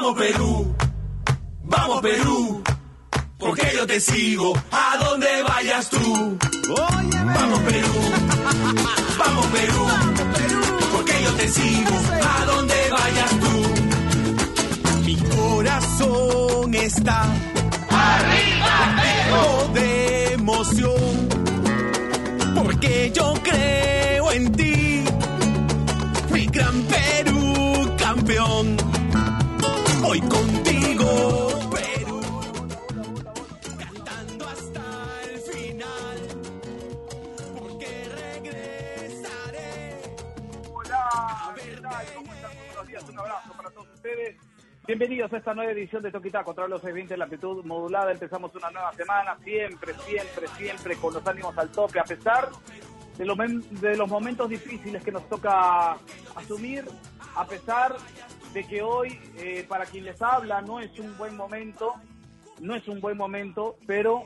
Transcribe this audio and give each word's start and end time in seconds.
Vamos 0.00 0.16
Perú, 0.16 0.76
vamos 1.64 2.00
Perú, 2.00 2.62
porque 3.36 3.68
yo 3.74 3.84
te 3.84 3.98
sigo. 3.98 4.52
A 4.70 4.96
donde 4.96 5.26
vayas 5.42 5.90
tú. 5.90 6.38
Vamos 6.68 7.60
Perú, 7.62 7.88
vamos 9.18 9.46
Perú, 9.46 9.86
porque 10.92 11.14
yo 11.24 11.32
te 11.32 11.48
sigo. 11.48 11.96
A 12.22 12.44
donde 12.44 12.74
vayas 12.92 13.30
tú. 13.40 15.02
Mi 15.04 15.16
corazón 15.16 16.74
está 16.74 17.24
arriba 17.90 19.02
Perú. 19.02 19.72
De 19.74 20.32
emoción, 20.34 21.28
porque 22.54 23.10
yo 23.12 23.34
creo 23.42 24.30
en 24.30 24.52
ti, 24.52 25.02
mi 26.30 26.46
gran 26.46 26.82
Perú 26.82 27.96
campeón. 27.98 28.77
Bienvenidos 44.88 45.30
a 45.34 45.36
esta 45.36 45.52
nueva 45.52 45.72
edición 45.72 46.02
de 46.02 46.10
Toquita 46.10 46.42
contra 46.42 46.66
los 46.66 46.80
620 46.80 47.12
en 47.12 47.18
la 47.18 47.24
amplitud 47.26 47.62
modulada. 47.66 48.10
Empezamos 48.10 48.54
una 48.54 48.70
nueva 48.70 48.90
semana, 48.94 49.36
siempre, 49.44 49.92
siempre, 49.92 50.48
siempre 50.56 50.96
con 50.96 51.12
los 51.12 51.26
ánimos 51.26 51.58
al 51.58 51.70
tope, 51.70 52.00
a 52.00 52.04
pesar 52.04 52.48
de 53.18 53.26
los, 53.26 53.36
de 53.82 53.96
los 53.98 54.08
momentos 54.08 54.48
difíciles 54.48 55.04
que 55.04 55.12
nos 55.12 55.28
toca 55.28 55.98
asumir, 56.34 56.86
a 57.36 57.44
pesar 57.44 57.96
de 58.54 58.66
que 58.66 58.80
hoy, 58.80 59.20
eh, 59.36 59.66
para 59.68 59.84
quien 59.84 60.06
les 60.06 60.22
habla, 60.22 60.62
no 60.62 60.80
es 60.80 60.98
un 60.98 61.18
buen 61.18 61.36
momento, 61.36 61.92
no 62.62 62.74
es 62.74 62.88
un 62.88 63.02
buen 63.02 63.18
momento, 63.18 63.76
pero 63.86 64.24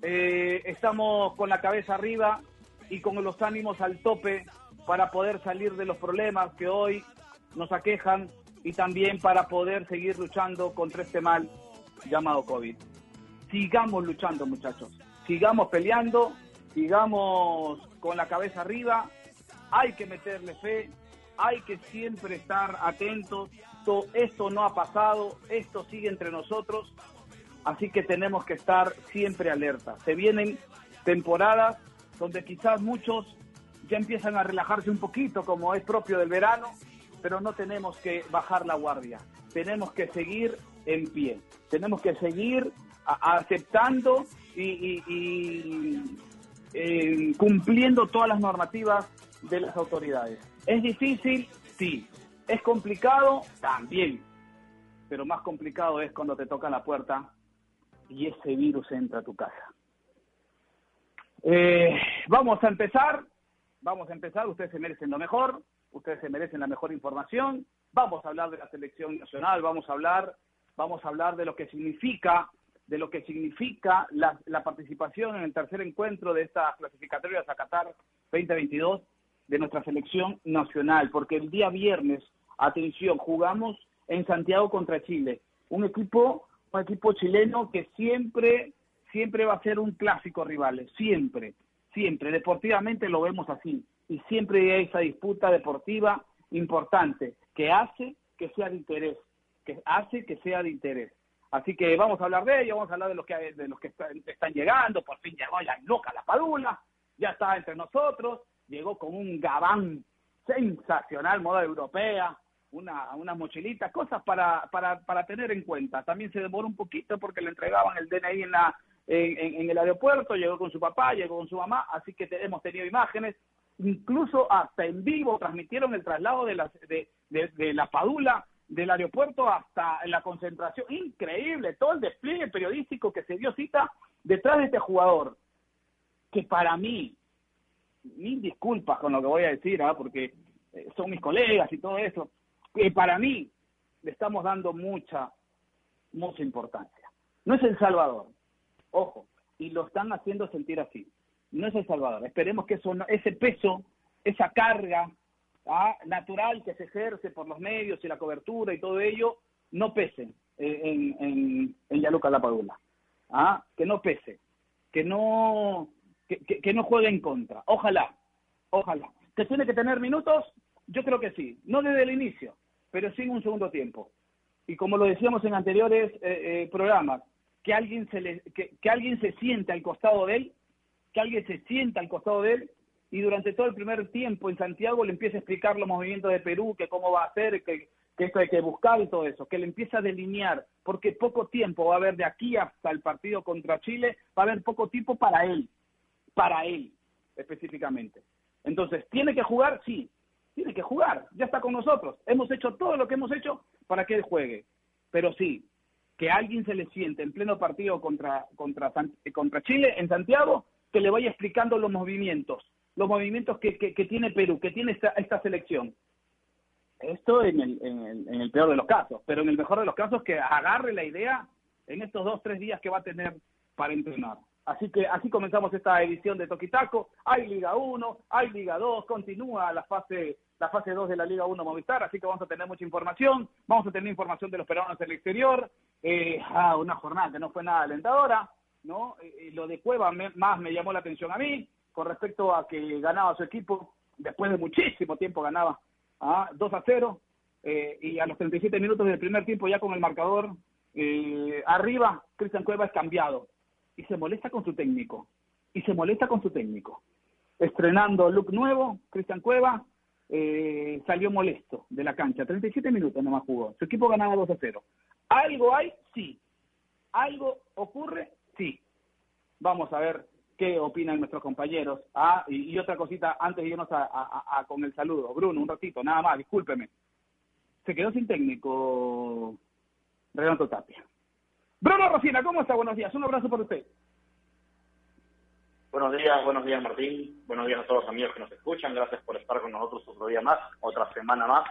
eh, 0.00 0.62
estamos 0.64 1.34
con 1.34 1.48
la 1.48 1.60
cabeza 1.60 1.96
arriba 1.96 2.40
y 2.88 3.00
con 3.00 3.16
los 3.24 3.42
ánimos 3.42 3.80
al 3.80 3.98
tope 3.98 4.46
para 4.86 5.10
poder 5.10 5.42
salir 5.42 5.74
de 5.74 5.86
los 5.86 5.96
problemas 5.96 6.54
que 6.54 6.68
hoy 6.68 7.02
nos 7.56 7.72
aquejan 7.72 8.30
y 8.64 8.72
también 8.72 9.20
para 9.20 9.46
poder 9.46 9.86
seguir 9.86 10.18
luchando 10.18 10.74
contra 10.74 11.02
este 11.02 11.20
mal 11.20 11.48
llamado 12.10 12.42
COVID. 12.44 12.74
Sigamos 13.50 14.04
luchando, 14.04 14.46
muchachos. 14.46 14.90
Sigamos 15.26 15.68
peleando, 15.68 16.32
sigamos 16.74 17.78
con 18.00 18.16
la 18.16 18.26
cabeza 18.26 18.62
arriba. 18.62 19.08
Hay 19.70 19.92
que 19.92 20.06
meterle 20.06 20.54
fe, 20.56 20.90
hay 21.36 21.60
que 21.62 21.78
siempre 21.90 22.36
estar 22.36 22.76
atentos. 22.82 23.50
To- 23.84 24.06
Esto 24.14 24.50
no 24.50 24.64
ha 24.64 24.74
pasado, 24.74 25.38
esto 25.50 25.84
sigue 25.90 26.08
entre 26.08 26.30
nosotros, 26.30 26.92
así 27.64 27.90
que 27.90 28.02
tenemos 28.02 28.44
que 28.46 28.54
estar 28.54 28.92
siempre 29.12 29.50
alerta. 29.50 29.98
Se 30.04 30.14
vienen 30.14 30.58
temporadas 31.04 31.76
donde 32.18 32.44
quizás 32.44 32.80
muchos 32.80 33.26
ya 33.88 33.98
empiezan 33.98 34.36
a 34.36 34.42
relajarse 34.42 34.90
un 34.90 34.96
poquito, 34.98 35.42
como 35.44 35.74
es 35.74 35.82
propio 35.82 36.18
del 36.18 36.30
verano, 36.30 36.68
pero 37.24 37.40
no 37.40 37.54
tenemos 37.54 37.96
que 38.00 38.22
bajar 38.30 38.66
la 38.66 38.74
guardia. 38.74 39.18
Tenemos 39.54 39.92
que 39.92 40.08
seguir 40.08 40.58
en 40.84 41.06
pie. 41.06 41.40
Tenemos 41.70 42.02
que 42.02 42.14
seguir 42.16 42.70
aceptando 43.06 44.26
y, 44.54 45.02
eh, 46.74 47.32
cumpliendo 47.38 48.08
todas 48.08 48.28
las 48.28 48.40
normativas 48.40 49.08
de 49.40 49.60
las 49.60 49.74
autoridades. 49.74 50.38
¿Es 50.66 50.82
difícil? 50.82 51.48
Sí. 51.78 52.06
¿Es 52.46 52.60
complicado? 52.60 53.40
También. 53.58 54.20
Pero 55.08 55.24
más 55.24 55.40
complicado 55.40 56.02
es 56.02 56.12
cuando 56.12 56.36
te 56.36 56.44
toca 56.44 56.68
la 56.68 56.84
puerta 56.84 57.32
y 58.10 58.26
ese 58.26 58.54
virus 58.54 58.92
entra 58.92 59.20
a 59.20 59.22
tu 59.22 59.34
casa. 59.34 59.72
Eh, 61.42 61.98
vamos 62.28 62.62
a 62.62 62.68
empezar, 62.68 63.24
vamos 63.80 64.10
a 64.10 64.12
empezar, 64.12 64.46
ustedes 64.46 64.72
se 64.72 64.78
merecen 64.78 65.08
lo 65.08 65.16
mejor, 65.16 65.62
ustedes 65.94 66.20
se 66.20 66.28
merecen 66.28 66.60
la 66.60 66.66
mejor 66.66 66.92
información, 66.92 67.66
vamos 67.92 68.24
a 68.24 68.28
hablar 68.28 68.50
de 68.50 68.58
la 68.58 68.68
selección 68.68 69.18
nacional, 69.18 69.62
vamos 69.62 69.88
a 69.88 69.92
hablar, 69.92 70.36
vamos 70.76 71.04
a 71.04 71.08
hablar 71.08 71.36
de 71.36 71.44
lo 71.44 71.56
que 71.56 71.66
significa, 71.68 72.50
de 72.86 72.98
lo 72.98 73.08
que 73.08 73.22
significa 73.22 74.06
la, 74.10 74.38
la 74.46 74.62
participación 74.62 75.36
en 75.36 75.42
el 75.42 75.54
tercer 75.54 75.80
encuentro 75.80 76.34
de 76.34 76.42
esta 76.42 76.74
clasificatoria 76.76 77.44
a 77.46 77.54
Qatar 77.54 77.94
2022 78.32 79.00
de 79.48 79.58
nuestra 79.58 79.82
selección 79.84 80.40
nacional, 80.44 81.10
porque 81.10 81.36
el 81.36 81.50
día 81.50 81.70
viernes, 81.70 82.22
atención, 82.58 83.18
jugamos 83.18 83.78
en 84.08 84.26
Santiago 84.26 84.68
contra 84.70 85.02
Chile, 85.02 85.40
un 85.70 85.84
equipo, 85.84 86.46
un 86.72 86.80
equipo 86.80 87.12
chileno 87.14 87.70
que 87.70 87.88
siempre 87.96 88.74
siempre 89.14 89.44
va 89.44 89.54
a 89.54 89.62
ser 89.62 89.78
un 89.78 89.92
clásico 89.92 90.44
rivales, 90.44 90.90
siempre, 90.96 91.54
siempre. 91.94 92.32
Deportivamente 92.32 93.08
lo 93.08 93.20
vemos 93.20 93.48
así. 93.48 93.84
Y 94.08 94.18
siempre 94.28 94.72
hay 94.74 94.84
esa 94.84 94.98
disputa 95.00 95.50
deportiva 95.50 96.24
importante 96.50 97.34
que 97.54 97.70
hace 97.70 98.16
que 98.36 98.48
sea 98.50 98.68
de 98.68 98.76
interés, 98.76 99.16
que 99.64 99.80
hace 99.84 100.24
que 100.26 100.36
sea 100.38 100.62
de 100.62 100.70
interés. 100.70 101.12
Así 101.50 101.76
que 101.76 101.96
vamos 101.96 102.20
a 102.20 102.24
hablar 102.24 102.44
de 102.44 102.62
ello, 102.62 102.76
vamos 102.76 102.90
a 102.90 102.94
hablar 102.94 103.08
de 103.10 103.14
los 103.14 103.24
que, 103.24 103.34
de 103.52 103.68
los 103.68 103.78
que 103.78 103.88
están, 103.88 104.52
llegando. 104.52 105.02
Por 105.02 105.18
fin 105.20 105.36
llegó 105.36 105.60
ya 105.62 105.78
loca 105.84 106.12
la 106.12 106.22
Padula, 106.22 106.80
ya 107.16 107.30
está 107.30 107.56
entre 107.56 107.76
nosotros, 107.76 108.40
llegó 108.66 108.98
con 108.98 109.14
un 109.14 109.38
gabán 109.40 110.04
sensacional, 110.46 111.40
moda 111.40 111.62
europea, 111.62 112.36
una, 112.72 113.14
una 113.14 113.34
mochilita, 113.34 113.92
cosas 113.92 114.22
para, 114.24 114.68
para, 114.72 115.00
para 115.00 115.24
tener 115.26 115.52
en 115.52 115.62
cuenta. 115.62 116.02
También 116.02 116.32
se 116.32 116.40
demoró 116.40 116.66
un 116.66 116.76
poquito 116.76 117.18
porque 117.18 117.40
le 117.40 117.50
entregaban 117.50 117.96
el 117.98 118.08
DNI 118.08 118.42
en, 118.42 118.50
la, 118.50 118.74
en 119.06 119.70
el 119.70 119.78
aeropuerto, 119.78 120.34
llegó 120.34 120.58
con 120.58 120.70
su 120.72 120.80
papá, 120.80 121.14
llegó 121.14 121.38
con 121.38 121.48
su 121.48 121.56
mamá, 121.56 121.86
así 121.92 122.14
que 122.14 122.26
te- 122.26 122.44
hemos 122.44 122.62
tenido 122.62 122.84
imágenes, 122.84 123.36
incluso 123.78 124.50
hasta 124.50 124.84
en 124.86 125.02
vivo 125.04 125.38
transmitieron 125.38 125.94
el 125.94 126.04
traslado 126.04 126.44
de 126.44 126.54
la, 126.54 126.70
de, 126.88 127.08
de- 127.30 127.74
la 127.74 127.86
Padula 127.86 128.46
del 128.68 128.90
aeropuerto 128.90 129.48
hasta 129.48 129.98
la 130.06 130.22
concentración. 130.22 130.86
Increíble, 130.90 131.74
todo 131.74 131.92
el 131.92 132.00
despliegue 132.00 132.48
periodístico 132.48 133.12
que 133.12 133.24
se 133.24 133.36
dio 133.36 133.52
cita 133.54 133.90
detrás 134.22 134.58
de 134.58 134.64
este 134.64 134.78
jugador, 134.78 135.36
que 136.30 136.42
para 136.44 136.76
mí, 136.76 137.14
mil 138.04 138.40
disculpas 138.40 138.98
con 138.98 139.12
lo 139.12 139.20
que 139.20 139.26
voy 139.26 139.44
a 139.44 139.48
decir, 139.50 139.82
¿ah? 139.82 139.96
porque 139.96 140.34
eh, 140.72 140.88
son 140.96 141.10
mis 141.10 141.20
colegas 141.20 141.72
y 141.72 141.78
todo 141.78 141.98
eso, 141.98 142.30
que 142.74 142.90
para 142.90 143.18
mí 143.18 143.50
le 144.02 144.10
estamos 144.10 144.42
dando 144.44 144.72
mucha, 144.72 145.30
mucha 146.12 146.42
importancia. 146.42 147.08
No 147.44 147.54
es 147.54 147.62
El 147.62 147.78
Salvador, 147.78 148.26
ojo, 148.90 149.26
y 149.58 149.70
lo 149.70 149.86
están 149.86 150.12
haciendo 150.12 150.48
sentir 150.48 150.80
así. 150.80 151.06
No 151.54 151.66
es 151.68 151.74
El 151.74 151.86
Salvador. 151.86 152.26
Esperemos 152.26 152.66
que 152.66 152.74
eso 152.74 152.94
no- 152.94 153.06
ese 153.08 153.32
peso, 153.32 153.82
esa 154.24 154.50
carga 154.50 155.10
¿ah? 155.66 155.96
natural 156.06 156.62
que 156.64 156.74
se 156.74 156.84
ejerce 156.84 157.30
por 157.30 157.46
los 157.48 157.58
medios 157.60 158.04
y 158.04 158.08
la 158.08 158.18
cobertura 158.18 158.74
y 158.74 158.80
todo 158.80 159.00
ello, 159.00 159.38
no 159.70 159.94
pese 159.94 160.28
en, 160.58 161.16
en, 161.20 161.74
en 161.90 162.00
Yaluca 162.00 162.30
Lapadula. 162.30 162.78
¿ah? 163.30 163.64
Que 163.76 163.86
no 163.86 164.02
pese, 164.02 164.40
que 164.92 165.04
no, 165.04 165.88
que 166.28 166.72
no 166.72 166.82
juegue 166.84 167.08
en 167.08 167.20
contra. 167.20 167.62
Ojalá, 167.66 168.14
ojalá. 168.70 169.08
¿Que 169.36 169.44
tiene 169.46 169.66
que 169.66 169.74
tener 169.74 170.00
minutos? 170.00 170.44
Yo 170.86 171.02
creo 171.04 171.18
que 171.20 171.32
sí. 171.32 171.58
No 171.64 171.82
desde 171.82 172.02
el 172.02 172.10
inicio, 172.10 172.56
pero 172.90 173.12
sí 173.14 173.22
en 173.22 173.30
un 173.30 173.42
segundo 173.42 173.70
tiempo. 173.70 174.10
Y 174.66 174.76
como 174.76 174.96
lo 174.96 175.04
decíamos 175.04 175.44
en 175.44 175.54
anteriores 175.54 176.12
eh, 176.16 176.62
eh, 176.62 176.68
programas, 176.70 177.22
que 177.62 177.74
alguien 177.74 178.08
se 178.10 178.20
le, 178.20 178.40
que, 178.54 178.76
que 178.80 178.90
alguien 178.90 179.20
se 179.20 179.32
siente 179.32 179.72
al 179.72 179.82
costado 179.82 180.26
de 180.26 180.36
él, 180.36 180.52
que 181.14 181.20
alguien 181.20 181.46
se 181.46 181.60
sienta 181.60 182.00
al 182.00 182.08
costado 182.08 182.42
de 182.42 182.52
él 182.52 182.70
y 183.10 183.20
durante 183.20 183.52
todo 183.52 183.68
el 183.68 183.74
primer 183.74 184.08
tiempo 184.10 184.50
en 184.50 184.58
Santiago 184.58 185.04
le 185.04 185.12
empiece 185.12 185.36
a 185.36 185.38
explicar 185.38 185.78
los 185.78 185.88
movimientos 185.88 186.32
de 186.32 186.40
Perú, 186.40 186.74
que 186.76 186.88
cómo 186.88 187.12
va 187.12 187.22
a 187.22 187.26
hacer, 187.28 187.62
que, 187.62 187.88
que 188.18 188.24
esto 188.24 188.40
hay 188.40 188.48
que 188.48 188.60
buscar 188.60 189.00
y 189.00 189.06
todo 189.06 189.26
eso, 189.26 189.46
que 189.46 189.58
le 189.58 189.66
empiece 189.66 189.96
a 189.96 190.02
delinear, 190.02 190.66
porque 190.82 191.12
poco 191.12 191.46
tiempo 191.46 191.86
va 191.86 191.94
a 191.94 191.98
haber 191.98 192.16
de 192.16 192.24
aquí 192.24 192.56
hasta 192.56 192.90
el 192.90 193.00
partido 193.00 193.42
contra 193.42 193.80
Chile, 193.80 194.18
va 194.36 194.42
a 194.42 194.46
haber 194.46 194.62
poco 194.62 194.88
tiempo 194.88 195.14
para 195.14 195.44
él, 195.44 195.68
para 196.34 196.64
él 196.64 196.92
específicamente. 197.36 198.22
Entonces, 198.64 199.08
¿tiene 199.10 199.34
que 199.34 199.42
jugar? 199.42 199.80
Sí, 199.86 200.10
tiene 200.54 200.74
que 200.74 200.82
jugar, 200.82 201.26
ya 201.36 201.44
está 201.44 201.60
con 201.60 201.72
nosotros. 201.72 202.16
Hemos 202.26 202.50
hecho 202.50 202.74
todo 202.74 202.96
lo 202.96 203.06
que 203.06 203.14
hemos 203.14 203.30
hecho 203.30 203.64
para 203.86 204.04
que 204.04 204.16
él 204.16 204.22
juegue. 204.22 204.64
Pero 205.10 205.32
sí, 205.34 205.64
que 206.16 206.30
alguien 206.30 206.64
se 206.64 206.74
le 206.74 206.86
siente 206.86 207.22
en 207.22 207.32
pleno 207.32 207.58
partido 207.58 208.00
contra, 208.00 208.46
contra, 208.56 208.92
contra 209.32 209.62
Chile 209.62 209.94
en 209.96 210.08
Santiago, 210.08 210.64
que 210.94 211.00
le 211.00 211.10
vaya 211.10 211.28
explicando 211.28 211.76
los 211.76 211.90
movimientos, 211.90 212.64
los 212.94 213.08
movimientos 213.08 213.58
que, 213.58 213.76
que, 213.76 213.92
que 213.92 214.04
tiene 214.04 214.30
Perú, 214.30 214.60
que 214.60 214.70
tiene 214.70 214.92
esta, 214.92 215.08
esta 215.08 215.42
selección. 215.42 215.92
Esto 217.00 217.42
en 217.42 217.60
el, 217.60 217.78
en, 217.82 218.06
el, 218.06 218.28
en 218.28 218.40
el 218.40 218.50
peor 218.52 218.70
de 218.70 218.76
los 218.76 218.86
casos, 218.86 219.20
pero 219.26 219.42
en 219.42 219.48
el 219.48 219.58
mejor 219.58 219.80
de 219.80 219.86
los 219.86 219.96
casos 219.96 220.22
que 220.22 220.38
agarre 220.38 220.92
la 220.92 221.02
idea 221.02 221.48
en 221.88 222.00
estos 222.00 222.24
dos, 222.24 222.40
tres 222.44 222.60
días 222.60 222.80
que 222.80 222.90
va 222.90 222.98
a 222.98 223.02
tener 223.02 223.34
para 223.74 223.92
entrenar. 223.92 224.38
Así 224.66 224.88
que 224.88 225.04
así 225.04 225.28
comenzamos 225.28 225.74
esta 225.74 226.00
edición 226.00 226.38
de 226.38 226.46
Toquitaco. 226.46 227.10
Hay 227.24 227.48
Liga 227.48 227.74
1, 227.74 228.18
hay 228.30 228.50
Liga 228.50 228.78
2, 228.78 229.04
continúa 229.06 229.72
la 229.72 229.82
fase 229.82 230.38
la 230.60 230.68
fase 230.68 230.92
2 230.92 231.08
de 231.08 231.16
la 231.16 231.26
Liga 231.26 231.44
1 231.44 231.64
Movistar, 231.64 232.04
así 232.04 232.20
que 232.20 232.26
vamos 232.26 232.40
a 232.40 232.46
tener 232.46 232.68
mucha 232.68 232.84
información, 232.84 233.48
vamos 233.66 233.86
a 233.88 233.90
tener 233.90 234.08
información 234.08 234.52
de 234.52 234.58
los 234.58 234.66
peruanos 234.66 234.98
en 235.00 235.06
el 235.06 235.16
exterior, 235.16 235.68
eh, 236.00 236.40
ah, 236.48 236.76
una 236.76 236.94
jornada 236.94 237.32
que 237.32 237.40
no 237.40 237.50
fue 237.50 237.64
nada 237.64 237.82
alentadora, 237.82 238.48
¿no? 238.84 239.16
Eh, 239.22 239.50
lo 239.52 239.66
de 239.66 239.80
Cueva 239.80 240.12
más 240.12 240.60
me 240.60 240.72
llamó 240.72 240.92
la 240.92 241.00
atención 241.00 241.32
a 241.32 241.38
mí, 241.38 241.68
con 241.92 242.06
respecto 242.06 242.54
a 242.54 242.66
que 242.68 243.00
ganaba 243.00 243.34
su 243.36 243.42
equipo, 243.42 243.94
después 244.16 244.50
de 244.50 244.56
muchísimo 244.56 245.16
tiempo 245.16 245.42
ganaba 245.42 245.78
ah, 246.20 246.48
2 246.54 246.72
a 246.72 246.82
0, 246.84 247.20
eh, 247.62 247.98
y 248.02 248.18
a 248.18 248.26
los 248.26 248.38
37 248.38 248.78
minutos 248.78 249.06
del 249.06 249.18
primer 249.18 249.44
tiempo 249.44 249.68
ya 249.68 249.78
con 249.78 249.92
el 249.92 250.00
marcador 250.00 250.50
arriba, 251.66 252.22
Cristian 252.36 252.62
Cueva 252.62 252.84
es 252.84 252.92
cambiado, 252.92 253.48
y 253.96 254.04
se 254.04 254.16
molesta 254.16 254.48
con 254.48 254.64
su 254.64 254.74
técnico, 254.74 255.26
y 255.72 255.82
se 255.82 255.92
molesta 255.92 256.28
con 256.28 256.40
su 256.40 256.50
técnico. 256.50 257.02
Estrenando 257.58 258.30
look 258.30 258.52
nuevo, 258.52 259.00
Cristian 259.10 259.40
Cueva, 259.40 259.84
eh, 260.28 261.02
salió 261.06 261.30
molesto 261.30 261.86
de 261.90 262.04
la 262.04 262.14
cancha. 262.14 262.46
37 262.46 262.90
minutos 262.90 263.22
nomás 263.22 263.44
jugó. 263.44 263.74
Su 263.78 263.84
equipo 263.84 264.08
ganaba 264.08 264.36
2 264.36 264.50
a 264.50 264.56
0. 264.58 264.82
¿Algo 265.28 265.74
hay? 265.74 265.92
Sí. 266.14 266.38
¿Algo 267.12 267.58
ocurre? 267.74 268.30
Sí. 268.56 268.80
Vamos 269.60 269.92
a 269.92 269.98
ver 269.98 270.26
qué 270.56 270.78
opinan 270.78 271.18
nuestros 271.18 271.42
compañeros. 271.42 272.00
Ah, 272.14 272.44
y, 272.48 272.76
otra 272.78 272.96
cosita 272.96 273.36
antes 273.40 273.64
de 273.64 273.70
irnos 273.70 273.88
a, 273.90 274.64
con 274.68 274.84
el 274.84 274.94
saludo. 274.94 275.34
Bruno, 275.34 275.60
un 275.60 275.68
ratito, 275.68 276.02
nada 276.02 276.22
más, 276.22 276.38
discúlpeme. 276.38 276.88
Se 277.84 277.94
quedó 277.94 278.12
sin 278.12 278.26
técnico 278.26 279.56
Renato 280.32 280.68
Tapia. 280.68 281.04
Bruno 281.80 282.08
Rocina, 282.08 282.42
¿cómo 282.42 282.62
está? 282.62 282.74
Buenos 282.74 282.96
días. 282.96 283.14
Un 283.14 283.24
abrazo 283.24 283.48
por 283.48 283.60
usted. 283.60 283.84
Buenos 285.94 286.16
días, 286.16 286.44
buenos 286.44 286.64
días 286.64 286.82
Martín, 286.82 287.44
buenos 287.46 287.68
días 287.68 287.78
a 287.78 287.86
todos 287.86 288.02
los 288.02 288.10
amigos 288.10 288.34
que 288.34 288.40
nos 288.40 288.50
escuchan, 288.50 288.96
gracias 288.96 289.22
por 289.22 289.36
estar 289.36 289.60
con 289.60 289.70
nosotros 289.70 290.02
otro 290.08 290.26
día 290.26 290.40
más, 290.40 290.58
otra 290.80 291.08
semana 291.12 291.46
más. 291.46 291.70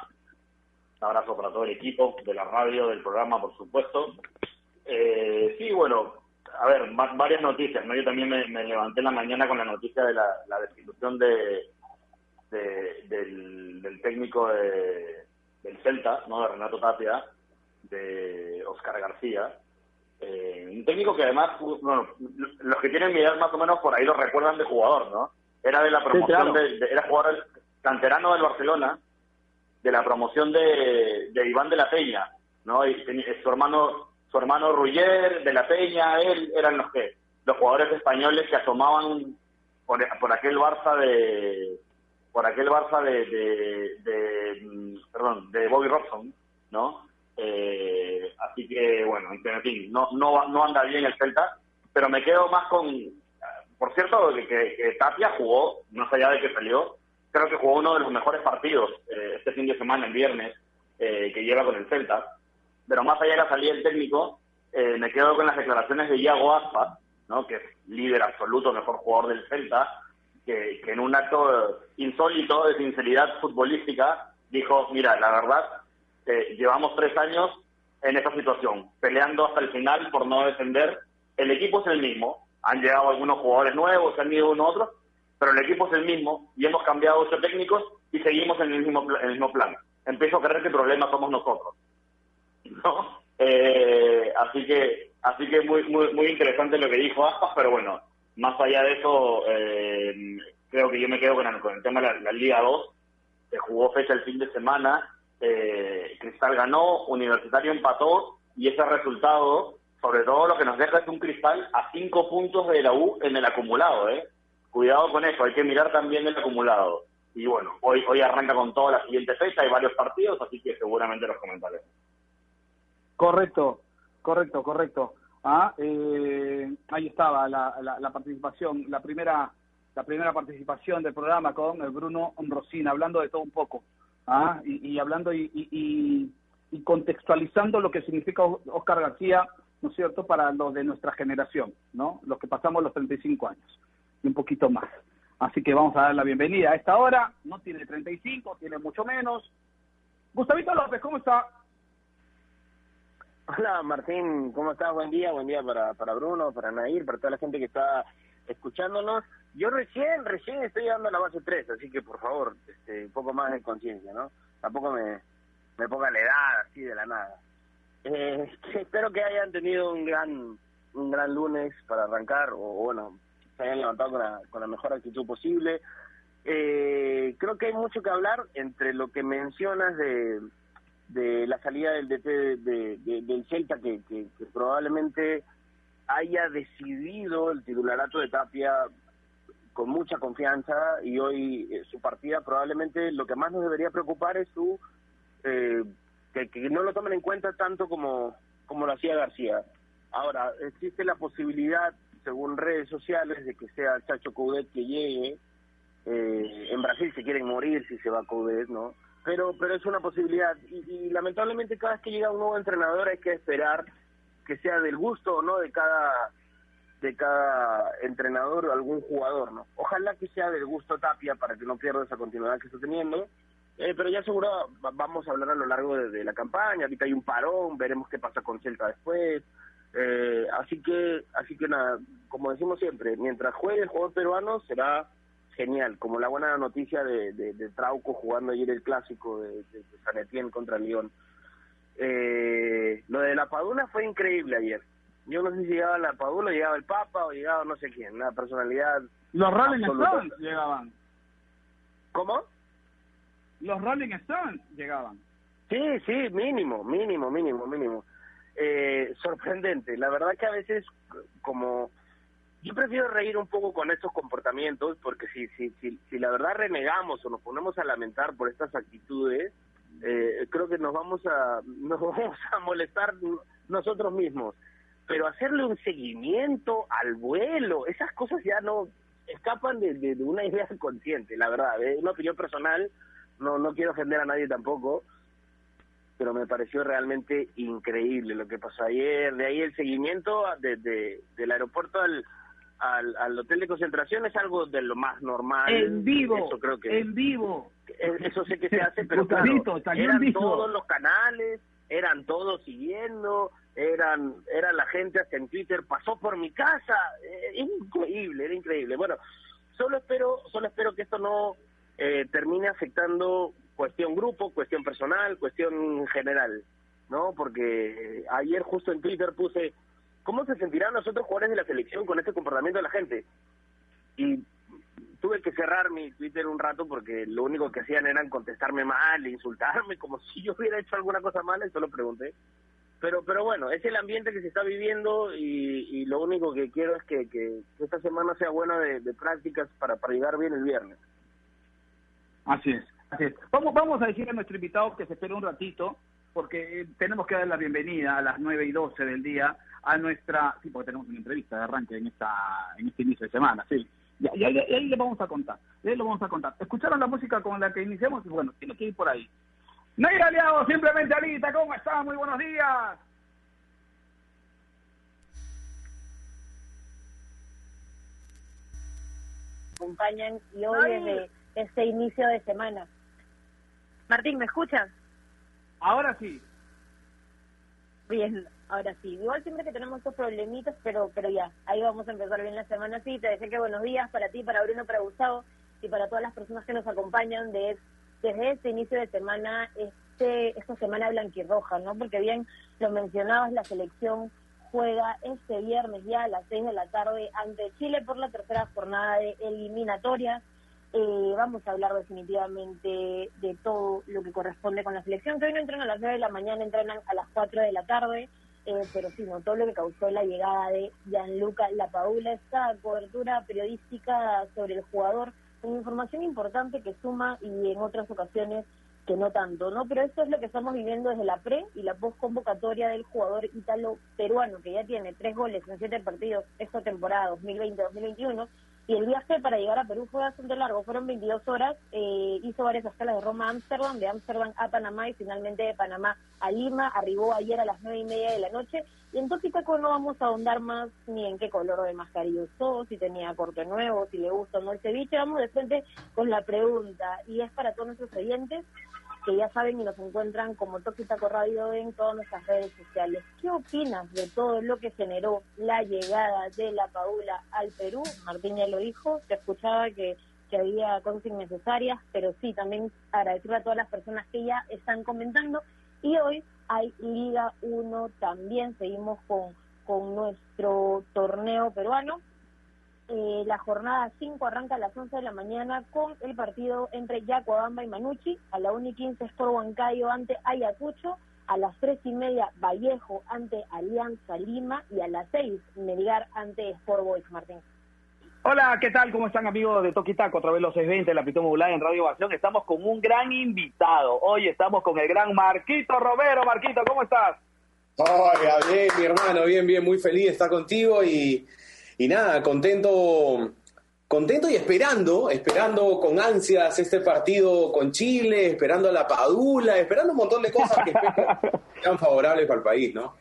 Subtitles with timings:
[1.01, 4.15] Un abrazo para todo el equipo de la radio, del programa, por supuesto.
[4.85, 6.22] Eh, sí, bueno,
[6.59, 7.95] a ver, varias noticias, ¿no?
[7.95, 11.69] Yo también me, levanté en la mañana con la noticia de la, destitución de,
[12.51, 16.41] del, técnico del Celta, ¿no?
[16.41, 17.23] De Renato Tapia,
[17.83, 19.57] de Oscar García
[20.25, 22.07] eh, un técnico que además, bueno,
[22.59, 25.31] los que tienen mi edad más o menos por ahí lo recuerdan de jugador, ¿no?
[25.61, 27.45] Era de la promoción, de, era jugador
[27.81, 28.99] canterano del Barcelona,
[29.81, 32.29] de la promoción de, de Iván de la Peña,
[32.63, 32.85] ¿no?
[32.85, 33.03] Y
[33.41, 37.13] su hermano, su hermano Ruller, de la Peña, él, eran los que,
[37.45, 39.37] los jugadores españoles que asomaban
[39.85, 41.77] por, por aquel Barça de,
[42.31, 46.33] por aquel Barça de, mm, perdón, de Bobby Robson,
[46.71, 47.07] ¿no?
[47.37, 51.59] Eh, así que, bueno, en fin, no, no, no anda bien el Celta,
[51.93, 52.91] pero me quedo más con,
[53.77, 56.95] por cierto, que, que, Tapia jugó, más allá de que salió,
[57.29, 60.55] creo que jugó uno de los mejores partidos eh, este fin de semana, el viernes,
[60.97, 62.37] eh, que lleva con el Celta.
[62.87, 64.39] Pero más allá de la salida del técnico,
[64.71, 66.97] eh, me quedo con las declaraciones de Iago Aspa,
[67.29, 67.47] ¿no?
[67.47, 70.01] que es líder absoluto, mejor jugador del Celta,
[70.45, 75.63] que, que en un acto insólito de sinceridad futbolística dijo, mira, la verdad,
[76.57, 77.51] llevamos tres años
[78.03, 80.99] en esta situación, peleando hasta el final por no defender.
[81.37, 84.89] El equipo es el mismo, han llegado algunos jugadores nuevos, han ido unos otros,
[85.39, 88.83] pero el equipo es el mismo y hemos cambiado ocho técnicos y seguimos en el
[88.83, 89.75] mismo, en el mismo plan.
[90.05, 91.75] Empiezo a creer que el problema somos nosotros.
[92.65, 93.21] ¿No?
[93.39, 98.01] Eh, así que así que muy, muy muy interesante lo que dijo Aspas, pero bueno,
[98.35, 100.37] más allá de eso, eh,
[100.69, 102.89] creo que yo me quedo con el, con el tema de la, la Liga 2,
[103.51, 105.09] que jugó fecha el fin de semana
[105.45, 111.07] eh, Cristal ganó, Universitario empató y ese resultado, sobre todo lo que nos deja es
[111.09, 114.23] un Cristal a cinco puntos de la U en el acumulado, ¿eh?
[114.71, 117.03] Cuidado con eso, hay que mirar también el acumulado.
[117.35, 120.77] Y bueno, hoy, hoy arranca con toda la siguiente fecha, hay varios partidos, así que
[120.77, 121.85] seguramente los comentaremos.
[123.15, 123.81] Correcto,
[124.21, 125.13] correcto, correcto.
[125.43, 129.51] Ah, eh, ahí estaba la, la, participación, la primera,
[129.95, 133.83] la primera participación del programa con Bruno Rosina, hablando de todo un poco.
[134.27, 134.61] ¿ah?
[134.63, 136.31] y, hablando y, y,
[136.83, 139.45] contextualizando lo que significa Oscar García,
[139.81, 142.19] ¿no es cierto?, para los de nuestra generación, ¿no?
[142.25, 143.79] Los que pasamos los 35 años
[144.23, 144.89] y un poquito más.
[145.39, 147.33] Así que vamos a dar la bienvenida a esta hora.
[147.43, 149.51] No tiene 35, tiene mucho menos.
[150.33, 151.45] Gustavito López, ¿cómo está?
[153.45, 154.93] Hola Martín, ¿cómo estás?
[154.93, 158.05] Buen día, buen día para, para Bruno, para Nair, para toda la gente que está
[158.47, 159.25] escuchándonos.
[159.53, 163.11] Yo recién, recién estoy llegando a la base 3, así que por favor, este, un
[163.11, 164.31] poco más de conciencia, ¿no?
[164.61, 165.19] Tampoco me,
[165.77, 167.35] me ponga la edad así de la nada.
[168.05, 170.57] Eh, espero que hayan tenido un gran
[170.93, 173.17] un gran lunes para arrancar, o bueno,
[173.57, 175.81] se hayan levantado con la, con la mejor actitud posible.
[176.45, 180.39] Eh, creo que hay mucho que hablar entre lo que mencionas de,
[181.13, 184.01] de la salida del DT de, del Celta, que,
[184.53, 185.43] probablemente
[186.07, 188.73] haya decidido el titularato de Tapia
[189.73, 194.37] con mucha confianza y hoy eh, su partida probablemente lo que más nos debería preocupar
[194.37, 194.79] es su
[195.43, 195.83] eh,
[196.33, 199.61] que, no lo tomen en cuenta tanto como como lo hacía García.
[200.11, 201.93] Ahora existe la posibilidad,
[202.23, 205.37] según redes sociales, de que sea Chacho Coudet que llegue.
[206.05, 208.93] Eh, en Brasil se quieren morir si se va Coudet, ¿no?
[209.23, 210.55] Pero pero es una posibilidad.
[210.69, 213.85] Y, y lamentablemente cada vez que llega un nuevo entrenador hay que esperar
[214.45, 216.31] que sea del gusto no de cada
[217.03, 219.67] de cada entrenador o algún jugador, ¿no?
[219.75, 223.27] Ojalá que sea del gusto Tapia para que no pierda esa continuidad que está teniendo,
[223.77, 224.47] eh, pero ya seguro
[224.93, 228.19] vamos a hablar a lo largo de, la campaña, ahorita hay un parón, veremos qué
[228.19, 229.43] pasa con Celta después,
[229.93, 231.99] eh, así que así que nada,
[232.29, 235.09] como decimos siempre, mientras juegue el jugador peruano será
[235.55, 239.83] genial, como la buena noticia de, de, de Trauco jugando ayer el clásico de, de,
[240.03, 241.11] San Etienne contra Lyon.
[241.97, 244.81] Eh, lo de la Padula fue increíble ayer.
[245.27, 248.15] Yo no sé si llegaba la Padula, llegaba el Papa o llegaba no sé quién,
[248.15, 249.01] una personalidad.
[249.33, 249.83] Los Rolling.
[249.83, 250.91] Stones llegaban.
[252.11, 252.43] ¿Cómo?
[253.61, 255.17] Los Rolling Stones llegaban.
[255.69, 258.03] Sí, sí, mínimo, mínimo, mínimo, mínimo.
[258.55, 259.97] Eh, sorprendente.
[259.97, 260.85] La verdad que a veces,
[261.41, 261.89] como
[262.63, 266.55] yo prefiero reír un poco con estos comportamientos, porque si, si, si, si la verdad
[266.55, 269.51] renegamos o nos ponemos a lamentar por estas actitudes,
[270.01, 273.13] eh, creo que nos vamos a nos vamos a molestar
[273.67, 274.55] nosotros mismos.
[275.05, 278.87] Pero hacerle un seguimiento al vuelo, esas cosas ya no
[279.27, 281.81] escapan de, de, una idea consciente, la verdad.
[281.83, 282.89] Es una opinión personal,
[283.39, 285.03] no no quiero ofender a nadie tampoco,
[286.17, 289.35] pero me pareció realmente increíble lo que pasó ayer.
[289.35, 292.23] De ahí el seguimiento de, de- del aeropuerto al,
[292.83, 295.73] al, al hotel de concentración es algo de lo más normal.
[295.73, 297.71] En vivo, Eso creo que en vivo.
[297.87, 302.63] eh, eso sé que se hace, pero Gustavito, claro, eran todos los canales, eran todos
[302.63, 308.45] siguiendo, eran era la gente hasta en Twitter pasó por mi casa, eh, es increíble,
[308.45, 308.95] era increíble.
[308.97, 309.15] Bueno,
[309.77, 311.55] solo espero, solo espero que esto no
[311.97, 316.63] eh, termine afectando cuestión grupo, cuestión personal, cuestión general,
[317.09, 317.33] ¿no?
[317.35, 319.73] Porque eh, ayer justo en Twitter puse
[320.23, 323.25] ¿cómo se sentirán nosotros jugadores de la selección con este comportamiento de la gente?
[324.17, 324.43] Y
[325.23, 329.25] tuve que cerrar mi Twitter un rato porque lo único que hacían eran contestarme mal,
[329.27, 332.33] insultarme, como si yo hubiera hecho alguna cosa mala, eso lo pregunté.
[332.99, 336.71] Pero pero bueno, es el ambiente que se está viviendo y, y lo único que
[336.71, 340.97] quiero es que, esta semana sea buena de, prácticas para, llegar bien el viernes.
[342.45, 343.35] Así es, así es.
[343.51, 345.97] Vamos, vamos a decirle a nuestro invitado que se espere un ratito,
[346.33, 349.97] porque eh, tenemos que dar la bienvenida a las 9 y 12 del día a
[349.97, 350.55] nuestra...
[350.61, 352.33] Sí, porque tenemos una entrevista de arranque en esta
[352.77, 353.87] en este inicio de semana, sí.
[354.19, 356.55] Y, y ahí, y ahí le vamos a contar, y ahí lo vamos a contar.
[356.59, 358.23] ¿Escucharon la música con la que iniciamos?
[358.25, 359.27] Bueno, tiene que ir por ahí.
[359.97, 362.03] Neira Aliado, simplemente Alita, ¿cómo estás?
[362.05, 362.97] Muy buenos días.
[369.83, 372.87] acompañan y hoy desde este inicio de semana.
[374.07, 374.89] Martín, ¿me escuchas?
[375.79, 376.41] Ahora sí.
[378.09, 379.09] Bien, ahora sí.
[379.09, 382.65] Igual siempre que tenemos estos problemitas, pero pero ya, ahí vamos a empezar bien la
[382.65, 382.99] semana.
[383.03, 385.43] Sí, te decía que buenos días para ti, para Bruno, para Gustavo
[385.81, 387.77] y para todas las personas que nos acompañan de,
[388.21, 391.95] desde este inicio de semana, este esta semana blanquirroja, ¿no?
[391.95, 392.47] Porque bien
[392.79, 394.31] lo mencionabas, la selección
[394.71, 398.67] juega este viernes ya a las 6 de la tarde ante Chile por la tercera
[398.73, 400.41] jornada de eliminatorias.
[400.93, 405.53] Eh, vamos a hablar definitivamente de todo lo que corresponde con la selección, que hoy
[405.53, 408.29] no entrenan a las 9 de la mañana, entrenan a las 4 de la tarde,
[408.65, 413.43] eh, pero sí, no, todo lo que causó la llegada de Gianluca Lapaula, esta cobertura
[413.45, 418.65] periodística sobre el jugador, con información importante que suma y en otras ocasiones
[419.05, 419.85] que no tanto, ¿no?
[419.85, 423.03] Pero esto es lo que estamos viviendo desde la pre y la post convocatoria del
[423.03, 428.47] jugador ítalo peruano, que ya tiene tres goles en siete partidos esta temporada 2020-2021,
[428.87, 432.63] y el viaje para llegar a Perú fue bastante largo, fueron 22 horas, eh, hizo
[432.63, 436.51] varias escalas de Roma a Ámsterdam, de Ámsterdam a Panamá y finalmente de Panamá a
[436.51, 439.89] Lima, arribó ayer a las nueve y media de la noche, y en Toquitaco no
[439.89, 444.07] vamos a ahondar más ni en qué color de mascarilla usó, si tenía corte nuevo,
[444.11, 447.51] si le gusta o no el ceviche, vamos de frente con la pregunta, y es
[447.51, 448.65] para todos nuestros oyentes,
[449.25, 453.23] que ya saben y nos encuentran como Toquitaco Radio en todas nuestras redes sociales.
[453.41, 458.03] ¿Qué opinas de todo lo que generó la llegada de la Paula al Perú?
[458.25, 460.17] Martín ya lo dijo, te escuchaba que,
[460.49, 465.03] que había cosas innecesarias, pero sí, también agradecerle a todas las personas que ya están
[465.03, 465.61] comentando.
[466.01, 472.19] Y hoy hay Liga 1 también, seguimos con, con nuestro torneo peruano.
[473.15, 477.21] Eh, la jornada 5 arranca a las 11 de la mañana con el partido entre
[477.21, 478.39] Yacuabamba y Manucci.
[478.49, 481.17] A la 1 y 15 Sport Huancayo ante Ayacucho.
[481.45, 484.83] A las 3 y media Vallejo ante Alianza Lima.
[484.89, 487.57] Y a las 6 Melgar ante Sport Boys Martín.
[488.41, 489.11] Hola, ¿qué tal?
[489.11, 490.39] ¿Cómo están amigos de Toki Taco?
[490.39, 492.31] A través de los 620, la Pitón Modular en Radio Ovación.
[492.31, 494.19] Estamos con un gran invitado.
[494.21, 496.43] Hoy estamos con el gran Marquito Romero.
[496.45, 497.37] Marquito, ¿cómo estás?
[497.95, 501.47] Hola, bien, mi hermano, bien, bien, muy feliz de estar contigo y,
[502.03, 503.51] y nada, contento,
[504.09, 510.11] contento y esperando, esperando con ansias este partido con Chile, esperando a la Padula, esperando
[510.11, 510.91] un montón de cosas que
[511.81, 513.13] sean favorables para el país, ¿no?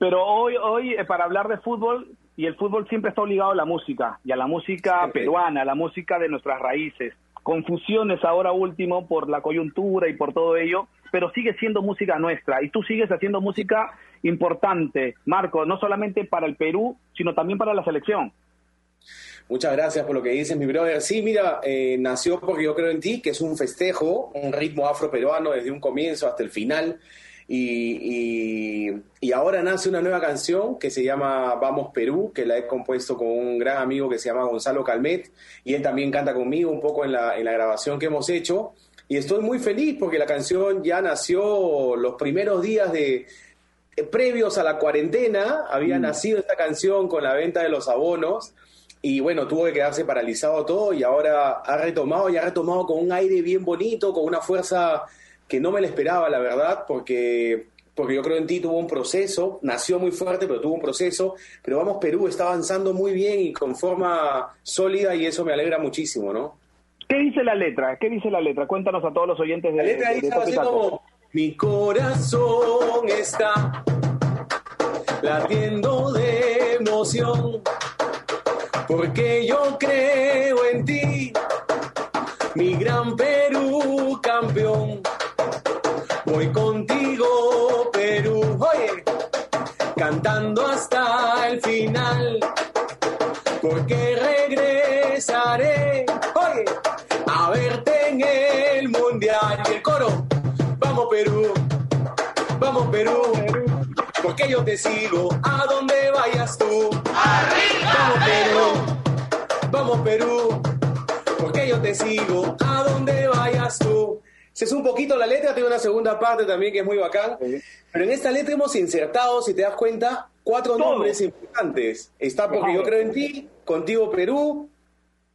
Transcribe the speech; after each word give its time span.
Pero 0.00 0.26
hoy, 0.26 0.56
hoy 0.56 0.94
eh, 0.94 1.04
para 1.04 1.26
hablar 1.26 1.46
de 1.46 1.58
fútbol, 1.58 2.08
y 2.36 2.46
el 2.46 2.56
fútbol 2.56 2.88
siempre 2.88 3.10
está 3.10 3.22
obligado 3.22 3.52
a 3.52 3.54
la 3.54 3.64
música, 3.64 4.18
y 4.24 4.32
a 4.32 4.36
la 4.36 4.48
música 4.48 5.08
peruana, 5.12 5.62
a 5.62 5.64
la 5.64 5.76
música 5.76 6.18
de 6.18 6.28
nuestras 6.28 6.58
raíces. 6.58 7.14
Confusiones 7.44 8.24
ahora 8.24 8.50
último 8.50 9.06
por 9.06 9.28
la 9.28 9.40
coyuntura 9.40 10.08
y 10.08 10.14
por 10.14 10.32
todo 10.32 10.56
ello, 10.56 10.88
pero 11.12 11.30
sigue 11.30 11.54
siendo 11.60 11.80
música 11.80 12.18
nuestra, 12.18 12.60
y 12.64 12.70
tú 12.70 12.82
sigues 12.82 13.08
haciendo 13.12 13.40
música 13.40 13.92
importante, 14.24 15.14
Marco, 15.26 15.64
no 15.64 15.78
solamente 15.78 16.24
para 16.24 16.46
el 16.46 16.56
Perú, 16.56 16.96
sino 17.16 17.34
también 17.34 17.58
para 17.58 17.74
la 17.74 17.84
selección. 17.84 18.32
Muchas 19.48 19.72
gracias 19.72 20.06
por 20.06 20.14
lo 20.14 20.22
que 20.22 20.30
dices, 20.30 20.56
mi 20.56 20.64
brother. 20.64 21.02
Sí, 21.02 21.20
mira, 21.20 21.60
eh, 21.62 21.96
nació 22.00 22.40
porque 22.40 22.64
yo 22.64 22.74
creo 22.74 22.90
en 22.90 23.00
ti, 23.00 23.20
que 23.20 23.30
es 23.30 23.40
un 23.42 23.56
festejo, 23.56 24.32
un 24.34 24.52
ritmo 24.52 24.88
afroperuano 24.88 25.50
desde 25.50 25.70
un 25.70 25.80
comienzo 25.80 26.26
hasta 26.26 26.42
el 26.42 26.50
final. 26.50 26.98
Y, 27.46 28.88
y- 28.88 29.02
y 29.20 29.32
ahora 29.32 29.62
nace 29.62 29.88
una 29.88 30.00
nueva 30.00 30.20
canción 30.20 30.78
que 30.78 30.90
se 30.90 31.02
llama 31.02 31.54
Vamos 31.56 31.90
Perú, 31.92 32.32
que 32.34 32.44
la 32.46 32.56
he 32.58 32.66
compuesto 32.66 33.16
con 33.16 33.26
un 33.28 33.58
gran 33.58 33.78
amigo 33.78 34.08
que 34.08 34.18
se 34.18 34.28
llama 34.28 34.44
Gonzalo 34.44 34.82
Calmet, 34.84 35.30
y 35.64 35.74
él 35.74 35.82
también 35.82 36.10
canta 36.10 36.34
conmigo 36.34 36.70
un 36.70 36.80
poco 36.80 37.04
en 37.04 37.12
la, 37.12 37.36
en 37.38 37.44
la 37.44 37.52
grabación 37.52 37.98
que 37.98 38.06
hemos 38.06 38.28
hecho. 38.30 38.72
Y 39.08 39.16
estoy 39.18 39.40
muy 39.42 39.58
feliz 39.58 39.96
porque 39.98 40.18
la 40.18 40.26
canción 40.26 40.82
ya 40.82 41.00
nació 41.02 41.96
los 41.96 42.14
primeros 42.14 42.62
días 42.62 42.90
de, 42.92 43.26
eh, 43.96 44.02
previos 44.04 44.56
a 44.58 44.62
la 44.64 44.78
cuarentena, 44.78 45.64
había 45.70 45.98
nacido 45.98 46.38
esta 46.38 46.56
canción 46.56 47.08
con 47.08 47.22
la 47.22 47.34
venta 47.34 47.62
de 47.62 47.68
los 47.68 47.88
abonos. 47.88 48.54
Y 49.02 49.20
bueno, 49.20 49.46
tuvo 49.46 49.66
que 49.66 49.74
quedarse 49.74 50.06
paralizado 50.06 50.64
todo 50.64 50.94
y 50.94 51.02
ahora 51.02 51.60
ha 51.60 51.76
retomado 51.76 52.30
y 52.30 52.38
ha 52.38 52.42
retomado 52.42 52.86
con 52.86 52.98
un 53.04 53.12
aire 53.12 53.42
bien 53.42 53.62
bonito, 53.62 54.14
con 54.14 54.24
una 54.24 54.40
fuerza 54.40 55.02
que 55.48 55.60
no 55.60 55.70
me 55.70 55.80
la 55.80 55.86
esperaba, 55.88 56.28
la 56.30 56.38
verdad, 56.38 56.84
porque, 56.88 57.66
porque 57.94 58.14
yo 58.14 58.22
creo 58.22 58.36
en 58.38 58.46
ti 58.46 58.60
tuvo 58.60 58.78
un 58.78 58.86
proceso, 58.86 59.58
nació 59.62 59.98
muy 59.98 60.10
fuerte, 60.10 60.46
pero 60.46 60.60
tuvo 60.60 60.74
un 60.74 60.80
proceso. 60.80 61.34
Pero 61.62 61.78
vamos, 61.78 61.98
Perú 62.00 62.26
está 62.28 62.44
avanzando 62.44 62.92
muy 62.94 63.12
bien 63.12 63.40
y 63.40 63.52
con 63.52 63.76
forma 63.76 64.54
sólida 64.62 65.14
y 65.14 65.26
eso 65.26 65.44
me 65.44 65.52
alegra 65.52 65.78
muchísimo, 65.78 66.32
¿no? 66.32 66.56
¿Qué 67.08 67.16
dice 67.18 67.44
la 67.44 67.54
letra? 67.54 67.98
¿Qué 68.00 68.08
dice 68.08 68.30
la 68.30 68.40
letra? 68.40 68.66
Cuéntanos 68.66 69.04
a 69.04 69.12
todos 69.12 69.28
los 69.28 69.38
oyentes 69.40 69.70
de 69.72 69.76
La 69.76 69.82
letra 69.84 70.08
de- 70.08 70.14
dice 70.16 70.28
de 70.28 70.32
algo 70.34 70.42
así 70.46 70.56
como, 70.56 71.02
mi 71.32 71.54
corazón 71.54 73.08
está 73.08 73.84
latiendo 75.22 76.12
de 76.12 76.74
emoción, 76.76 77.62
porque 78.88 79.46
yo 79.46 79.76
creo 79.78 80.56
en 80.72 80.84
ti, 80.84 81.32
mi 82.54 82.74
gran 82.76 83.14
Perú 83.16 84.18
campeón. 84.22 85.00
Voy 86.34 86.48
contigo, 86.48 87.90
Perú, 87.92 88.58
oye, 88.58 89.04
cantando 89.96 90.66
hasta 90.66 91.46
el 91.46 91.60
final, 91.60 92.40
porque 93.62 94.18
regresaré, 94.20 96.04
oye, 96.34 96.64
a 97.28 97.50
verte 97.50 98.08
en 98.08 98.20
el 98.20 98.88
mundial. 98.88 99.62
Y 99.68 99.74
el 99.74 99.82
coro, 99.82 100.26
vamos 100.78 101.06
Perú, 101.08 101.54
vamos 102.58 102.88
Perú, 102.88 103.22
porque 104.20 104.48
yo 104.48 104.64
te 104.64 104.76
sigo. 104.76 105.28
A 105.44 105.66
donde 105.66 106.10
vayas 106.10 106.58
tú. 106.58 106.90
Vamos 106.90 108.24
Perú, 108.26 109.70
vamos 109.70 110.00
Perú, 110.00 110.62
porque 111.38 111.68
yo 111.68 111.80
te 111.80 111.94
sigo. 111.94 112.56
A 112.58 112.82
donde 112.82 113.28
vayas 113.28 113.78
tú. 113.78 114.20
Esa 114.54 114.64
es 114.66 114.72
un 114.72 114.84
poquito 114.84 115.16
la 115.16 115.26
letra, 115.26 115.52
tiene 115.52 115.68
una 115.68 115.78
segunda 115.80 116.18
parte 116.18 116.44
también 116.44 116.72
que 116.72 116.78
es 116.78 116.84
muy 116.84 116.96
bacán. 116.96 117.36
Pero 117.92 118.04
en 118.04 118.10
esta 118.12 118.30
letra 118.30 118.54
hemos 118.54 118.74
insertado, 118.76 119.42
si 119.42 119.52
te 119.54 119.62
das 119.62 119.74
cuenta, 119.74 120.28
cuatro 120.44 120.76
Todo. 120.76 120.92
nombres 120.92 121.20
importantes. 121.20 122.12
Está 122.18 122.48
porque 122.48 122.72
yo 122.74 122.82
creo 122.84 123.00
en 123.00 123.12
ti, 123.12 123.48
contigo 123.64 124.10
Perú, 124.10 124.68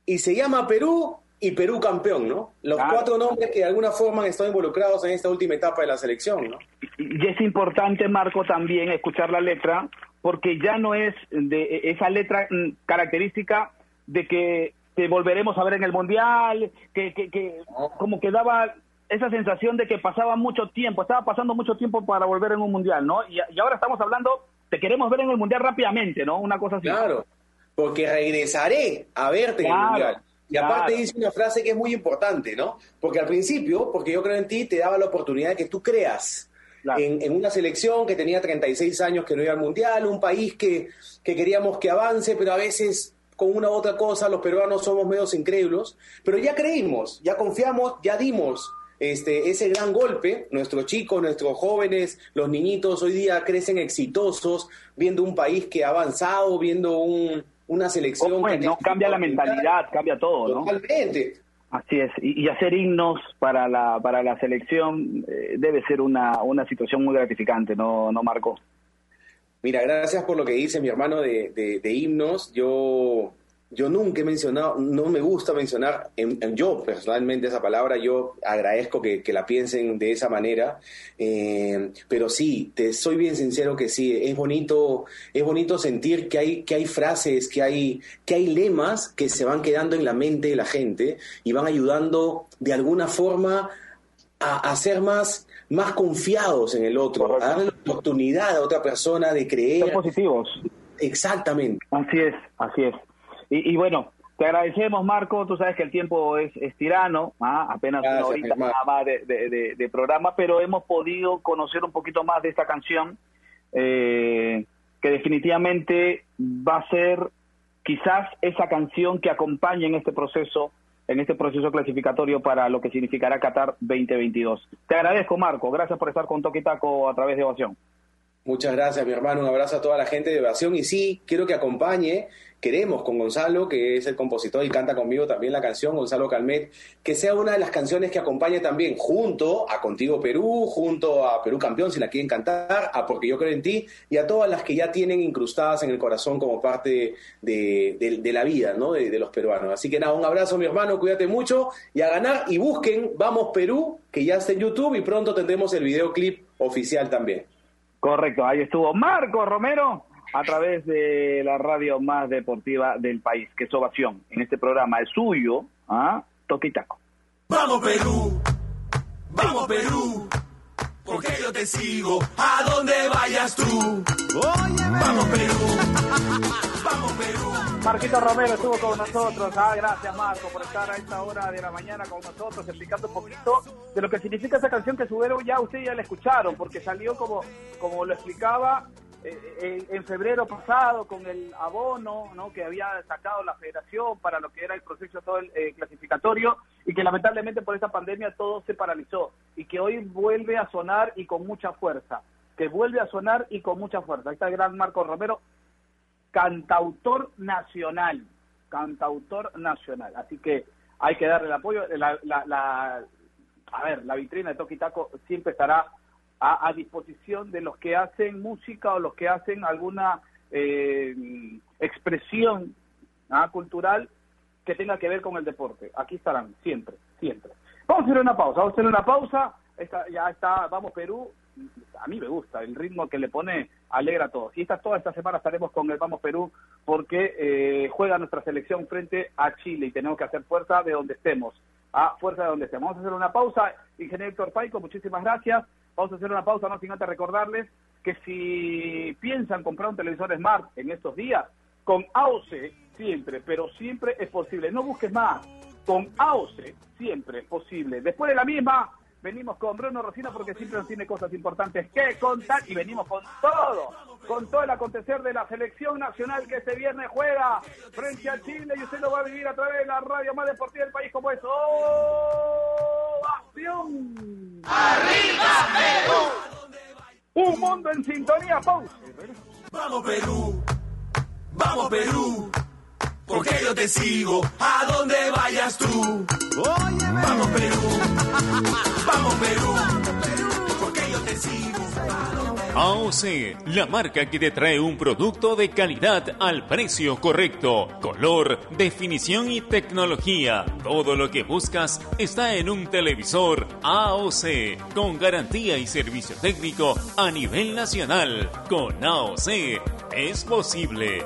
y 0.05 0.17
se 0.19 0.33
llama 0.35 0.67
Perú 0.67 1.17
y 1.41 1.51
Perú 1.51 1.79
campeón, 1.81 2.27
¿no? 2.29 2.53
Los 2.63 2.77
Claro. 2.77 2.93
cuatro 2.93 3.17
nombres 3.17 3.51
que 3.51 3.59
de 3.59 3.65
alguna 3.65 3.91
forma 3.91 4.21
han 4.23 4.29
estado 4.29 4.49
involucrados 4.49 5.03
en 5.05 5.11
esta 5.11 5.29
última 5.29 5.53
etapa 5.55 5.81
de 5.81 5.87
la 5.87 5.97
selección, 5.97 6.49
¿no? 6.49 6.57
Y 6.97 7.27
es 7.27 7.39
importante, 7.41 8.07
Marco, 8.07 8.43
también 8.45 8.89
escuchar 8.89 9.29
la 9.31 9.41
letra, 9.41 9.89
porque 10.21 10.59
ya 10.63 10.77
no 10.77 10.95
es 10.95 11.13
de 11.29 11.81
esa 11.83 12.09
letra 12.09 12.47
mm, 12.49 12.71
característica 12.85 13.71
de 14.07 14.27
que 14.27 14.73
te 14.95 15.07
volveremos 15.07 15.57
a 15.57 15.63
ver 15.63 15.73
en 15.75 15.83
el 15.83 15.91
Mundial, 15.93 16.71
que, 16.93 17.13
que, 17.13 17.29
que 17.29 17.61
como 17.97 18.19
que 18.19 18.31
daba 18.31 18.75
esa 19.09 19.29
sensación 19.29 19.75
de 19.75 19.87
que 19.87 19.97
pasaba 19.97 20.35
mucho 20.35 20.69
tiempo, 20.73 21.01
estaba 21.01 21.25
pasando 21.25 21.55
mucho 21.55 21.75
tiempo 21.75 22.05
para 22.05 22.25
volver 22.25 22.51
en 22.53 22.61
un 22.61 22.71
Mundial, 22.71 23.05
¿no? 23.05 23.27
Y, 23.27 23.39
y 23.53 23.59
ahora 23.59 23.75
estamos 23.75 23.99
hablando, 23.99 24.45
te 24.69 24.79
queremos 24.79 25.09
ver 25.09 25.21
en 25.21 25.31
el 25.31 25.37
Mundial 25.37 25.61
rápidamente, 25.61 26.23
¿no? 26.25 26.39
Una 26.39 26.59
cosa 26.59 26.77
así. 26.77 26.87
Claro, 26.87 27.25
porque 27.75 28.07
regresaré 28.11 29.07
a 29.15 29.31
verte 29.31 29.65
en 29.65 29.71
el 29.71 29.77
Mundial. 29.77 30.17
Y 30.51 30.57
aparte 30.57 30.95
dice 30.95 31.13
una 31.17 31.31
frase 31.31 31.63
que 31.63 31.69
es 31.71 31.75
muy 31.75 31.93
importante, 31.93 32.55
¿no? 32.55 32.79
Porque 32.99 33.19
al 33.19 33.27
principio, 33.27 33.91
porque 33.91 34.11
yo 34.11 34.23
creo 34.23 34.35
en 34.35 34.47
ti, 34.47 34.65
te 34.65 34.79
daba 34.79 34.97
la 34.97 35.05
oportunidad 35.05 35.49
de 35.49 35.55
que 35.55 35.65
tú 35.65 35.81
creas 35.83 36.45
Claro. 36.81 37.01
en, 37.01 37.21
en 37.21 37.35
una 37.35 37.49
selección 37.49 38.07
que 38.07 38.15
tenía 38.15 38.39
36 38.39 39.01
años 39.01 39.25
que 39.25 39.35
no 39.35 39.43
iba 39.43 39.51
al 39.51 39.59
Mundial, 39.59 40.05
un 40.05 40.19
país 40.19 40.55
que, 40.55 40.87
que 41.23 41.35
queríamos 41.35 41.77
que 41.77 41.89
avance, 41.89 42.37
pero 42.37 42.53
a 42.53 42.55
veces 42.55 43.13
con 43.35 43.55
una 43.55 43.69
u 43.69 43.73
otra 43.73 43.97
cosa 43.97 44.29
los 44.29 44.39
peruanos 44.41 44.85
somos 44.85 45.05
medios 45.05 45.33
incrédulos, 45.33 45.97
pero 46.23 46.37
ya 46.37 46.55
creímos, 46.55 47.21
ya 47.21 47.35
confiamos, 47.35 47.95
ya 48.01 48.15
dimos 48.17 48.71
este, 48.99 49.49
ese 49.49 49.69
gran 49.69 49.93
golpe. 49.93 50.47
Nuestros 50.51 50.85
chicos, 50.85 51.21
nuestros 51.21 51.57
jóvenes, 51.57 52.19
los 52.33 52.49
niñitos 52.49 53.01
hoy 53.03 53.13
día 53.13 53.43
crecen 53.43 53.77
exitosos, 53.77 54.69
viendo 54.95 55.23
un 55.23 55.35
país 55.35 55.65
que 55.67 55.83
ha 55.85 55.89
avanzado, 55.89 56.57
viendo 56.59 56.99
un- 56.99 57.43
una 57.67 57.87
selección... 57.89 58.31
¿Cómo 58.31 58.47
que 58.47 58.55
es, 58.55 58.65
no? 58.65 58.77
Cambia 58.77 59.09
la 59.09 59.17
mentalidad, 59.19 59.85
cambia 59.91 60.17
todo, 60.17 60.47
¿no? 60.55 60.65
Totalmente. 60.65 61.37
Así 61.71 61.99
es, 61.99 62.09
y, 62.19 62.41
y 62.45 62.49
hacer 62.49 62.73
himnos 62.73 63.19
para 63.37 63.67
la 63.69 63.99
para 64.01 64.23
la 64.23 64.39
selección 64.39 65.23
eh, 65.27 65.53
debe 65.59 65.83
ser 65.83 66.01
una, 66.01 66.41
una 66.41 66.65
situación 66.67 67.05
muy 67.05 67.13
gratificante, 67.13 67.75
¿no, 67.75 68.11
no 68.11 68.23
Marco? 68.23 68.59
Mira, 69.61 69.81
gracias 69.83 70.23
por 70.23 70.35
lo 70.35 70.43
que 70.45 70.53
dice 70.53 70.81
mi 70.81 70.87
hermano 70.87 71.21
de, 71.21 71.49
de- 71.55 71.79
de 71.79 71.93
himnos. 71.93 72.51
Yo, 72.53 73.33
yo 73.71 73.87
nunca 73.87 74.21
he 74.21 74.23
mencionado, 74.23 74.75
no 74.79 75.05
me 75.05 75.21
gusta 75.21 75.53
mencionar, 75.53 76.09
en, 76.15 76.37
en 76.41 76.55
yo 76.55 76.83
personalmente 76.83 77.47
esa 77.47 77.61
palabra, 77.61 77.97
yo 77.97 78.33
agradezco 78.43 79.01
que, 79.01 79.21
que 79.21 79.31
la 79.31 79.45
piensen 79.45 79.99
de 79.99 80.11
esa 80.11 80.27
manera, 80.27 80.79
eh, 81.17 81.91
pero 82.07 82.29
sí, 82.29 82.71
te 82.73 82.93
soy 82.93 83.15
bien 83.15 83.35
sincero 83.35 83.75
que 83.75 83.87
sí, 83.87 84.19
es 84.23 84.35
bonito, 84.35 85.05
es 85.33 85.43
bonito 85.43 85.77
sentir 85.77 86.27
que 86.29 86.39
hay, 86.39 86.63
que 86.63 86.75
hay 86.75 86.85
frases, 86.85 87.47
que 87.47 87.61
hay, 87.61 88.01
que 88.25 88.35
hay 88.35 88.47
lemas 88.47 89.09
que 89.09 89.29
se 89.29 89.45
van 89.45 89.61
quedando 89.61 89.95
en 89.95 90.03
la 90.03 90.13
mente 90.13 90.47
de 90.49 90.55
la 90.55 90.65
gente 90.65 91.17
y 91.43 91.51
van 91.51 91.67
ayudando 91.67 92.47
de 92.59 92.73
alguna 92.73 93.07
forma 93.07 93.69
a, 94.39 94.71
a 94.71 94.75
ser 94.75 95.01
más, 95.01 95.47
más 95.69 95.93
confiados 95.93 96.73
en 96.73 96.85
el 96.85 96.97
otro, 96.97 97.25
Correcto. 97.27 97.45
a 97.45 97.49
darle 97.49 97.65
la 97.65 97.71
oportunidad 97.91 98.55
a 98.55 98.61
otra 98.61 98.81
persona 98.81 99.31
de 99.33 99.41
Ser 99.41 99.47
creer. 99.49 99.91
positivos. 99.93 100.49
Exactamente. 100.97 101.85
Así 101.91 102.19
es, 102.19 102.33
así 102.57 102.83
es. 102.83 102.95
Y, 103.49 103.71
y 103.71 103.75
bueno, 103.75 104.11
te 104.37 104.45
agradecemos, 104.45 105.03
Marco. 105.03 105.45
Tú 105.45 105.57
sabes 105.57 105.75
que 105.75 105.83
el 105.83 105.91
tiempo 105.91 106.37
es, 106.37 106.55
es 106.57 106.75
tirano, 106.77 107.33
¿ah? 107.41 107.67
apenas 107.69 108.01
Gracias, 108.03 108.21
una 108.23 108.29
horita 108.29 108.55
nada 108.55 108.83
más 108.85 109.05
de, 109.05 109.19
de- 109.25 109.49
de- 109.49 109.75
de 109.75 109.89
programa, 109.89 110.35
pero 110.35 110.61
hemos 110.61 110.83
podido 110.85 111.39
conocer 111.39 111.83
un 111.83 111.91
poquito 111.91 112.23
más 112.23 112.41
de 112.41 112.49
esta 112.49 112.65
canción, 112.65 113.17
eh, 113.73 114.65
que 115.01 115.09
definitivamente 115.09 116.23
va 116.39 116.77
a 116.77 116.89
ser 116.89 117.19
quizás 117.83 118.27
esa 118.41 118.67
canción 118.67 119.19
que 119.19 119.29
acompañe 119.29 119.85
en 119.87 119.95
este 119.95 120.11
proceso 120.11 120.71
en 121.07 121.19
este 121.19 121.33
proceso 121.33 121.71
clasificatorio 121.71 122.39
para 122.39 122.69
lo 122.69 122.81
que 122.81 122.91
significará 122.91 123.39
Qatar 123.39 123.73
2022. 123.79 124.69
Te 124.87 124.93
agradezco, 124.93 125.37
Marco. 125.37 125.71
Gracias 125.71 125.97
por 125.97 126.07
estar 126.07 126.25
con 126.27 126.43
Toque 126.43 126.59
y 126.59 126.61
Taco 126.61 127.09
a 127.09 127.15
través 127.15 127.35
de 127.35 127.43
Ovación. 127.43 127.75
Muchas 128.45 128.75
gracias, 128.75 129.03
mi 129.07 129.11
hermano. 129.13 129.41
Un 129.41 129.47
abrazo 129.47 129.77
a 129.77 129.81
toda 129.81 129.97
la 129.97 130.05
gente 130.05 130.29
de 130.29 130.37
Evasión. 130.37 130.75
Y 130.75 130.83
sí, 130.83 131.19
quiero 131.25 131.47
que 131.47 131.55
acompañe, 131.55 132.27
queremos 132.59 133.03
con 133.03 133.17
Gonzalo, 133.17 133.67
que 133.69 133.97
es 133.97 134.07
el 134.07 134.15
compositor 134.15 134.63
y 134.63 134.69
canta 134.69 134.95
conmigo 134.95 135.25
también 135.25 135.53
la 135.53 135.61
canción, 135.61 135.95
Gonzalo 135.95 136.27
Calmet, 136.27 136.71
que 137.01 137.15
sea 137.15 137.33
una 137.33 137.53
de 137.53 137.59
las 137.59 137.71
canciones 137.71 138.11
que 138.11 138.19
acompañe 138.19 138.59
también 138.59 138.97
junto 138.97 139.69
a 139.69 139.79
Contigo 139.79 140.19
Perú, 140.19 140.65
junto 140.67 141.25
a 141.25 141.41
Perú 141.41 141.57
Campeón, 141.57 141.91
si 141.91 141.99
la 141.99 142.09
quieren 142.09 142.27
cantar, 142.27 142.91
a 142.93 143.05
Porque 143.05 143.27
Yo 143.27 143.37
Creo 143.37 143.51
en 143.51 143.61
Ti, 143.61 143.87
y 144.09 144.17
a 144.17 144.27
todas 144.27 144.49
las 144.49 144.63
que 144.63 144.75
ya 144.75 144.91
tienen 144.91 145.21
incrustadas 145.21 145.83
en 145.83 145.89
el 145.89 145.97
corazón 145.97 146.39
como 146.39 146.61
parte 146.61 147.15
de, 147.41 148.29
la 148.33 148.43
vida, 148.43 148.73
¿no? 148.73 148.93
De 148.93 149.19
los 149.19 149.29
peruanos. 149.29 149.73
Así 149.73 149.89
que 149.89 149.99
nada, 149.99 150.13
un 150.13 150.25
abrazo, 150.25 150.57
mi 150.57 150.65
hermano, 150.65 150.99
cuídate 150.99 151.27
mucho 151.27 151.69
y 151.93 152.01
a 152.01 152.09
ganar. 152.09 152.45
Y 152.47 152.57
busquen 152.57 153.11
Vamos 153.15 153.49
Perú, 153.53 153.99
que 154.11 154.23
ya 154.23 154.35
está 154.35 154.51
en 154.51 154.59
YouTube 154.59 154.95
y 154.95 155.01
pronto 155.01 155.33
tendremos 155.33 155.73
el 155.73 155.83
videoclip 155.83 156.45
oficial 156.57 157.09
también. 157.09 157.45
Correcto, 157.99 158.45
ahí 158.45 158.61
estuvo 158.61 158.93
Marco 158.93 159.45
Romero 159.45 160.05
a 160.33 160.43
través 160.43 160.85
de 160.85 161.41
la 161.43 161.57
radio 161.57 161.99
más 161.99 162.29
deportiva 162.29 162.97
del 162.97 163.19
país, 163.21 163.49
que 163.57 163.65
es 163.65 163.73
Ovación. 163.73 164.21
En 164.29 164.41
este 164.41 164.57
programa 164.57 164.99
es 164.99 165.09
suyo, 165.09 165.65
¿ah? 165.87 166.23
Toque 166.47 166.67
y 166.67 166.71
taco. 166.71 166.99
Vamos 167.47 167.81
Perú, 167.81 168.41
vamos 169.31 169.67
Perú, 169.67 170.29
porque 171.03 171.29
yo 171.41 171.51
te 171.51 171.65
sigo 171.65 172.19
a 172.37 172.63
donde 172.69 172.93
vayas 173.13 173.55
tú. 173.55 174.03
Vamos 174.41 175.25
Perú, 175.29 175.65
vamos 176.83 177.11
Perú. 177.13 177.39
Marquito 177.83 178.19
Romero 178.19 178.53
estuvo 178.53 178.77
con 178.77 178.97
nosotros. 178.97 179.57
Ah, 179.57 179.73
gracias 179.75 180.15
Marco 180.15 180.47
por 180.49 180.61
estar 180.61 180.91
a 180.91 180.95
esta 180.95 181.23
hora 181.23 181.49
de 181.51 181.61
la 181.61 181.71
mañana 181.71 182.03
con 182.03 182.19
nosotros, 182.19 182.67
explicando 182.67 183.07
un 183.07 183.13
poquito 183.13 183.63
de 183.95 184.01
lo 184.01 184.09
que 184.09 184.19
significa 184.19 184.57
esa 184.57 184.69
canción 184.69 184.95
que 184.95 185.07
subieron 185.07 185.43
ya 185.43 185.59
ustedes 185.59 185.87
ya 185.87 185.95
la 185.95 186.03
escucharon, 186.03 186.55
porque 186.55 186.81
salió 186.81 187.15
como, 187.15 187.41
como 187.79 188.05
lo 188.05 188.13
explicaba 188.13 188.87
en 189.23 190.03
febrero 190.05 190.45
pasado 190.45 191.05
con 191.05 191.25
el 191.27 191.53
abono 191.59 192.31
¿no? 192.35 192.53
que 192.53 192.63
había 192.63 192.87
sacado 193.07 193.43
la 193.43 193.53
federación 193.55 194.17
para 194.19 194.39
lo 194.39 194.49
que 194.49 194.63
era 194.63 194.75
el 194.75 194.81
proceso 194.81 195.21
todo 195.21 195.39
el 195.39 195.51
eh, 195.55 195.73
clasificatorio 195.75 196.57
y 196.85 196.93
que 196.93 197.03
lamentablemente 197.03 197.61
por 197.61 197.75
esta 197.75 197.89
pandemia 197.89 198.33
todo 198.35 198.61
se 198.61 198.73
paralizó 198.73 199.33
y 199.55 199.65
que 199.65 199.79
hoy 199.79 199.99
vuelve 199.99 200.57
a 200.57 200.69
sonar 200.69 201.11
y 201.15 201.25
con 201.25 201.45
mucha 201.45 201.73
fuerza, 201.73 202.21
que 202.57 202.69
vuelve 202.69 203.01
a 203.01 203.07
sonar 203.07 203.45
y 203.49 203.61
con 203.61 203.77
mucha 203.77 204.01
fuerza. 204.01 204.29
Ahí 204.29 204.35
está 204.35 204.47
el 204.47 204.53
gran 204.53 204.77
Marco 204.77 205.03
Romero, 205.03 205.41
cantautor 206.31 207.31
nacional, 207.37 208.25
cantautor 208.69 209.57
nacional. 209.59 210.13
Así 210.15 210.37
que 210.37 210.65
hay 210.99 211.15
que 211.17 211.27
darle 211.27 211.47
el 211.47 211.53
apoyo. 211.53 211.85
La, 211.97 212.17
la, 212.23 213.03
a 213.71 213.83
ver, 213.83 214.05
la 214.05 214.15
vitrina 214.15 214.51
de 214.51 214.55
Toquitaco 214.55 215.11
siempre 215.27 215.51
estará 215.51 215.87
a, 216.39 216.71
disposición 216.73 217.51
de 217.51 217.61
los 217.61 217.77
que 217.77 217.95
hacen 217.95 218.41
música 218.41 218.93
o 218.93 218.99
los 218.99 219.13
que 219.13 219.27
hacen 219.27 219.65
alguna 219.65 220.21
eh, 220.51 221.59
expresión 221.79 222.75
¿ah? 223.29 223.49
cultural 223.51 224.09
que 224.65 224.75
tenga 224.75 224.97
que 224.97 225.09
ver 225.09 225.21
con 225.21 225.35
el 225.37 225.43
deporte. 225.43 225.91
Aquí 225.95 226.15
estarán, 226.15 226.55
siempre, 226.63 226.95
siempre. 227.19 227.51
Vamos 227.87 228.03
a 228.03 228.05
hacer 228.05 228.21
una 228.21 228.37
pausa, 228.37 228.59
vamos 228.59 228.71
a 228.71 228.75
hacer 228.75 228.85
una 228.85 229.05
pausa. 229.05 229.53
ya 230.11 230.29
está, 230.29 230.67
vamos 230.67 230.91
Perú. 230.91 231.29
A 231.99 232.07
mí 232.07 232.19
me 232.19 232.27
gusta 232.27 232.63
el 232.63 232.75
ritmo 232.75 233.09
que 233.09 233.17
le 233.17 233.27
pone, 233.27 233.69
alegra 233.89 234.25
a 234.25 234.29
todos. 234.29 234.57
Y 234.57 234.61
esta, 234.61 234.77
toda 234.77 234.97
esta 234.97 235.11
semana 235.11 235.39
estaremos 235.39 235.71
con 235.71 235.91
el 235.91 235.97
Vamos 235.97 236.21
Perú 236.21 236.51
porque 236.85 237.35
eh, 237.37 237.89
juega 237.89 238.17
nuestra 238.17 238.41
selección 238.43 238.87
frente 238.87 239.31
a 239.35 239.53
Chile 239.55 239.87
y 239.87 239.91
tenemos 239.91 240.17
que 240.17 240.23
hacer 240.23 240.43
fuerza 240.43 240.83
de 240.83 240.93
donde 240.93 241.15
estemos. 241.15 241.53
A 241.91 242.05
¿ah? 242.05 242.17
fuerza 242.19 242.43
de 242.43 242.49
donde 242.49 242.65
estemos. 242.65 242.89
Vamos 242.89 242.97
a 243.03 243.07
hacer 243.07 243.13
una 243.13 243.33
pausa. 243.33 243.73
Ingeniero 243.97 244.29
Héctor 244.29 244.53
Paico, 244.53 244.79
muchísimas 244.79 245.21
gracias. 245.21 245.65
Vamos 245.99 246.13
a 246.13 246.15
hacer 246.15 246.31
una 246.31 246.45
pausa, 246.45 246.69
no 246.69 246.79
sin 246.79 246.93
antes 246.93 247.09
recordarles 247.09 247.67
que 248.05 248.15
si 248.23 249.17
piensan 249.19 249.63
comprar 249.63 249.89
un 249.89 249.97
televisor 249.97 250.33
Smart 250.33 250.69
en 250.77 250.91
estos 250.91 251.13
días, 251.13 251.43
con 251.83 252.05
AOC 252.13 252.71
siempre, 252.95 253.41
pero 253.41 253.67
siempre 253.71 254.15
es 254.17 254.29
posible. 254.29 254.71
No 254.71 254.81
busques 254.81 255.11
más. 255.11 255.45
Con 255.85 256.07
AOC 256.17 256.73
siempre 256.97 257.39
es 257.39 257.45
posible. 257.47 257.99
Después 257.99 258.29
de 258.29 258.35
la 258.35 258.45
misma, 258.45 258.89
venimos 259.21 259.57
con 259.57 259.75
Bruno 259.77 260.01
Rocina 260.01 260.31
porque 260.31 260.53
siempre 260.53 260.79
nos 260.79 260.87
tiene 260.87 261.05
cosas 261.05 261.31
importantes 261.33 261.91
que 261.91 262.17
contar 262.19 262.61
y 262.67 262.73
venimos 262.73 263.05
con 263.07 263.23
todo, 263.41 263.91
con 264.27 264.47
todo 264.49 264.63
el 264.63 264.69
acontecer 264.69 265.21
de 265.21 265.33
la 265.33 265.47
selección 265.47 265.99
nacional 265.99 266.47
que 266.47 266.57
este 266.57 266.75
viernes 266.75 267.07
juega 267.09 267.61
frente 267.91 268.29
a 268.29 268.41
Chile 268.41 268.73
y 268.77 268.83
usted 268.83 268.99
lo 268.99 269.11
va 269.11 269.19
a 269.19 269.23
vivir 269.23 269.47
a 269.47 269.53
través 269.53 269.79
de 269.79 269.85
la 269.85 269.99
radio 269.99 270.33
más 270.33 270.45
deportiva 270.47 270.85
del 270.85 270.93
país 270.93 271.11
como 271.11 271.31
es 271.31 271.39
¡Ovación! 273.53 274.61
¡Arriba 274.63 275.67
Perú! 275.73 276.15
Un 277.33 277.59
mundo 277.59 277.91
en 277.91 278.03
sintonía, 278.03 278.59
pausa. 278.59 278.97
Vamos 279.71 280.03
Perú, 280.03 280.63
vamos 281.53 281.89
Perú, 281.89 282.51
porque 283.29 283.55
yo 283.63 283.75
te 283.75 283.87
sigo 283.87 284.41
a 284.59 284.85
donde 284.91 285.15
vayas 285.31 285.77
tú. 285.77 286.25
Vamos 287.13 287.47
Perú, 287.47 287.99
vamos 289.05 289.33
Perú, 289.35 289.73
porque 290.79 291.01
yo 291.11 291.19
te 291.21 291.37
sigo 291.37 291.79
a 291.95 292.35
donde 292.35 292.61
AOC, 292.73 293.67
la 293.67 293.85
marca 293.85 294.29
que 294.29 294.39
te 294.39 294.51
trae 294.51 294.79
un 294.79 294.97
producto 294.97 295.55
de 295.55 295.69
calidad 295.69 296.37
al 296.39 296.65
precio 296.65 297.17
correcto, 297.17 297.87
color, 298.01 298.59
definición 298.71 299.51
y 299.51 299.61
tecnología. 299.61 300.65
Todo 300.83 301.15
lo 301.15 301.29
que 301.29 301.43
buscas 301.43 302.01
está 302.17 302.55
en 302.55 302.69
un 302.69 302.87
televisor 302.87 303.67
AOC, 303.83 304.93
con 304.95 305.19
garantía 305.19 305.77
y 305.77 305.85
servicio 305.85 306.35
técnico 306.35 306.95
a 307.15 307.29
nivel 307.29 307.75
nacional. 307.75 308.49
Con 308.67 309.03
AOC 309.03 309.47
es 310.15 310.43
posible. 310.45 311.25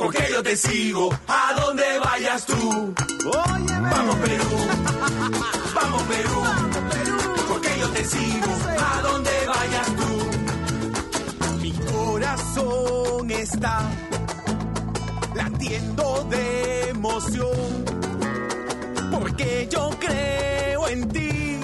porque 0.00 0.26
yo 0.30 0.42
te 0.42 0.56
sigo 0.56 1.10
a 1.26 1.52
donde 1.60 1.98
vayas 1.98 2.46
tú. 2.46 2.94
Vamos 3.32 4.16
Perú, 4.16 4.44
vamos 5.74 6.02
Perú, 6.04 6.42
porque 7.48 7.78
yo 7.78 7.88
te 7.90 8.04
sigo 8.04 8.52
a 8.78 9.02
donde 9.02 9.30
vayas 9.46 9.86
tú. 9.96 11.58
Mi 11.60 11.72
corazón 11.92 13.30
está 13.30 13.82
latiendo 15.34 16.26
de 16.30 16.88
emoción, 16.88 17.84
porque 19.12 19.68
yo 19.70 19.90
creo 20.00 20.88
en 20.88 21.08
ti. 21.10 21.60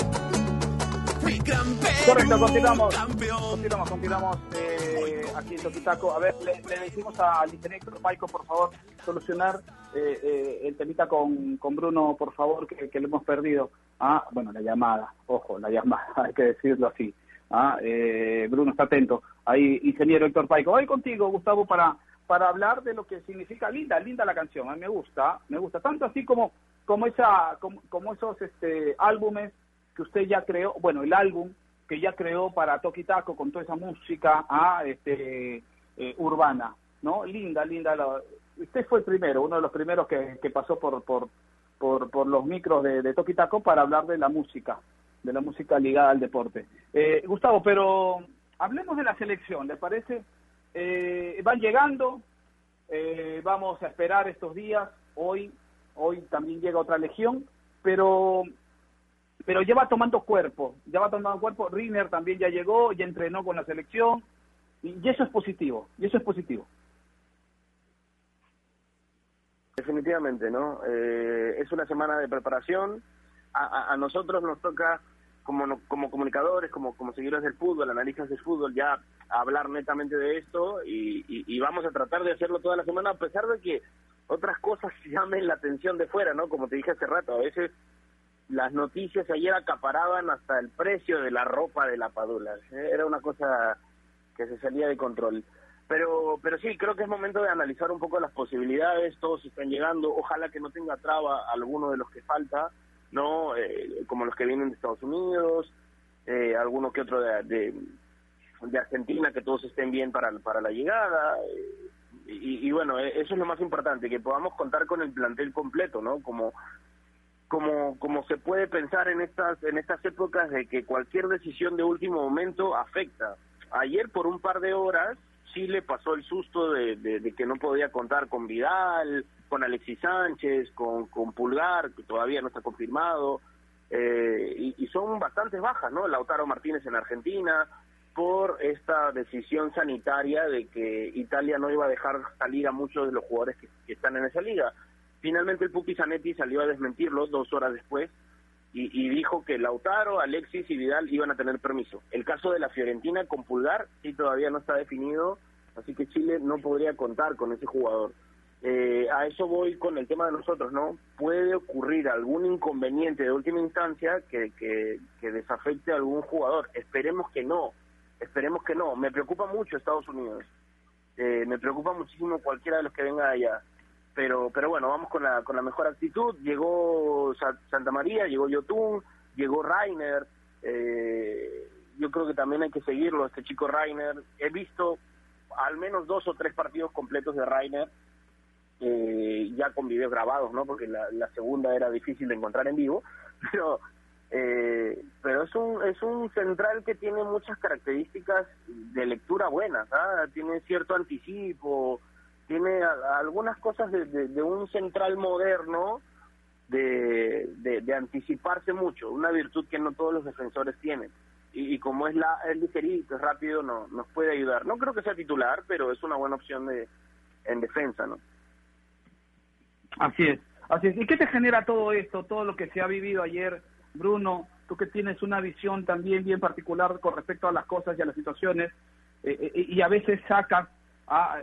Mi 1.25 1.39
gran 1.39 1.75
Perú, 1.77 1.97
Correcto, 2.07 2.39
continuamos. 2.39 2.95
Continuamos, 2.95 3.91
continuamos. 3.91 4.39
Eh, 4.55 4.96
aquí 5.37 5.55
en 5.55 5.63
Toquitaco. 5.63 6.13
A 6.13 6.19
ver, 6.19 6.35
le, 6.45 6.61
decimos 6.81 7.19
al 7.21 7.53
ingeniero 7.53 7.99
Paico, 8.01 8.27
por 8.27 8.45
favor, 8.45 8.71
solucionar 9.05 9.61
eh, 9.95 10.19
eh, 10.23 10.61
el 10.65 10.77
temita 10.77 11.07
con, 11.07 11.57
con 11.59 11.77
Bruno, 11.77 12.17
por 12.19 12.33
favor, 12.33 12.67
que, 12.67 12.89
que 12.89 13.01
lo 13.01 13.09
hemos 13.09 13.25
perdido. 13.25 13.71
Ah, 14.01 14.27
bueno, 14.33 14.53
la 14.53 14.61
llamada, 14.61 15.13
ojo, 15.27 15.59
la 15.59 15.71
llamada, 15.71 16.07
hay 16.17 16.33
que 16.33 16.43
decirlo 16.43 16.89
así. 16.89 17.15
Ah, 17.51 17.79
eh, 17.81 18.49
Bruno, 18.51 18.73
está 18.73 18.85
atento. 18.85 19.23
Ahí, 19.45 19.81
ingeniero 19.85 20.27
Héctor 20.27 20.49
Paico. 20.49 20.73
Hoy 20.73 20.87
contigo, 20.87 21.29
Gustavo, 21.29 21.65
para, 21.65 21.97
para 22.27 22.49
hablar 22.49 22.83
de 22.83 22.95
lo 22.95 23.05
que 23.07 23.21
significa 23.21 23.71
linda, 23.71 24.01
linda 24.01 24.25
la 24.25 24.35
canción. 24.35 24.69
A 24.69 24.75
mí 24.75 24.81
me 24.81 24.89
gusta, 24.89 25.39
me 25.49 25.59
gusta. 25.59 25.81
Tanto 25.81 26.07
así 26.07 26.25
como, 26.25 26.53
como, 26.85 27.07
esa, 27.07 27.57
como, 27.61 27.83
como 27.89 28.15
esos 28.15 28.41
este, 28.43 28.97
álbumes 28.99 29.53
que 29.95 30.03
usted 30.03 30.23
ya 30.23 30.43
creó, 30.43 30.75
bueno, 30.81 31.05
el 31.05 31.13
álbum 31.13 31.51
que 31.89 32.01
ya 32.01 32.13
creó 32.13 32.51
para 32.51 32.79
Toki 32.81 33.05
Taco 33.05 33.37
con 33.37 33.51
toda 33.51 33.65
esa 33.65 33.77
música 33.77 34.45
ah, 34.49 34.83
este, 34.85 35.63
eh, 35.97 36.15
urbana, 36.19 36.75
¿no? 37.03 37.25
Linda, 37.25 37.65
linda. 37.65 37.95
usted 38.57 38.87
fue 38.87 39.01
el 39.01 39.05
primero, 39.05 39.43
uno 39.43 39.57
de 39.57 39.63
los 39.63 39.71
primeros 39.71 40.07
que, 40.09 40.51
pasó 40.53 40.79
por, 40.79 41.03
por, 41.05 41.29
por, 41.79 42.11
por, 42.11 42.27
los 42.27 42.45
micros 42.45 42.83
de, 42.83 43.03
de 43.03 43.15
Toki 43.15 43.35
Taco 43.35 43.61
para 43.61 43.83
hablar 43.83 44.07
de 44.07 44.19
la 44.19 44.29
música, 44.29 44.79
de 45.23 45.33
la 45.33 45.41
música 45.41 45.79
ligada 45.79 46.11
al 46.11 46.21
deporte. 46.21 46.67
Eh, 46.93 47.23
Gustavo, 47.27 47.63
pero 47.63 48.19
hablemos 48.59 48.97
de 48.97 49.05
la 49.05 49.15
selección, 49.17 49.67
¿le 49.69 49.77
parece? 49.77 50.23
Eh, 50.75 51.41
van 51.43 51.61
llegando, 51.61 52.21
vamos 53.43 53.83
a 53.83 53.87
esperar 53.87 54.29
estos 54.29 54.55
días, 54.55 54.89
hoy, 55.15 55.53
hoy 55.95 56.21
también 56.31 56.61
llega 56.61 56.79
otra 56.79 56.99
legión, 56.99 57.47
pero 57.83 58.43
pero 59.45 59.63
ya 59.63 59.75
va 59.75 59.89
tomando 59.89 60.21
cuerpo, 60.21 60.75
ya 60.87 61.01
va 61.01 61.11
tomando 61.11 61.41
cuerpo. 61.41 61.69
Riner 61.69 62.09
también 62.09 62.39
ya 62.39 62.49
llegó, 62.49 62.93
ya 62.93 63.05
entrenó 63.05 63.45
con 63.45 63.57
la 63.57 63.65
selección, 63.65 64.23
y, 64.83 65.09
eso 65.09 65.23
es 65.25 65.31
positivo, 65.31 65.89
y 65.99 66.07
eso 66.07 66.17
es 66.17 66.23
positivo. 66.23 66.67
Definitivamente, 69.77 70.51
¿no? 70.51 70.81
Eh, 70.87 71.57
es 71.59 71.71
una 71.71 71.87
semana 71.87 72.19
de 72.19 72.29
preparación. 72.29 73.03
A, 73.53 73.97
nosotros 73.97 74.43
nos 74.43 74.61
toca, 74.61 75.01
como, 75.43 75.81
como 75.89 76.11
comunicadores, 76.11 76.71
como, 76.71 76.95
como 76.95 77.15
seguidores 77.15 77.43
del 77.43 77.55
fútbol, 77.55 77.91
analistas 77.91 78.29
del 78.29 78.41
fútbol, 78.41 78.75
ya 78.75 78.99
hablar 79.31 79.71
netamente 79.71 80.15
de 80.15 80.39
esto 80.39 80.85
y, 80.85 81.25
y 81.27 81.59
vamos 81.59 81.87
a 81.87 81.91
tratar 81.91 82.23
de 82.23 82.33
hacerlo 82.33 82.59
toda 82.59 82.77
la 82.77 82.85
semana, 82.85 83.11
a 83.11 83.15
pesar 83.15 83.47
de 83.47 83.59
que 83.61 83.83
otras 84.27 84.59
cosas 84.59 84.93
llamen 85.07 85.47
la 85.47 85.55
atención 85.55 85.99
de 85.99 86.07
fuera, 86.07 86.35
¿no? 86.35 86.49
Como 86.49 86.69
te 86.69 86.77
dije 86.77 86.91
hace 86.91 87.07
rato, 87.07 87.35
a 87.35 87.39
veces 87.39 87.71
las 88.49 88.73
noticias 88.73 89.29
ayer 89.31 89.53
acaparaban 89.55 90.31
hasta 90.31 90.59
el 90.59 90.69
precio 90.71 91.21
de 91.21 91.31
la 91.31 91.45
ropa 91.45 91.87
de 91.87 91.97
la 91.97 92.11
Padula. 92.11 92.55
Era 92.71 93.05
una 93.05 93.21
cosa 93.21 93.77
que 94.37 94.47
se 94.47 94.59
salía 94.59 94.89
de 94.89 94.97
control. 94.97 95.43
Pero, 95.89 96.39
pero 96.43 96.59
sí, 96.59 96.77
creo 96.77 96.97
que 96.97 97.05
es 97.05 97.09
momento 97.09 97.43
de 97.43 97.49
analizar 97.49 97.91
un 97.91 98.01
poco 98.01 98.19
las 98.19 98.33
posibilidades, 98.33 99.17
todos 99.21 99.45
están 99.45 99.71
llegando, 99.71 100.15
ojalá 100.15 100.49
que 100.49 100.61
no 100.61 100.71
tenga 100.71 100.97
traba 100.97 101.51
alguno 101.53 101.91
de 101.91 101.97
los 101.97 102.11
que 102.11 102.23
falta, 102.23 102.71
¿no? 103.13 103.57
Eh, 103.57 104.05
como 104.09 104.25
los 104.25 104.35
que 104.35 104.47
vienen 104.47 104.71
de 104.71 104.75
Estados 104.75 105.03
Unidos, 105.03 105.73
eh, 106.27 106.57
alguno 106.57 106.93
que 106.93 107.03
otro 107.03 107.21
de, 107.21 107.43
de, 108.63 108.79
Argentina, 108.79 109.33
que 109.33 109.43
todos 109.43 109.63
estén 109.63 109.93
bien 109.93 110.11
para, 110.11 110.33
para 110.41 110.61
la 110.61 110.71
llegada. 110.71 111.37
y, 112.27 112.67
y 112.67 112.73
bueno, 112.73 112.99
eh, 112.99 113.21
eso 113.21 113.35
es 113.35 113.39
lo 113.39 113.47
más 113.47 113.61
importante, 113.61 114.11
que 114.11 114.19
podamos 114.19 114.55
contar 114.55 114.87
con 114.87 115.03
el 115.03 115.13
plantel 115.13 115.53
completo, 115.53 116.03
¿no? 116.03 116.21
Como 116.21 116.53
como 117.49 117.99
como 117.99 118.25
se 118.25 118.37
puede 118.37 118.67
pensar 118.67 119.09
en 119.09 119.21
estas 119.21 119.63
en 119.63 119.79
estas 119.79 120.05
épocas 120.05 120.51
de 120.51 120.67
que 120.67 120.85
cualquier 120.85 121.29
decisión 121.29 121.77
de 121.77 121.85
último 121.85 122.23
momento 122.23 122.77
afecta. 122.77 123.37
Ayer 123.71 124.09
por 124.09 124.27
un 124.27 124.41
par 124.41 124.61
de 124.61 124.75
horas 124.75 125.19
Chile 125.57 125.81
pasó 125.81 126.15
el 126.15 126.23
susto 126.25 126.73
de, 126.73 126.97
de, 126.97 127.33
que 127.33 127.47
no 127.47 127.57
podía 127.57 127.91
contar 127.91 128.29
con 128.29 128.47
Vidal, 128.47 129.25
con 129.49 129.65
Alexis 129.65 129.99
Sánchez, 130.01 130.71
con, 130.73 131.07
con 131.07 131.33
Pulgar, 131.33 131.93
que 131.93 132.03
todavía 132.03 132.43
no 132.43 132.49
está 132.49 132.61
confirmado, 132.61 133.41
eh, 133.89 134.75
y, 134.77 134.87
son 134.89 135.19
bastantes 135.19 135.61
bajas, 135.61 135.91
¿no? 135.93 136.09
Lautaro 136.09 136.47
Martínez 136.47 136.85
en 136.85 136.95
Argentina, 136.95 137.67
por 138.15 138.59
esta 138.61 139.13
decisión 139.13 139.73
sanitaria 139.75 140.45
de 140.45 140.67
que 140.67 141.13
Italia 141.15 141.59
no 141.59 141.71
iba 141.71 141.87
a 141.87 141.89
dejar 141.89 142.21
salir 142.39 142.67
a 142.69 142.73
muchos 142.73 143.07
de 143.07 143.13
los 143.13 143.25
jugadores 143.25 143.57
que 143.87 143.93
están 143.93 144.17
en 144.17 144.25
esa 144.25 144.43
liga. 144.43 144.75
Finalmente 145.27 145.65
el 145.65 145.73
Pupi 145.73 145.97
Zanetti 145.97 146.35
salió 146.35 146.61
a 146.61 146.69
desmentirlo 146.69 147.27
dos 147.27 147.53
horas 147.53 147.73
después 147.73 148.09
y, 148.73 149.09
dijo 149.09 149.45
que 149.45 149.59
Lautaro, 149.59 150.21
Alexis 150.21 150.71
y 150.71 150.77
Vidal 150.77 151.13
iban 151.13 151.33
a 151.33 151.35
tener 151.35 151.59
permiso. 151.59 152.01
El 152.13 152.25
caso 152.25 152.53
de 152.53 152.61
la 152.61 152.69
Fiorentina 152.69 153.25
con 153.25 153.43
Pulgar 153.43 153.89
sí 154.03 154.13
todavía 154.13 154.51
no 154.51 154.59
está 154.59 154.77
definido, 154.77 155.37
así 155.75 155.97
que 155.97 156.07
Chile 156.07 156.39
no 156.41 156.59
podría 156.59 156.95
contar 156.95 157.35
con 157.35 157.51
ese 157.51 157.67
jugador. 157.67 158.13
Eh, 158.63 159.09
a 159.13 159.27
eso 159.27 159.49
voy 159.49 159.77
con 159.79 159.99
el 159.99 160.07
tema 160.07 160.27
de 160.27 160.33
nosotros, 160.33 160.73
¿no? 160.73 160.97
Puede 161.19 161.57
ocurrir 161.57 162.09
algún 162.09 162.47
inconveniente 162.47 163.25
de 163.25 163.33
última 163.33 163.59
instancia 163.59 164.23
que, 164.31 164.53
que, 164.57 165.33
desafecte 165.33 165.91
a 165.91 165.97
algún 165.97 166.23
jugador. 166.23 166.71
Esperemos 166.73 167.29
que 167.33 167.43
no, 167.43 167.73
esperemos 168.21 168.63
que 168.63 168.77
no. 168.77 168.95
Me 168.95 169.11
preocupa 169.11 169.47
mucho 169.47 169.77
Estados 169.77 170.07
Unidos. 170.09 170.45
Eh, 171.17 171.43
me 171.49 171.59
preocupa 171.59 171.93
muchísimo 171.95 172.39
cualquiera 172.39 172.77
de 172.77 172.85
los 172.85 172.93
que 172.93 173.03
venga 173.03 173.29
allá. 173.29 173.61
Pero, 174.17 174.51
pero 174.51 174.71
bueno, 174.71 174.89
vamos 174.89 175.09
con 175.11 175.23
la, 175.23 175.43
con 175.43 175.55
la 175.55 175.63
mejor 175.63 175.87
actitud. 175.87 176.35
Llegó 176.43 177.35
Sa- 177.39 177.61
Santa 177.71 177.93
María, 177.93 178.27
llegó 178.27 178.49
Yotun, 178.49 179.05
llegó 179.37 179.63
Rainer. 179.63 180.27
Eh, 180.63 181.69
yo 181.99 182.11
creo 182.11 182.27
que 182.27 182.35
también 182.35 182.63
hay 182.63 182.71
que 182.71 182.81
seguirlo, 182.81 183.27
este 183.27 183.45
chico 183.45 183.69
Rainer. 183.69 184.17
He 184.39 184.49
visto 184.49 184.99
al 185.59 185.77
menos 185.77 186.07
dos 186.07 186.27
o 186.29 186.35
tres 186.35 186.55
partidos 186.55 186.91
completos 186.93 187.37
de 187.37 187.45
Rainer, 187.45 187.89
eh, 188.81 189.51
ya 189.55 189.71
con 189.71 189.87
videos 189.89 190.11
grabados, 190.11 190.53
¿no? 190.53 190.65
Porque 190.65 190.87
la, 190.87 191.11
la 191.13 191.29
segunda 191.29 191.75
era 191.77 191.91
difícil 191.91 192.29
de 192.29 192.35
encontrar 192.35 192.67
en 192.69 192.77
vivo, 192.77 193.03
pero 193.53 193.81
eh, 194.31 195.05
pero 195.23 195.43
es 195.45 195.55
un 195.55 195.83
es 195.85 196.03
un 196.03 196.31
central 196.33 196.83
que 196.85 196.95
tiene 196.95 197.23
muchas 197.23 197.59
características 197.59 198.47
de 198.67 199.07
lectura 199.07 199.49
buenas, 199.49 199.89
¿ah? 199.93 200.27
tiene 200.35 200.61
cierto 200.63 200.95
anticipo, 200.95 202.01
tiene 202.47 202.83
a- 202.83 203.19
algunas 203.19 203.57
cosas 203.59 203.91
de, 203.93 204.05
de- 204.07 204.43
un 204.43 204.69
central 204.69 205.17
moderno 205.17 206.01
de, 206.69 207.49
de, 207.59 207.95
anticiparse 207.95 208.73
mucho, 208.73 209.11
una 209.11 209.31
virtud 209.31 209.67
que 209.69 209.79
no 209.79 209.93
todos 209.93 210.15
los 210.15 210.25
defensores 210.25 210.77
tienen. 210.81 211.11
Y, 211.53 211.75
y 211.75 211.79
como 211.79 212.09
es 212.09 212.15
la 212.15 212.39
es 212.51 212.57
ligerito, 212.59 213.17
es 213.17 213.21
rápido, 213.21 213.63
no, 213.63 213.87
nos 213.89 214.07
puede 214.09 214.33
ayudar. 214.33 214.67
No 214.67 214.77
creo 214.77 214.93
que 214.93 215.03
sea 215.03 215.15
titular, 215.15 215.63
pero 215.67 215.93
es 215.93 216.03
una 216.03 216.17
buena 216.17 216.37
opción 216.37 216.67
de 216.67 216.89
en 217.45 217.61
defensa, 217.61 218.07
¿no? 218.07 218.19
Así 219.99 220.25
es, 220.27 220.41
así 220.69 220.89
es. 220.89 220.97
¿Y 220.97 221.07
qué 221.07 221.17
te 221.17 221.27
genera 221.29 221.65
todo 221.65 221.93
esto, 221.93 222.25
todo 222.25 222.45
lo 222.45 222.57
que 222.57 222.69
se 222.71 222.81
ha 222.81 222.87
vivido 222.87 223.23
ayer, 223.23 223.63
Bruno? 223.95 224.49
Tú 224.69 224.77
que 224.77 224.87
tienes 224.87 225.23
una 225.23 225.41
visión 225.41 225.85
también 225.85 226.25
bien 226.25 226.41
particular 226.41 226.99
con 227.01 227.15
respecto 227.17 227.49
a 227.49 227.53
las 227.53 227.65
cosas 227.67 227.97
y 227.99 228.03
a 228.03 228.07
las 228.07 228.17
situaciones, 228.17 228.73
eh, 229.23 229.53
eh, 229.55 229.67
y 229.69 229.81
a 229.81 229.89
veces 229.89 230.21
sacas, 230.29 230.69
a, 231.07 231.39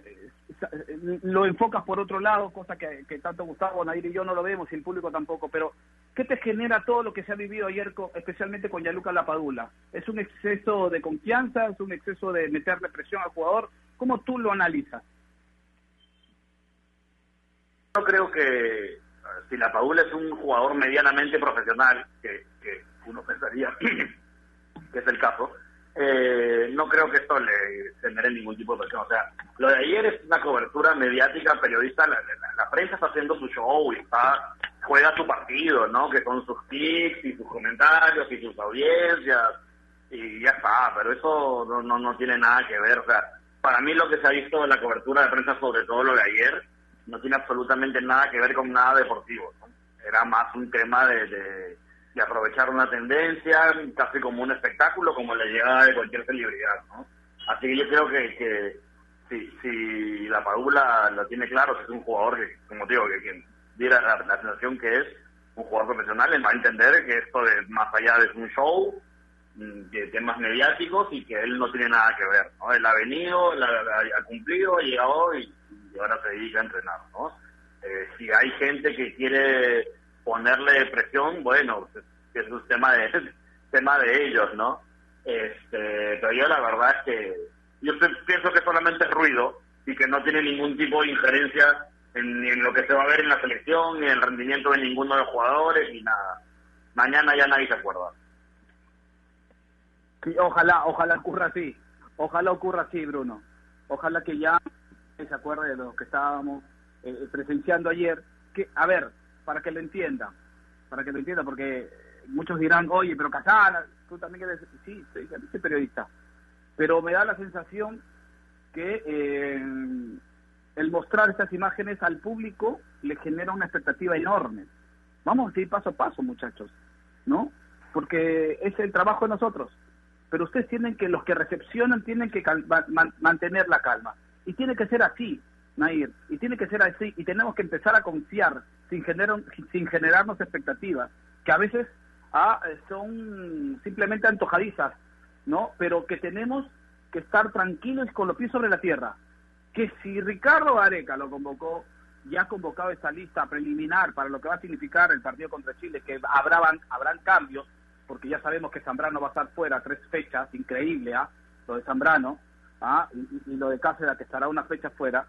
sa- 0.60 0.70
eh, 0.74 1.20
lo 1.24 1.46
enfocas 1.46 1.84
por 1.84 2.00
otro 2.00 2.20
lado, 2.20 2.52
cosa 2.52 2.76
que, 2.78 3.06
que 3.08 3.20
tanto 3.20 3.46
Gustavo, 3.46 3.84
Nair 3.86 4.06
y 4.06 4.14
yo 4.14 4.24
no 4.24 4.34
lo 4.36 4.44
vemos, 4.44 4.72
y 4.72 4.76
el 4.76 4.84
público 4.84 5.10
tampoco, 5.12 5.50
pero 5.50 5.72
¿qué 6.16 6.26
te 6.26 6.38
genera 6.38 6.84
todo 6.86 7.04
lo 7.04 7.14
que 7.14 7.24
se 7.24 7.32
ha 7.32 7.36
vivido 7.36 7.68
ayer, 7.68 7.94
especialmente 8.16 8.70
con 8.70 8.84
Yaluca 8.84 9.12
Lapadula? 9.12 9.70
¿Es 9.92 10.08
un 10.10 10.20
exceso 10.20 10.90
de 10.90 11.02
confianza? 11.02 11.68
¿Es 11.68 11.80
un 11.80 11.92
exceso 11.94 12.32
de 12.32 12.50
meterle 12.50 12.90
presión 12.90 13.22
al 13.22 13.30
jugador? 13.30 13.70
¿Cómo 13.98 14.20
tú 14.22 14.38
lo 14.38 14.52
analizas? 14.52 15.02
Yo 17.96 18.04
creo 18.04 18.32
que 18.32 18.86
eh, 18.94 18.98
si 19.50 19.58
la 19.58 19.72
Padula 19.72 20.02
es 20.02 20.14
un 20.14 20.32
jugador 20.32 20.74
medianamente 20.76 21.38
profesional, 21.40 22.06
que, 22.22 22.46
que 22.62 22.82
uno 23.06 23.22
pensaría 23.24 23.72
que 23.80 25.00
es 25.00 25.08
el 25.08 25.20
caso, 25.20 25.52
eh, 25.96 26.70
no 26.74 26.88
creo 26.90 27.10
que 27.12 27.18
esto 27.18 27.40
le 27.40 27.94
genere 28.02 28.32
ningún 28.32 28.58
tipo 28.58 28.74
de 28.76 28.80
presión. 28.82 29.02
O 29.02 29.08
sea, 29.08 29.30
lo 29.60 29.68
de 29.70 29.76
ayer 29.78 30.06
es 30.08 30.24
una 30.26 30.42
cobertura 30.42 30.96
mediática, 30.96 31.60
periodista, 31.62 32.08
la, 32.08 32.18
la- 32.58 32.70
prensa 32.72 32.96
está 32.96 33.06
haciendo 33.08 33.38
su 33.38 33.48
show 33.50 33.94
y 33.94 33.98
está 34.00 34.56
juega 34.82 35.16
su 35.16 35.26
partido, 35.28 35.88
¿no? 35.88 36.10
Que 36.10 36.24
son 36.24 36.44
sus 36.46 36.58
tics 36.70 37.24
y 37.24 37.34
sus 37.38 37.48
comentarios 37.48 38.30
y 38.32 38.42
sus 38.42 38.58
audiencias 38.58 39.50
y 40.10 40.42
ya 40.42 40.50
está, 40.52 40.92
pero 40.98 41.12
eso 41.14 41.66
no, 41.70 41.82
no, 41.84 42.00
no 42.00 42.18
tiene 42.18 42.38
nada 42.38 42.66
que 42.68 42.80
ver. 42.80 42.98
O 43.00 43.06
sea, 43.06 43.24
para 43.62 43.80
mí 43.82 43.94
lo 43.94 44.10
que 44.10 44.18
se 44.18 44.28
ha 44.28 44.32
visto 44.32 44.64
en 44.64 44.70
la 44.72 44.82
cobertura 44.82 45.22
de 45.24 45.30
prensa, 45.30 45.60
sobre 45.60 45.84
todo 45.86 46.04
lo 46.04 46.16
de 46.16 46.22
ayer, 46.24 46.64
no 47.06 47.20
tiene 47.22 47.36
absolutamente 47.36 48.02
nada 48.02 48.30
que 48.32 48.40
ver 48.40 48.54
con 48.54 48.72
nada 48.72 48.96
deportivo. 48.96 49.54
Era 50.06 50.26
más 50.26 50.54
un 50.56 50.70
tema 50.72 51.06
de, 51.06 51.28
de, 51.28 51.78
de 52.14 52.22
aprovechar 52.22 52.70
una 52.70 52.90
tendencia, 52.90 53.74
casi 53.96 54.20
como 54.20 54.44
un 54.44 54.52
espectáculo, 54.52 55.16
como 55.16 55.36
la 55.36 55.46
llegada 55.46 55.86
de 55.86 55.96
cualquier 55.96 56.26
celebridad. 56.26 56.76
¿no? 56.90 57.06
Así 57.48 57.68
que 57.68 57.78
yo 57.78 57.88
creo 57.88 58.08
que, 58.08 58.36
que 58.36 58.80
si, 59.30 59.50
si 59.62 60.28
la 60.28 60.44
Padula 60.44 61.10
lo 61.12 61.26
tiene 61.28 61.48
claro, 61.48 61.76
que 61.78 61.84
es 61.84 61.90
un 61.90 62.04
jugador 62.04 62.38
que, 62.38 62.58
como 62.68 62.86
digo, 62.86 63.08
que 63.08 63.22
quien 63.22 63.46
diera 63.76 64.00
la, 64.02 64.38
sensación 64.38 64.78
que 64.78 64.94
es 64.94 65.08
un 65.56 65.64
jugador 65.66 65.96
profesional, 65.96 66.34
él 66.34 66.46
va 66.46 66.50
a 66.50 66.54
entender 66.54 67.06
que 67.06 67.18
esto 67.18 67.46
es 67.48 67.70
más 67.70 67.94
allá 67.94 68.18
de 68.20 68.40
un 68.40 68.48
show, 68.50 69.02
mm, 69.56 69.90
de 69.90 70.08
temas 70.08 70.38
mediáticos 70.38 71.08
y 71.12 71.26
que 71.26 71.42
él 71.42 71.58
no 71.58 71.72
tiene 71.72 71.90
nada 71.90 72.16
que 72.16 72.26
ver, 72.26 72.52
¿no? 72.60 72.74
Él 72.74 72.86
ha 72.86 72.94
venido, 72.94 73.54
él 73.54 73.64
ha 73.64 74.24
cumplido, 74.26 74.78
ha 74.78 74.82
llegado 74.82 75.34
y, 75.36 75.54
y 75.94 76.00
ahora 76.00 76.20
se 76.22 76.30
dedica 76.30 76.60
a 76.60 76.64
entrenar, 76.64 77.00
¿no? 77.12 77.38
Eh, 77.84 78.08
si 78.18 78.32
hay 78.32 78.50
gente 78.52 78.96
que 78.96 79.14
quiere 79.16 79.88
ponerle 80.24 80.86
presión, 80.88 81.44
bueno, 81.44 81.88
pues, 81.92 82.06
es 82.34 82.52
un 82.52 82.66
tema 82.68 82.94
de 82.94 83.34
tema 83.72 83.98
de 84.00 84.28
ellos, 84.28 84.54
¿no? 84.56 84.82
Este, 85.26 86.18
pero 86.22 86.32
yo 86.32 86.48
la 86.48 86.60
verdad 86.60 86.96
es 86.98 87.04
que 87.06 87.38
yo 87.82 87.94
pienso 88.26 88.52
que 88.52 88.64
solamente 88.64 89.06
es 89.06 89.12
ruido 89.12 89.60
y 89.86 89.96
que 89.96 90.08
no 90.08 90.22
tiene 90.24 90.42
ningún 90.42 90.78
tipo 90.78 91.02
de 91.02 91.10
injerencia 91.10 91.88
en 92.14 92.64
lo 92.64 92.74
que 92.74 92.86
se 92.86 92.94
va 92.94 93.04
a 93.04 93.08
ver 93.08 93.22
en 93.22 93.30
la 93.30 93.42
selección, 93.42 94.00
ni 94.00 94.06
en 94.06 94.12
el 94.14 94.22
rendimiento 94.22 94.72
de 94.72 94.78
ninguno 94.80 95.16
de 95.16 95.22
los 95.22 95.30
jugadores, 95.30 95.92
ni 95.92 96.02
nada. 96.02 96.42
Mañana 96.94 97.36
ya 97.36 97.48
nadie 97.48 97.68
se 97.68 97.74
acuerda. 97.74 98.12
Sí, 100.24 100.36
ojalá, 100.40 100.86
ojalá 100.86 101.16
ocurra 101.16 101.48
así. 101.48 101.76
Ojalá 102.18 102.52
ocurra 102.52 102.84
así, 102.84 103.06
Bruno. 103.06 103.42
Ojalá 103.88 104.22
que 104.22 104.38
ya 104.38 104.60
se 105.18 105.34
acuerde 105.34 105.70
de 105.70 105.78
lo 105.78 105.96
que 105.96 106.04
estábamos 106.04 106.64
eh, 107.04 107.28
presenciando 107.32 107.90
ayer. 107.90 108.24
Que, 108.54 108.70
a 108.76 108.86
ver, 108.86 109.10
para 109.46 109.62
que 109.62 109.72
lo 109.72 109.80
entienda, 109.80 110.32
para 110.90 111.04
que 111.04 111.12
lo 111.12 111.20
entienda, 111.20 111.44
porque 111.44 111.90
muchos 112.28 112.60
dirán, 112.60 112.88
oye, 112.90 113.16
pero 113.16 113.30
Casana, 113.30 113.84
tú 114.10 114.18
también 114.18 114.44
eres, 114.50 114.60
sí, 114.86 115.04
soy, 115.14 115.28
soy 115.52 115.60
periodista, 115.60 116.08
pero 116.76 117.02
me 117.02 117.14
da 117.14 117.26
la 117.26 117.36
sensación 117.36 118.02
que 118.74 119.04
eh, 119.06 119.62
el 120.76 120.92
mostrar 120.92 121.30
estas 121.30 121.52
imágenes 121.54 122.02
al 122.02 122.18
público 122.18 122.80
le 123.04 123.16
genera 123.18 123.52
una 123.54 123.66
expectativa 123.66 124.16
enorme. 124.18 124.66
Vamos 125.26 125.56
a 125.56 125.60
ir 125.60 125.70
paso 125.70 125.90
a 125.90 125.94
paso, 125.94 126.24
muchachos, 126.24 126.72
¿no? 127.26 127.52
Porque 127.94 128.58
es 128.62 128.78
el 128.80 128.92
trabajo 128.92 129.26
de 129.26 129.30
nosotros. 129.30 129.72
Pero 130.32 130.46
ustedes 130.46 130.68
tienen 130.68 130.96
que, 130.98 131.08
los 131.10 131.24
que 131.24 131.36
recepcionan, 131.36 132.02
tienen 132.02 132.32
que 132.32 132.42
cal- 132.42 132.66
ma- 132.66 132.86
man- 132.88 133.14
mantener 133.22 133.68
la 133.70 133.80
calma. 133.82 134.16
Y 134.46 134.54
tiene 134.54 134.76
que 134.76 134.88
ser 134.88 135.04
así, 135.04 135.40
Nair. 135.76 136.12
Y 136.30 136.38
tiene 136.38 136.58
que 136.58 136.68
ser 136.68 136.82
así. 136.82 137.14
Y 137.18 137.24
tenemos 137.24 137.56
que 137.56 137.64
empezar 137.64 137.96
a 137.96 138.02
confiar 138.02 138.64
sin, 138.90 139.04
generar, 139.04 139.42
sin 139.72 139.88
generarnos 139.88 140.40
expectativas, 140.40 141.10
que 141.46 141.52
a 141.52 141.58
veces 141.58 141.88
ah, 142.32 142.60
eh, 142.70 142.80
son 142.88 143.80
simplemente 143.84 144.28
antojadizas, 144.28 144.94
¿no? 145.46 145.72
Pero 145.78 146.06
que 146.06 146.18
tenemos 146.18 146.68
que 147.12 147.20
estar 147.20 147.52
tranquilos 147.52 148.08
y 148.10 148.14
con 148.14 148.28
los 148.28 148.38
pies 148.38 148.52
sobre 148.52 148.70
la 148.70 148.80
tierra. 148.80 149.16
Que 149.74 149.92
si 150.02 150.22
Ricardo 150.22 150.80
Areca 150.80 151.18
lo 151.18 151.30
convocó, 151.30 151.86
ya 152.30 152.44
ha 152.44 152.48
convocado 152.48 152.92
esta 152.92 153.12
lista 153.12 153.46
preliminar 153.48 154.14
para 154.14 154.30
lo 154.30 154.40
que 154.40 154.48
va 154.48 154.56
a 154.56 154.62
significar 154.62 155.12
el 155.12 155.22
partido 155.22 155.50
contra 155.50 155.76
Chile, 155.80 156.02
que 156.06 156.20
habrán, 156.24 156.80
habrán 156.90 157.20
cambios, 157.20 157.68
porque 158.08 158.30
ya 158.30 158.40
sabemos 158.42 158.72
que 158.72 158.80
Zambrano 158.82 159.20
va 159.20 159.28
a 159.28 159.30
estar 159.30 159.48
fuera 159.50 159.82
tres 159.82 160.00
fechas, 160.10 160.54
increíble, 160.54 161.14
¿ah? 161.14 161.30
Lo 161.68 161.76
de 161.76 161.84
Zambrano, 161.84 162.40
¿ah? 162.82 163.08
Y, 163.14 163.52
y 163.52 163.58
lo 163.58 163.70
de 163.70 163.80
Cáceres, 163.80 164.18
que 164.18 164.24
estará 164.24 164.48
una 164.48 164.64
fecha 164.64 164.90
fuera. 164.92 165.26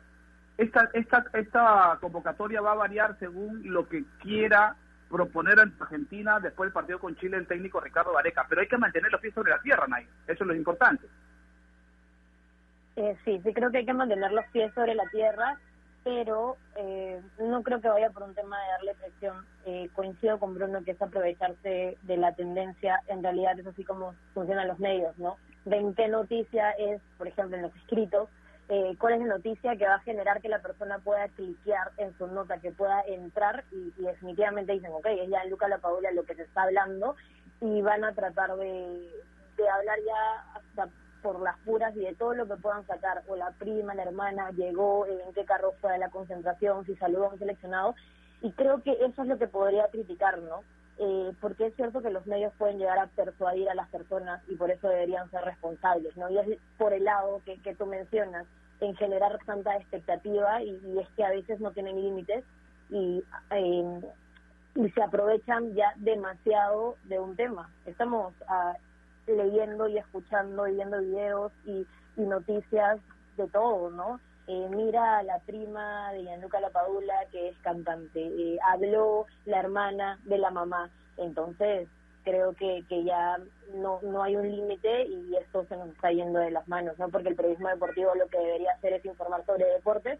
Esta, 0.57 0.88
esta, 0.93 1.25
esta 1.33 1.99
convocatoria 2.01 2.61
va 2.61 2.73
a 2.73 2.77
variar 2.77 3.19
según 3.19 3.73
lo 3.73 3.88
que 3.88 4.05
quiera 4.21 4.77
proponer 5.11 5.61
ante 5.61 5.83
Argentina 5.83 6.40
después 6.40 6.69
del 6.69 6.73
partido 6.73 6.99
con 6.99 7.17
Chile 7.17 7.37
el 7.37 7.47
técnico 7.47 7.81
Ricardo 7.81 8.12
Gareca, 8.12 8.47
pero 8.49 8.61
hay 8.61 8.69
que 8.69 8.79
mantener 8.79 9.11
los 9.11 9.21
pies 9.21 9.35
sobre 9.35 9.51
la 9.51 9.61
tierra, 9.61 9.87
Nay. 9.87 10.07
Eso 10.27 10.45
es 10.45 10.49
lo 10.49 10.55
importante. 10.55 11.07
Eh, 12.97 13.17
sí, 13.25 13.40
sí 13.45 13.53
creo 13.53 13.71
que 13.71 13.79
hay 13.79 13.87
que 13.87 13.93
mantener 13.93 14.33
los 14.33 14.47
pies 14.53 14.73
sobre 14.75 14.95
la 14.95 15.09
tierra, 15.11 15.59
pero 16.05 16.57
eh, 16.77 17.21
no 17.38 17.62
creo 17.62 17.81
que 17.81 17.88
vaya 17.88 18.11
por 18.11 18.23
un 18.23 18.35
tema 18.35 18.57
de 18.61 18.69
darle 18.69 18.95
presión. 18.95 19.47
Eh, 19.67 19.88
coincido 19.95 20.38
con 20.38 20.55
Bruno 20.55 20.85
que 20.85 20.93
es 20.93 21.03
aprovecharse 21.03 21.97
de 22.01 22.17
la 22.17 22.35
tendencia, 22.35 23.01
en 23.09 23.23
realidad 23.23 23.59
es 23.59 23.67
así 23.67 23.85
como 23.85 24.14
funcionan 24.35 24.69
los 24.69 24.79
medios, 24.79 25.17
¿no? 25.19 25.37
Ven 25.64 25.95
qué 25.95 26.09
noticia 26.09 26.71
es, 26.73 27.01
por 27.19 27.27
ejemplo, 27.27 27.57
en 27.57 27.62
los 27.62 27.77
escritos, 27.77 28.29
eh, 28.68 28.96
cuál 28.98 29.14
es 29.14 29.20
la 29.20 29.37
noticia 29.37 29.77
que 29.77 29.87
va 29.87 29.96
a 29.96 30.00
generar 30.00 30.40
que 30.40 30.48
la 30.48 30.61
persona 30.61 30.98
pueda 30.98 31.29
cliquear 31.29 31.92
en 31.98 32.16
su 32.16 32.27
nota, 32.27 32.59
que 32.59 32.72
pueda 32.72 33.03
entrar 33.03 33.64
y, 33.70 33.92
y 33.98 34.05
definitivamente 34.05 34.72
dicen, 34.72 34.92
ok, 34.92 35.07
es 35.07 35.29
ya 35.29 35.44
Luca 35.44 35.68
La 35.68 35.79
Paula 35.79 36.11
lo 36.12 36.24
que 36.24 36.35
se 36.35 36.42
está 36.42 36.62
hablando 36.62 37.16
y 37.61 37.83
van 37.83 38.05
a 38.05 38.14
tratar 38.14 38.57
de, 38.57 39.11
de 39.57 39.68
hablar 39.68 39.98
ya 40.07 40.55
hasta 40.55 40.88
por 41.22 41.40
las 41.40 41.57
puras 41.61 41.96
y 41.96 42.00
de 42.00 42.14
todo 42.14 42.35
lo 42.35 42.46
que 42.46 42.57
puedan 42.57 42.87
sacar, 42.87 43.22
o 43.29 43.35
la 43.35 43.50
prima, 43.53 43.94
la 43.94 44.03
hermana, 44.03 44.50
llegó, 44.50 45.07
en 45.07 45.33
qué 45.33 45.46
carro 45.46 45.72
fue 45.81 45.94
a 45.94 45.98
la 45.98 46.11
concentración, 46.11 46.85
si 46.85 46.94
saludó 46.96 47.24
a 47.24 47.29
un 47.31 47.38
seleccionado, 47.38 47.94
y 48.42 48.53
creo 48.53 48.83
que 48.83 48.92
eso 48.92 49.22
es 49.22 49.29
lo 49.29 49.38
que 49.38 49.46
podría 49.46 49.88
criticar, 49.88 50.38
¿no? 50.40 50.62
Eh, 50.98 51.33
porque 51.40 51.66
es 51.66 51.74
cierto 51.74 52.02
que 52.02 52.11
los 52.11 52.26
medios 52.26 52.52
pueden 52.57 52.78
llegar 52.78 52.98
a 52.98 53.09
persuadir 53.09 53.68
a 53.68 53.74
las 53.74 53.88
personas 53.88 54.42
y 54.48 54.54
por 54.54 54.70
eso 54.70 54.88
deberían 54.88 55.28
ser 55.30 55.42
responsables, 55.42 56.16
¿no? 56.16 56.30
Y 56.30 56.38
es 56.38 56.59
por 56.78 56.92
el 56.92 57.04
lado 57.04 57.40
que, 57.44 57.61
que 57.62 57.74
tú 57.74 57.87
mencionas, 57.87 58.46
en 58.80 58.94
generar 58.96 59.38
tanta 59.44 59.76
expectativa 59.76 60.62
y, 60.62 60.80
y 60.85 60.98
es 60.98 61.09
que 61.16 61.24
a 61.24 61.30
veces 61.30 61.61
no 61.61 61.72
tienen 61.72 62.00
límites 62.00 62.44
y, 62.90 63.22
eh, 63.50 64.00
y 64.74 64.90
se 64.90 65.02
aprovechan 65.02 65.74
ya 65.74 65.92
demasiado 65.96 66.96
de 67.04 67.18
un 67.18 67.37
tema. 67.37 67.70
Estamos 67.87 68.35
a, 68.48 68.74
leyendo 69.26 69.88
y 69.88 69.98
escuchando 69.98 70.66
y 70.66 70.74
viendo 70.74 71.00
videos 71.00 71.52
y, 71.64 71.87
y 72.16 72.20
noticias 72.22 73.00
de 73.37 73.48
todo, 73.48 73.90
¿no? 73.90 74.20
Eh, 74.46 74.68
mira 74.70 75.18
a 75.18 75.22
la 75.22 75.38
prima 75.38 76.12
de 76.12 76.24
Gianluca 76.24 76.61
Lapadula, 76.61 77.14
que 77.33 77.48
es 77.48 77.59
cantante, 77.59 78.20
eh, 78.20 78.59
habló 78.66 79.26
la 79.46 79.61
hermana 79.61 80.18
de 80.24 80.37
la 80.37 80.50
mamá, 80.50 80.90
entonces 81.16 81.88
creo 82.24 82.52
que, 82.54 82.85
que 82.88 83.04
ya 83.04 83.38
no, 83.74 84.00
no 84.02 84.22
hay 84.22 84.37
un 84.37 84.50
límite 84.50 85.07
y 85.07 85.35
esto 85.37 85.64
se 85.66 85.76
nos 85.76 85.88
está 85.88 86.11
yendo 86.11 86.40
de 86.40 86.50
las 86.50 86.66
manos, 86.68 86.98
¿no? 86.98 87.09
Porque 87.09 87.28
el 87.28 87.37
periodismo 87.37 87.68
deportivo 87.68 88.14
lo 88.14 88.26
que 88.28 88.38
debería 88.38 88.72
hacer 88.72 88.94
es 88.94 89.04
informar 89.04 89.44
sobre 89.46 89.64
deportes 89.66 90.18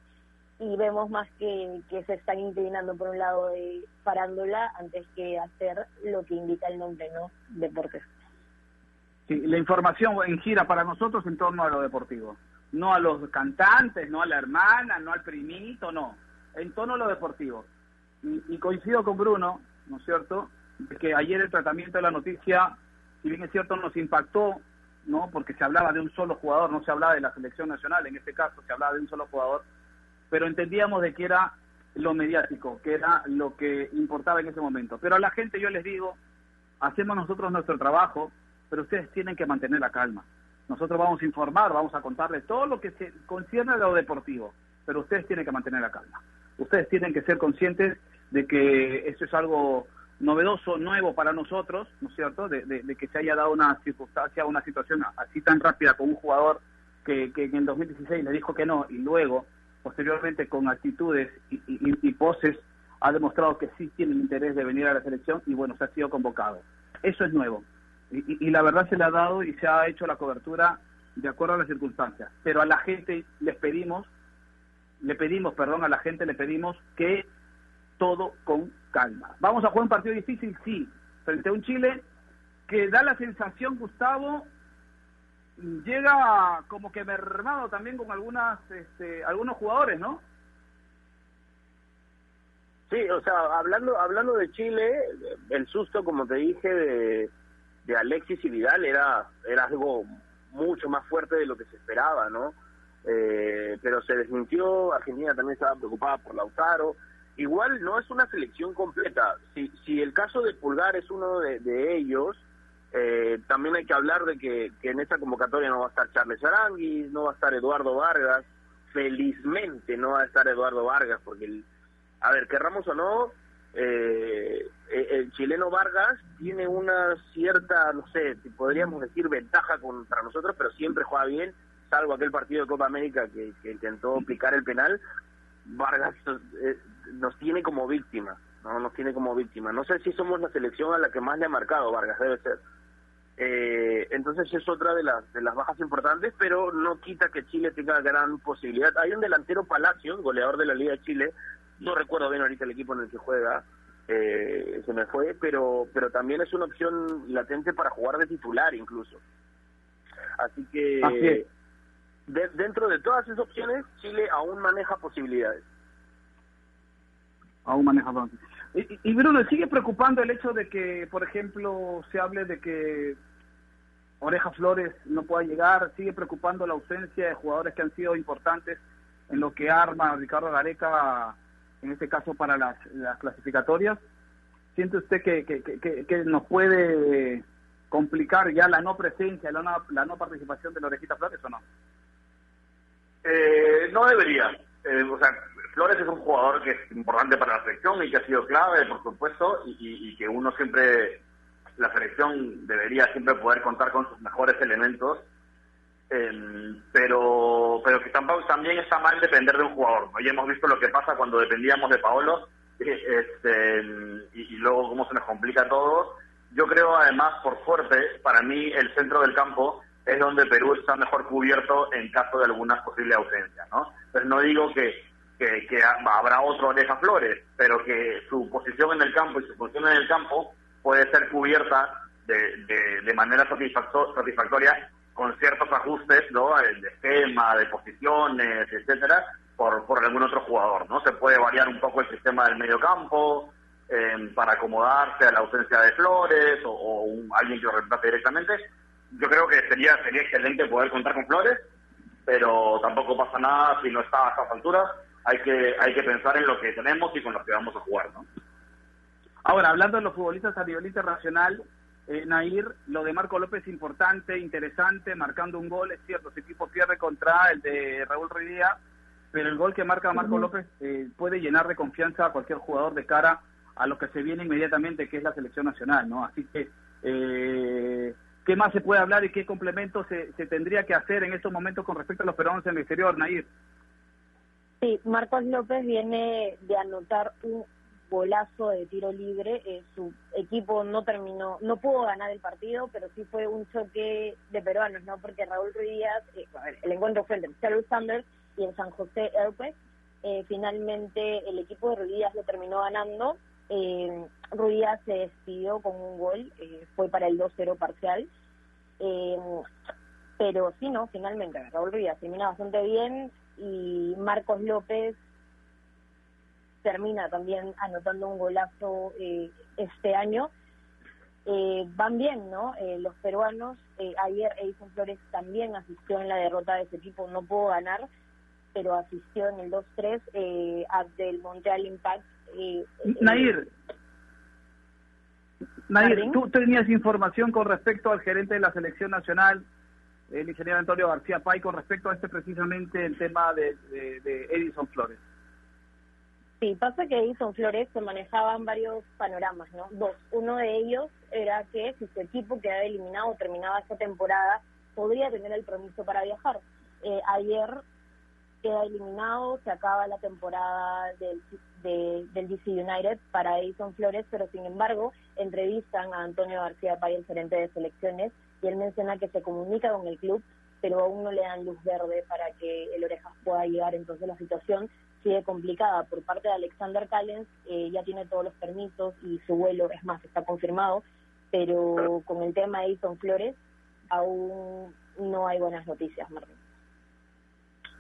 y 0.59 0.77
vemos 0.77 1.11
más 1.11 1.29
que, 1.39 1.81
que 1.91 2.05
se 2.05 2.15
están 2.15 2.39
inclinando 2.39 2.95
por 2.97 3.09
un 3.09 3.19
lado 3.19 3.49
de 3.49 3.83
parándola 4.05 4.73
antes 4.79 5.07
que 5.17 5.39
hacer 5.39 5.87
lo 6.05 6.25
que 6.25 6.35
indica 6.35 6.69
el 6.69 6.79
nombre, 6.79 7.11
¿no? 7.13 7.31
Deportes. 7.49 8.03
Sí, 9.29 9.41
la 9.47 9.59
información 9.59 10.17
en 10.27 10.39
gira 10.41 10.67
para 10.67 10.85
nosotros 10.85 11.27
en 11.27 11.37
torno 11.37 11.65
a 11.65 11.71
lo 11.71 11.81
deportivo. 11.81 12.37
No 12.75 12.93
a 12.93 12.99
los 12.99 13.29
cantantes, 13.31 14.11
no 14.11 14.23
a 14.23 14.27
la 14.27 14.39
hermana, 14.39 14.99
no 14.99 15.13
al 15.13 15.23
primito, 15.23 15.93
no. 15.93 16.17
En 16.57 16.73
torno 16.73 16.95
a 16.95 16.99
lo 16.99 17.09
deportivo. 17.09 17.65
Y, 18.23 18.43
y 18.49 18.59
coincido 18.59 19.05
con 19.05 19.17
Bruno, 19.17 19.61
¿no 19.87 19.97
es 19.99 20.05
cierto?, 20.05 20.51
de 20.79 20.97
que 20.97 21.15
ayer 21.15 21.41
el 21.41 21.51
tratamiento 21.51 21.99
de 21.99 22.03
la 22.03 22.11
noticia, 22.11 22.77
si 23.23 23.31
bien 23.31 23.43
es 23.45 23.53
cierto, 23.53 23.77
nos 23.77 23.97
impactó, 23.97 24.61
¿no? 25.07 25.31
Porque 25.31 25.55
se 25.55 25.65
hablaba 25.65 25.93
de 25.93 26.01
un 26.01 26.11
solo 26.13 26.35
jugador, 26.37 26.71
no 26.73 26.83
se 26.83 26.91
hablaba 26.91 27.15
de 27.15 27.21
la 27.21 27.33
selección 27.35 27.69
nacional, 27.69 28.07
en 28.07 28.17
este 28.17 28.35
caso 28.35 28.63
se 28.67 28.73
hablaba 28.73 28.95
de 28.95 29.01
un 29.01 29.09
solo 29.09 29.29
jugador, 29.31 29.63
pero 30.31 30.47
entendíamos 30.47 31.03
de 31.03 31.15
que 31.15 31.25
era 31.25 31.53
lo 31.95 32.15
mediático, 32.15 32.81
que 32.83 32.95
era 32.95 33.23
lo 33.27 33.57
que 33.57 33.89
importaba 33.93 34.41
en 34.41 34.49
ese 34.49 34.61
momento. 34.61 34.99
Pero 34.99 35.17
a 35.17 35.21
la 35.21 35.31
gente 35.31 35.61
yo 35.61 35.71
les 35.71 35.85
digo, 35.85 36.17
hacemos 36.81 37.17
nosotros 37.17 37.53
nuestro 37.53 37.79
trabajo, 37.79 38.33
pero 38.69 38.83
ustedes 38.83 39.11
tienen 39.13 39.37
que 39.37 39.47
mantener 39.47 39.81
la 39.81 39.91
calma. 39.91 40.25
Nosotros 40.69 40.99
vamos 40.99 41.21
a 41.21 41.25
informar, 41.25 41.73
vamos 41.73 41.95
a 41.95 42.01
contarles 42.01 42.47
todo 42.47 42.67
lo 42.67 42.81
que 42.81 42.91
se 42.93 43.13
concierne 43.27 43.73
a 43.73 43.77
lo 43.77 43.95
deportivo, 43.95 44.53
pero 44.87 45.01
ustedes 45.01 45.27
tienen 45.27 45.45
que 45.45 45.53
mantener 45.53 45.81
la 45.81 45.91
calma. 45.91 46.21
Ustedes 46.59 46.89
tienen 46.89 47.13
que 47.13 47.23
ser 47.23 47.39
conscientes 47.39 47.99
de 48.31 48.47
que 48.47 49.09
esto 49.09 49.25
es 49.25 49.35
algo 49.35 49.87
novedoso, 50.21 50.79
nuevo 50.79 51.15
para 51.15 51.33
nosotros, 51.33 51.89
¿no 52.01 52.09
es 52.09 52.15
cierto?, 52.15 52.49
de, 52.49 52.65
de, 52.65 52.83
de 52.83 52.97
que 52.97 53.09
se 53.09 53.19
haya 53.19 53.35
dado 53.35 53.53
una 53.53 53.79
circunstancia, 53.83 54.47
una 54.47 54.63
situación 54.63 55.03
así 55.17 55.41
tan 55.41 55.61
rápida 55.61 55.95
con 55.95 56.11
un 56.11 56.15
jugador 56.15 56.61
que, 57.05 57.33
que 57.33 57.45
en 57.45 57.57
el 57.57 57.67
2016 57.67 58.25
le 58.25 58.31
dijo 58.31 58.55
que 58.55 58.65
no 58.65 58.87
y 58.89 58.99
luego, 58.99 59.45
posteriormente, 59.83 60.49
con 60.49 60.69
actitudes 60.69 61.31
y, 61.51 61.57
y, 61.67 61.99
y 62.01 62.13
poses, 62.13 62.57
ha 63.01 63.13
demostrado 63.13 63.59
que 63.59 63.69
sí 63.77 63.89
tiene 63.97 64.15
interés 64.15 64.57
de 64.57 64.65
venir 64.65 64.87
a 64.87 64.95
la 64.95 65.03
selección 65.03 65.43
y 65.47 65.55
bueno, 65.55 65.77
se 65.77 65.85
ha 65.85 65.89
sido 65.89 66.09
convocado. 66.09 66.63
Eso 67.03 67.25
es 67.25 67.35
nuevo. 67.35 67.63
Y, 68.15 68.47
y, 68.47 68.51
la 68.51 68.63
verdad 68.63 68.89
se 68.89 68.97
le 68.97 69.05
ha 69.05 69.11
dado 69.11 69.43
y 69.43 69.55
se 69.55 69.67
ha 69.67 69.89
hecho 69.89 70.07
la 70.07 70.17
cobertura 70.17 70.79
de 71.17 71.29
acuerdo 71.29 71.55
a 71.55 71.59
las 71.59 71.67
circunstancias. 71.67 72.31
Pero 72.43 72.63
a 72.63 72.67
la 72.67 72.79
gente 72.79 73.25
les 73.41 73.57
pedimos, 73.57 74.07
le 75.01 75.15
pedimos, 75.15 75.55
perdón, 75.55 75.85
a 75.85 75.89
la 75.89 75.99
gente 75.99 76.25
le 76.25 76.35
pedimos 76.35 76.77
que 76.97 77.27
todo 77.99 78.35
con 78.45 78.73
calma. 78.93 79.35
¿Vamos 79.41 79.65
a 79.65 79.69
jugar 79.69 79.83
un 79.85 79.89
partido 79.89 80.15
difícil? 80.15 80.57
Sí, 80.65 80.89
frente 81.25 81.49
a 81.49 81.53
un 81.53 81.63
Chile 81.63 82.03
que 82.69 82.89
da 82.89 83.03
la 83.03 83.17
sensación, 83.17 83.79
Gustavo, 83.79 84.47
llega 85.85 86.63
como 86.69 86.91
que 86.91 87.05
mermado 87.05 87.69
también 87.69 87.97
con 87.97 88.11
algunas, 88.11 88.59
este, 88.71 89.25
algunos 89.25 89.57
jugadores, 89.57 89.99
¿no? 90.01 90.21
Sí, 92.91 93.09
o 93.11 93.21
sea, 93.23 93.59
hablando 93.59 93.99
hablando 93.99 94.35
de 94.35 94.51
Chile, 94.53 94.93
el 95.51 95.67
susto, 95.67 96.05
como 96.05 96.27
te 96.27 96.37
dije, 96.37 96.69
de, 96.69 97.31
de 97.85 97.97
Alexis 97.97 98.45
y 98.45 98.51
Vidal 98.51 98.85
era 98.85 99.29
era 99.47 99.65
algo 99.65 100.05
mucho 100.55 100.89
más 100.89 101.07
fuerte 101.07 101.37
de 101.37 101.47
lo 101.47 101.57
que 101.57 101.65
se 101.67 101.77
esperaba, 101.77 102.31
¿no? 102.31 102.55
Eh, 103.05 103.77
pero 103.83 104.01
se 104.03 104.17
desmintió, 104.17 104.95
Argentina 104.95 105.35
también 105.35 105.55
estaba 105.55 105.77
preocupada 105.77 106.19
por 106.19 106.35
Lautaro, 106.35 106.97
igual 107.37 107.83
no 107.83 107.99
es 107.99 108.09
una 108.11 108.27
selección 108.31 108.73
completa. 108.73 109.37
Si, 109.55 109.71
si 109.85 110.01
el 110.01 110.15
caso 110.15 110.41
de 110.41 110.55
Pulgar 110.55 110.97
es 110.97 111.11
uno 111.11 111.41
de, 111.41 111.97
ellos, 111.97 112.37
eh, 112.93 113.41
también 113.47 113.77
hay 113.77 113.85
que 113.85 113.93
hablar 113.93 114.25
de 114.25 114.39
que, 114.39 114.73
que, 114.81 114.91
en 114.91 115.01
esta 115.01 115.19
convocatoria 115.19 115.69
no 115.69 115.81
va 115.81 115.87
a 115.87 115.91
estar 115.91 116.13
Charles 116.13 116.43
Aranguis, 116.43 117.11
no 117.11 117.25
va 117.25 117.33
a 117.33 117.35
estar 117.35 117.53
Eduardo 117.53 117.95
Vargas. 117.97 118.45
Felizmente 118.93 119.97
no 119.97 120.11
va 120.11 120.21
a 120.21 120.27
estar 120.27 120.47
Eduardo 120.47 120.85
Vargas, 120.85 121.21
porque, 121.25 121.47
el, 121.47 121.65
a 122.21 122.31
ver, 122.31 122.47
querramos 122.47 122.87
o 122.87 122.95
no, 122.95 123.33
eh, 123.75 124.71
el 125.11 125.33
chileno 125.33 125.71
Vargas 125.71 126.19
tiene 126.39 126.69
una 126.69 127.17
cierta, 127.33 127.93
no 127.93 128.07
sé, 128.09 128.37
podríamos 128.57 129.01
decir 129.01 129.29
ventaja 129.29 129.79
contra 129.79 130.23
nosotros, 130.23 130.55
pero 130.57 130.71
siempre 130.73 131.05
juega 131.05 131.27
bien, 131.27 131.55
salvo 131.91 132.15
aquel 132.15 132.31
partido 132.31 132.63
de 132.63 132.69
Copa 132.69 132.87
América 132.87 133.29
que, 133.29 133.53
intentó 133.71 134.17
aplicar 134.17 134.55
el 134.55 134.65
penal. 134.65 135.01
Vargas 135.67 136.15
eh, 136.63 136.77
nos 137.15 137.37
tiene 137.39 137.63
como 137.63 137.87
víctima, 137.87 138.37
no 138.63 138.79
nos 138.79 138.93
tiene 138.95 139.13
como 139.13 139.35
víctima. 139.35 139.73
No 139.73 139.85
sé 139.85 139.99
si 140.01 140.13
somos 140.13 140.41
la 140.41 140.51
selección 140.51 140.95
a 140.95 140.99
la 140.99 141.11
que 141.11 141.21
más 141.21 141.39
le 141.39 141.47
ha 141.47 141.49
marcado 141.49 141.91
Vargas, 141.91 142.19
debe 142.19 142.39
ser. 142.39 142.59
Eh, 143.37 144.07
entonces 144.13 144.53
es 144.53 144.69
otra 144.69 144.95
de 144.95 145.03
las 145.03 145.33
de 145.33 145.43
las 145.43 145.57
bajas 145.57 145.79
importantes, 145.81 146.33
pero 146.39 146.71
no 146.71 147.01
quita 147.01 147.31
que 147.31 147.45
Chile 147.47 147.73
tenga 147.73 148.01
gran 148.01 148.39
posibilidad. 148.39 148.97
Hay 148.99 149.13
un 149.13 149.21
delantero 149.21 149.65
Palacio, 149.65 150.23
goleador 150.23 150.57
de 150.57 150.67
la 150.67 150.75
Liga 150.75 150.93
de 150.93 151.03
Chile, 151.03 151.33
no 151.81 151.95
recuerdo 151.95 152.31
bien 152.31 152.43
ahorita 152.43 152.65
el 152.65 152.73
equipo 152.73 152.95
en 152.95 153.01
el 153.01 153.11
que 153.11 153.19
juega, 153.19 153.65
eh, 154.09 154.83
se 154.85 154.93
me 154.93 155.07
fue, 155.07 155.35
pero 155.41 155.87
pero 155.93 156.11
también 156.11 156.41
es 156.43 156.53
una 156.53 156.67
opción 156.67 157.25
latente 157.29 157.73
para 157.73 157.91
jugar 157.91 158.19
de 158.19 158.27
titular 158.27 158.75
incluso. 158.75 159.19
Así 160.39 160.67
que 160.73 161.01
Así 161.03 161.45
de, 162.27 162.49
dentro 162.55 162.89
de 162.89 162.99
todas 163.01 163.25
esas 163.27 163.39
opciones, 163.39 163.85
Chile 164.01 164.29
aún 164.31 164.61
maneja 164.61 164.97
posibilidades. 164.97 165.63
Aún 167.65 167.85
maneja 167.85 168.13
y, 168.75 168.99
y 169.05 169.15
Bruno, 169.15 169.45
¿sigue 169.45 169.67
preocupando 169.69 170.23
el 170.23 170.31
hecho 170.31 170.53
de 170.53 170.69
que, 170.69 171.07
por 171.11 171.23
ejemplo, 171.23 172.05
se 172.11 172.19
hable 172.19 172.45
de 172.45 172.61
que 172.61 173.17
Oreja 174.19 174.51
Flores 174.51 174.93
no 175.05 175.23
pueda 175.23 175.47
llegar? 175.47 175.93
¿Sigue 175.97 176.13
preocupando 176.13 176.67
la 176.67 176.75
ausencia 176.75 177.29
de 177.29 177.35
jugadores 177.35 177.73
que 177.75 177.83
han 177.83 177.95
sido 177.95 178.17
importantes 178.17 178.79
en 179.31 179.41
lo 179.41 179.55
que 179.55 179.71
arma 179.71 180.17
Ricardo 180.17 180.51
Gareca, 180.51 181.37
en 181.85 181.93
este 181.93 182.09
caso 182.09 182.35
para 182.35 182.57
las, 182.57 182.77
las 182.95 183.19
clasificatorias? 183.19 183.99
¿Siente 184.75 184.97
usted 184.97 185.23
que, 185.23 185.45
que, 185.45 186.07
que, 186.07 186.25
nos 186.25 186.47
puede 186.47 187.45
complicar 187.89 188.53
ya 188.53 188.69
la 188.69 188.81
no 188.81 188.97
presencia, 188.97 189.53
la 189.53 189.63
no, 189.63 189.85
la 189.91 190.05
no 190.05 190.17
participación 190.17 190.75
de 190.75 190.81
la 190.81 191.17
Flores 191.17 191.39
o 191.45 191.49
no? 191.49 191.61
Eh, 193.23 193.89
no 193.93 194.07
debería. 194.07 194.51
Eh, 194.85 195.03
o 195.03 195.19
sea, 195.19 195.29
Flores 195.75 196.01
es 196.01 196.09
un 196.09 196.21
jugador 196.21 196.63
que 196.63 196.73
es 196.73 196.93
importante 196.93 197.37
para 197.37 197.59
la 197.59 197.65
selección 197.65 198.03
y 198.03 198.11
que 198.11 198.17
ha 198.17 198.27
sido 198.27 198.47
clave, 198.47 198.87
por 198.87 199.03
supuesto, 199.03 199.63
y, 199.67 199.77
y, 199.81 200.17
que 200.17 200.29
uno 200.29 200.51
siempre, 200.53 201.21
la 201.77 201.93
selección 201.93 202.67
debería 202.67 203.07
siempre 203.13 203.35
poder 203.37 203.63
contar 203.63 203.93
con 203.93 204.09
sus 204.09 204.21
mejores 204.21 204.61
elementos, 204.61 205.19
pero 206.93 207.81
pero 207.85 208.01
que 208.03 208.11
también 208.11 208.79
está 208.79 208.99
mal 208.99 209.21
depender 209.21 209.57
de 209.57 209.65
un 209.65 209.75
jugador. 209.75 210.11
¿no? 210.13 210.21
Ya 210.21 210.31
hemos 210.31 210.49
visto 210.49 210.67
lo 210.67 210.79
que 210.79 210.89
pasa 210.89 211.17
cuando 211.17 211.39
dependíamos 211.39 211.91
de 211.91 211.99
Paolo 211.99 212.49
este, 212.79 213.83
y, 214.35 214.43
y 214.55 214.57
luego 214.57 214.89
cómo 214.91 215.07
se 215.09 215.15
nos 215.15 215.25
complica 215.25 215.63
a 215.63 215.69
todos. 215.69 216.09
Yo 216.53 216.67
creo, 216.67 216.97
además, 216.97 217.35
por 217.43 217.63
suerte, 217.65 217.97
para 218.23 218.41
mí 218.43 218.71
el 218.73 218.95
centro 218.95 219.21
del 219.23 219.35
campo 219.35 219.83
es 220.07 220.19
donde 220.19 220.47
Perú 220.47 220.75
está 220.75 220.95
mejor 220.97 221.27
cubierto 221.27 221.93
en 221.93 222.11
caso 222.13 222.39
de 222.39 222.45
algunas 222.45 222.81
posibles 222.83 223.17
ausencias, 223.17 223.69
¿no? 223.73 223.93
Entonces 224.07 224.29
no 224.29 224.41
digo 224.41 224.73
que, 224.75 224.95
que, 225.39 225.83
habrá 225.83 226.41
otro 226.43 226.71
Aleja 226.71 226.97
Flores, 226.99 227.43
pero 227.57 227.83
que 227.85 228.23
su 228.29 228.49
posición 228.51 228.93
en 228.93 229.03
el 229.03 229.15
campo 229.15 229.41
y 229.41 229.47
su 229.47 229.55
función 229.55 229.87
en 229.89 229.97
el 229.97 230.09
campo 230.09 230.55
puede 230.83 231.11
ser 231.11 231.29
cubierta 231.31 231.93
de, 232.27 232.37
de, 232.67 233.01
de 233.03 233.15
manera 233.15 233.49
satisfacto- 233.49 234.15
satisfactoria 234.15 234.91
con 235.15 235.37
ciertos 235.39 235.71
ajustes, 235.73 236.25
¿no? 236.33 236.55
De 236.57 236.89
esquema, 236.89 237.57
de 237.57 237.67
posiciones, 237.67 238.71
etcétera, 238.71 239.25
por, 239.57 239.87
por 239.87 240.05
algún 240.05 240.25
otro 240.25 240.41
jugador, 240.41 240.91
¿no? 240.91 241.01
Se 241.03 241.13
puede 241.13 241.39
variar 241.39 241.69
un 241.69 241.81
poco 241.81 242.01
el 242.01 242.11
sistema 242.11 242.45
del 242.47 242.59
medio 242.59 242.79
campo 242.81 243.53
eh, 243.89 244.33
para 244.35 244.55
acomodarse 244.55 245.25
a 245.25 245.33
la 245.33 245.39
ausencia 245.39 245.81
de 245.81 245.93
Flores 245.93 246.61
o, 246.65 247.07
alguien 247.41 247.61
que 247.61 247.67
lo 247.67 247.73
reemplace 247.73 248.07
directamente. 248.09 248.53
Yo 249.13 249.29
creo 249.29 249.47
que 249.47 249.61
sería 249.69 249.97
sería 250.03 250.23
excelente 250.23 250.67
poder 250.67 250.91
contar 250.91 251.15
con 251.15 251.27
Flores, 251.27 251.59
pero 252.25 252.81
tampoco 252.83 253.17
pasa 253.17 253.39
nada 253.39 253.81
si 253.83 253.91
no 253.91 254.01
está 254.01 254.27
a 254.27 254.31
estas 254.31 254.51
alturas. 254.51 254.91
Hay 255.27 255.39
que 255.43 255.77
hay 255.79 255.95
que 255.95 256.03
pensar 256.03 256.37
en 256.37 256.47
lo 256.47 256.61
que 256.61 256.73
tenemos 256.73 257.15
y 257.15 257.23
con 257.23 257.33
lo 257.33 257.45
que 257.45 257.53
vamos 257.53 257.77
a 257.77 257.81
jugar, 257.81 258.11
¿no? 258.13 258.27
Ahora, 259.45 259.69
hablando 259.69 259.99
de 259.99 260.05
los 260.05 260.15
futbolistas 260.15 260.57
a 260.57 260.65
nivel 260.65 260.87
internacional, 260.87 261.63
eh, 262.07 262.25
Nair, 262.27 262.75
lo 262.89 263.03
de 263.03 263.13
Marco 263.13 263.39
López 263.39 263.63
es 263.63 263.69
importante, 263.69 264.39
interesante, 264.39 265.15
marcando 265.15 265.59
un 265.59 265.69
gol, 265.69 265.93
es 265.93 266.01
cierto, 266.07 266.31
su 266.31 266.41
equipo 266.41 266.67
pierde 266.69 266.99
contra 266.99 267.51
el 267.51 267.61
de 267.61 268.05
Raúl 268.05 268.29
Ruiz 268.29 268.49
Díaz, 268.49 268.77
pero 269.33 269.49
el 269.49 269.57
gol 269.57 269.75
que 269.75 269.85
marca 269.85 270.13
Marco 270.13 270.39
López 270.39 270.67
eh, 270.81 271.09
puede 271.17 271.41
llenar 271.41 271.67
de 271.67 271.75
confianza 271.75 272.27
a 272.27 272.33
cualquier 272.33 272.59
jugador 272.59 272.95
de 272.95 273.07
cara 273.07 273.41
a 273.75 273.87
lo 273.87 273.99
que 273.99 274.09
se 274.09 274.23
viene 274.23 274.45
inmediatamente, 274.45 275.09
que 275.09 275.17
es 275.17 275.23
la 275.23 275.33
selección 275.33 275.67
nacional, 275.67 276.09
¿no? 276.09 276.25
Así 276.25 276.45
que, 276.53 276.69
eh, 277.03 278.15
¿qué 278.47 278.55
más 278.55 278.73
se 278.73 278.81
puede 278.81 279.01
hablar 279.01 279.25
y 279.25 279.33
qué 279.33 279.45
complemento 279.45 280.05
se, 280.05 280.33
se 280.35 280.47
tendría 280.47 280.85
que 280.85 280.95
hacer 280.95 281.25
en 281.25 281.33
estos 281.33 281.51
momentos 281.51 281.85
con 281.85 281.97
respecto 281.97 282.23
a 282.23 282.27
los 282.27 282.37
peruanos 282.37 282.65
en 282.67 282.73
el 282.73 282.79
exterior, 282.79 283.19
Nair? 283.19 283.47
Sí, 284.81 285.01
Marcos 285.05 285.43
López 285.45 285.85
viene 285.85 286.57
de 286.61 286.77
anotar 286.77 287.33
un 287.43 287.65
golazo 288.15 288.71
de 288.71 288.87
tiro 288.87 289.13
libre. 289.13 289.63
Eh, 289.67 289.83
su 289.95 290.13
equipo 290.37 290.85
no 290.85 291.03
terminó, 291.03 291.59
no 291.61 291.77
pudo 291.77 292.03
ganar 292.03 292.31
el 292.31 292.41
partido, 292.41 292.89
pero 292.93 293.09
sí 293.15 293.25
fue 293.25 293.47
un 293.47 293.67
choque 293.73 294.35
de 294.51 294.63
peruanos, 294.63 295.03
¿no? 295.05 295.19
Porque 295.19 295.45
Raúl 295.45 295.73
Ruiz 295.75 295.91
Díaz, 295.91 296.23
eh, 296.37 296.47
el 296.83 296.93
encuentro 296.93 297.25
fue 297.25 297.37
entre 297.37 297.53
Seattle 297.61 297.85
Sanders 297.89 298.27
y 298.57 298.65
el 298.65 298.75
San 298.77 298.91
José 298.91 299.31
Airways. 299.39 299.75
Eh, 300.23 300.45
finalmente 300.49 301.49
el 301.49 301.59
equipo 301.59 301.91
de 301.91 301.97
Ruiz 301.97 302.13
Díaz 302.17 302.35
lo 302.35 302.43
terminó 302.45 302.81
ganando. 302.81 303.37
Eh, 303.69 304.27
Ruiz 304.51 304.85
se 305.05 305.13
despidió 305.13 305.81
con 305.81 305.97
un 305.97 306.19
gol, 306.19 306.53
fue 306.97 307.09
para 307.09 307.27
el 307.27 307.39
2-0 307.39 307.77
parcial. 307.77 308.29
Pero 310.37 310.73
sí, 310.81 310.89
no, 310.89 311.07
finalmente 311.09 311.63
Raúl 311.71 311.93
Ruiz 311.93 312.05
Díaz 312.05 312.21
termina 312.21 312.49
bastante 312.49 312.83
bien 312.83 313.31
y 313.59 314.15
Marcos 314.17 314.61
López 314.61 315.17
termina 316.85 317.29
también 317.29 317.75
anotando 317.79 318.29
un 318.29 318.39
golazo 318.39 319.13
eh, 319.19 319.51
este 319.77 320.15
año. 320.15 320.51
Eh, 321.47 321.85
van 321.97 322.17
bien, 322.17 322.49
¿no? 322.51 322.75
Eh, 322.77 322.99
los 323.01 323.15
peruanos, 323.17 323.77
eh, 323.99 324.15
ayer 324.25 324.53
Edison 324.63 324.89
Flores 324.93 325.19
también 325.33 325.75
asistió 325.75 326.21
en 326.21 326.29
la 326.29 326.37
derrota 326.37 326.75
de 326.77 326.83
ese 326.85 326.97
equipo, 326.97 327.29
no 327.29 327.43
pudo 327.43 327.67
ganar, 327.69 328.07
pero 328.73 328.95
asistió 328.95 329.49
en 329.49 329.61
el 329.61 329.71
2-3 329.71 330.21
eh, 330.33 330.87
del 331.19 331.41
Montreal 331.43 331.85
Impact. 331.85 332.23
eh, 332.57 332.85
Nair, 333.21 333.69
Nair, 335.89 336.09
¿Jardín? 336.15 336.33
tú 336.33 336.49
tenías 336.49 336.89
información 336.89 337.51
con 337.53 337.67
respecto 337.67 338.11
al 338.11 338.21
gerente 338.21 338.55
de 338.55 338.61
la 338.61 338.73
selección 338.73 339.11
nacional, 339.11 339.65
el 340.31 340.49
ingeniero 340.49 340.79
Antonio 340.79 341.09
García 341.09 341.41
Pay, 341.41 341.61
con 341.61 341.75
respecto 341.75 342.09
a 342.09 342.15
este 342.15 342.29
precisamente 342.29 343.05
el 343.05 343.19
tema 343.19 343.53
de, 343.53 343.77
de- 343.91 344.21
de 344.21 344.45
Edison 344.47 344.87
Flores. 344.89 345.19
Sí, 346.65 346.75
pasa 346.77 347.07
que 347.07 347.19
Edison 347.19 347.53
Flores 347.53 347.91
se 347.93 348.01
manejaban 348.01 348.65
varios 348.65 349.05
panoramas, 349.19 349.71
¿no? 349.75 349.87
Dos. 349.91 350.17
Uno 350.33 350.57
de 350.57 350.77
ellos 350.79 351.11
era 351.31 351.63
que 351.65 351.95
si 351.99 352.07
su 352.07 352.21
equipo 352.23 352.59
quedaba 352.59 352.85
eliminado 352.85 353.29
o 353.29 353.35
terminaba 353.35 353.81
esta 353.81 353.97
temporada, 353.97 354.63
podría 354.95 355.31
tener 355.31 355.53
el 355.53 355.63
permiso 355.63 356.07
para 356.07 356.23
viajar. 356.23 356.61
Eh, 357.03 357.21
ayer 357.35 357.69
queda 358.63 358.83
eliminado, 358.85 359.59
se 359.63 359.71
acaba 359.73 360.07
la 360.09 360.17
temporada 360.17 361.13
del, 361.21 361.43
de- 361.83 362.25
del 362.33 362.49
DC 362.49 362.71
United 362.71 363.19
para 363.31 363.59
Edison 363.59 363.93
Flores, 363.93 364.25
pero 364.31 364.49
sin 364.51 364.65
embargo 364.65 365.13
entrevistan 365.37 366.15
a 366.15 366.23
Antonio 366.25 366.63
García 366.63 366.97
Pay, 366.99 367.17
el 367.17 367.27
gerente 367.27 367.57
de 367.57 367.69
selecciones, 367.75 368.33
y 368.63 368.69
él 368.69 368.77
menciona 368.77 369.19
que 369.19 369.29
se 369.29 369.43
comunica 369.43 369.93
con 369.93 370.07
el 370.07 370.17
club, 370.17 370.43
pero 370.81 371.01
aún 371.01 371.25
no 371.25 371.31
le 371.31 371.43
dan 371.43 371.67
luz 371.67 371.77
verde 371.85 372.25
para 372.27 372.51
que 372.53 372.95
el 372.95 373.05
Orejas 373.05 373.35
pueda 373.45 373.67
llegar. 373.67 373.95
Entonces 373.95 374.27
la 374.27 374.37
situación 374.39 374.89
sigue 375.25 375.43
complicada. 375.43 376.05
Por 376.05 376.23
parte 376.23 376.47
de 376.47 376.55
Alexander 376.55 377.09
Callens, 377.09 377.49
eh, 377.67 377.91
ya 377.91 378.05
tiene 378.05 378.25
todos 378.27 378.45
los 378.45 378.55
permisos 378.55 379.15
y 379.25 379.41
su 379.47 379.57
vuelo, 379.57 379.91
es 379.91 380.05
más, 380.05 380.25
está 380.25 380.45
confirmado, 380.45 381.03
pero 381.51 382.23
con 382.25 382.45
el 382.45 382.55
tema 382.55 382.81
de 382.83 382.87
Edison 382.87 383.19
Flores 383.19 383.57
aún 384.11 384.95
no 385.19 385.49
hay 385.49 385.59
buenas 385.59 385.85
noticias, 385.87 386.31
Martín. 386.31 386.55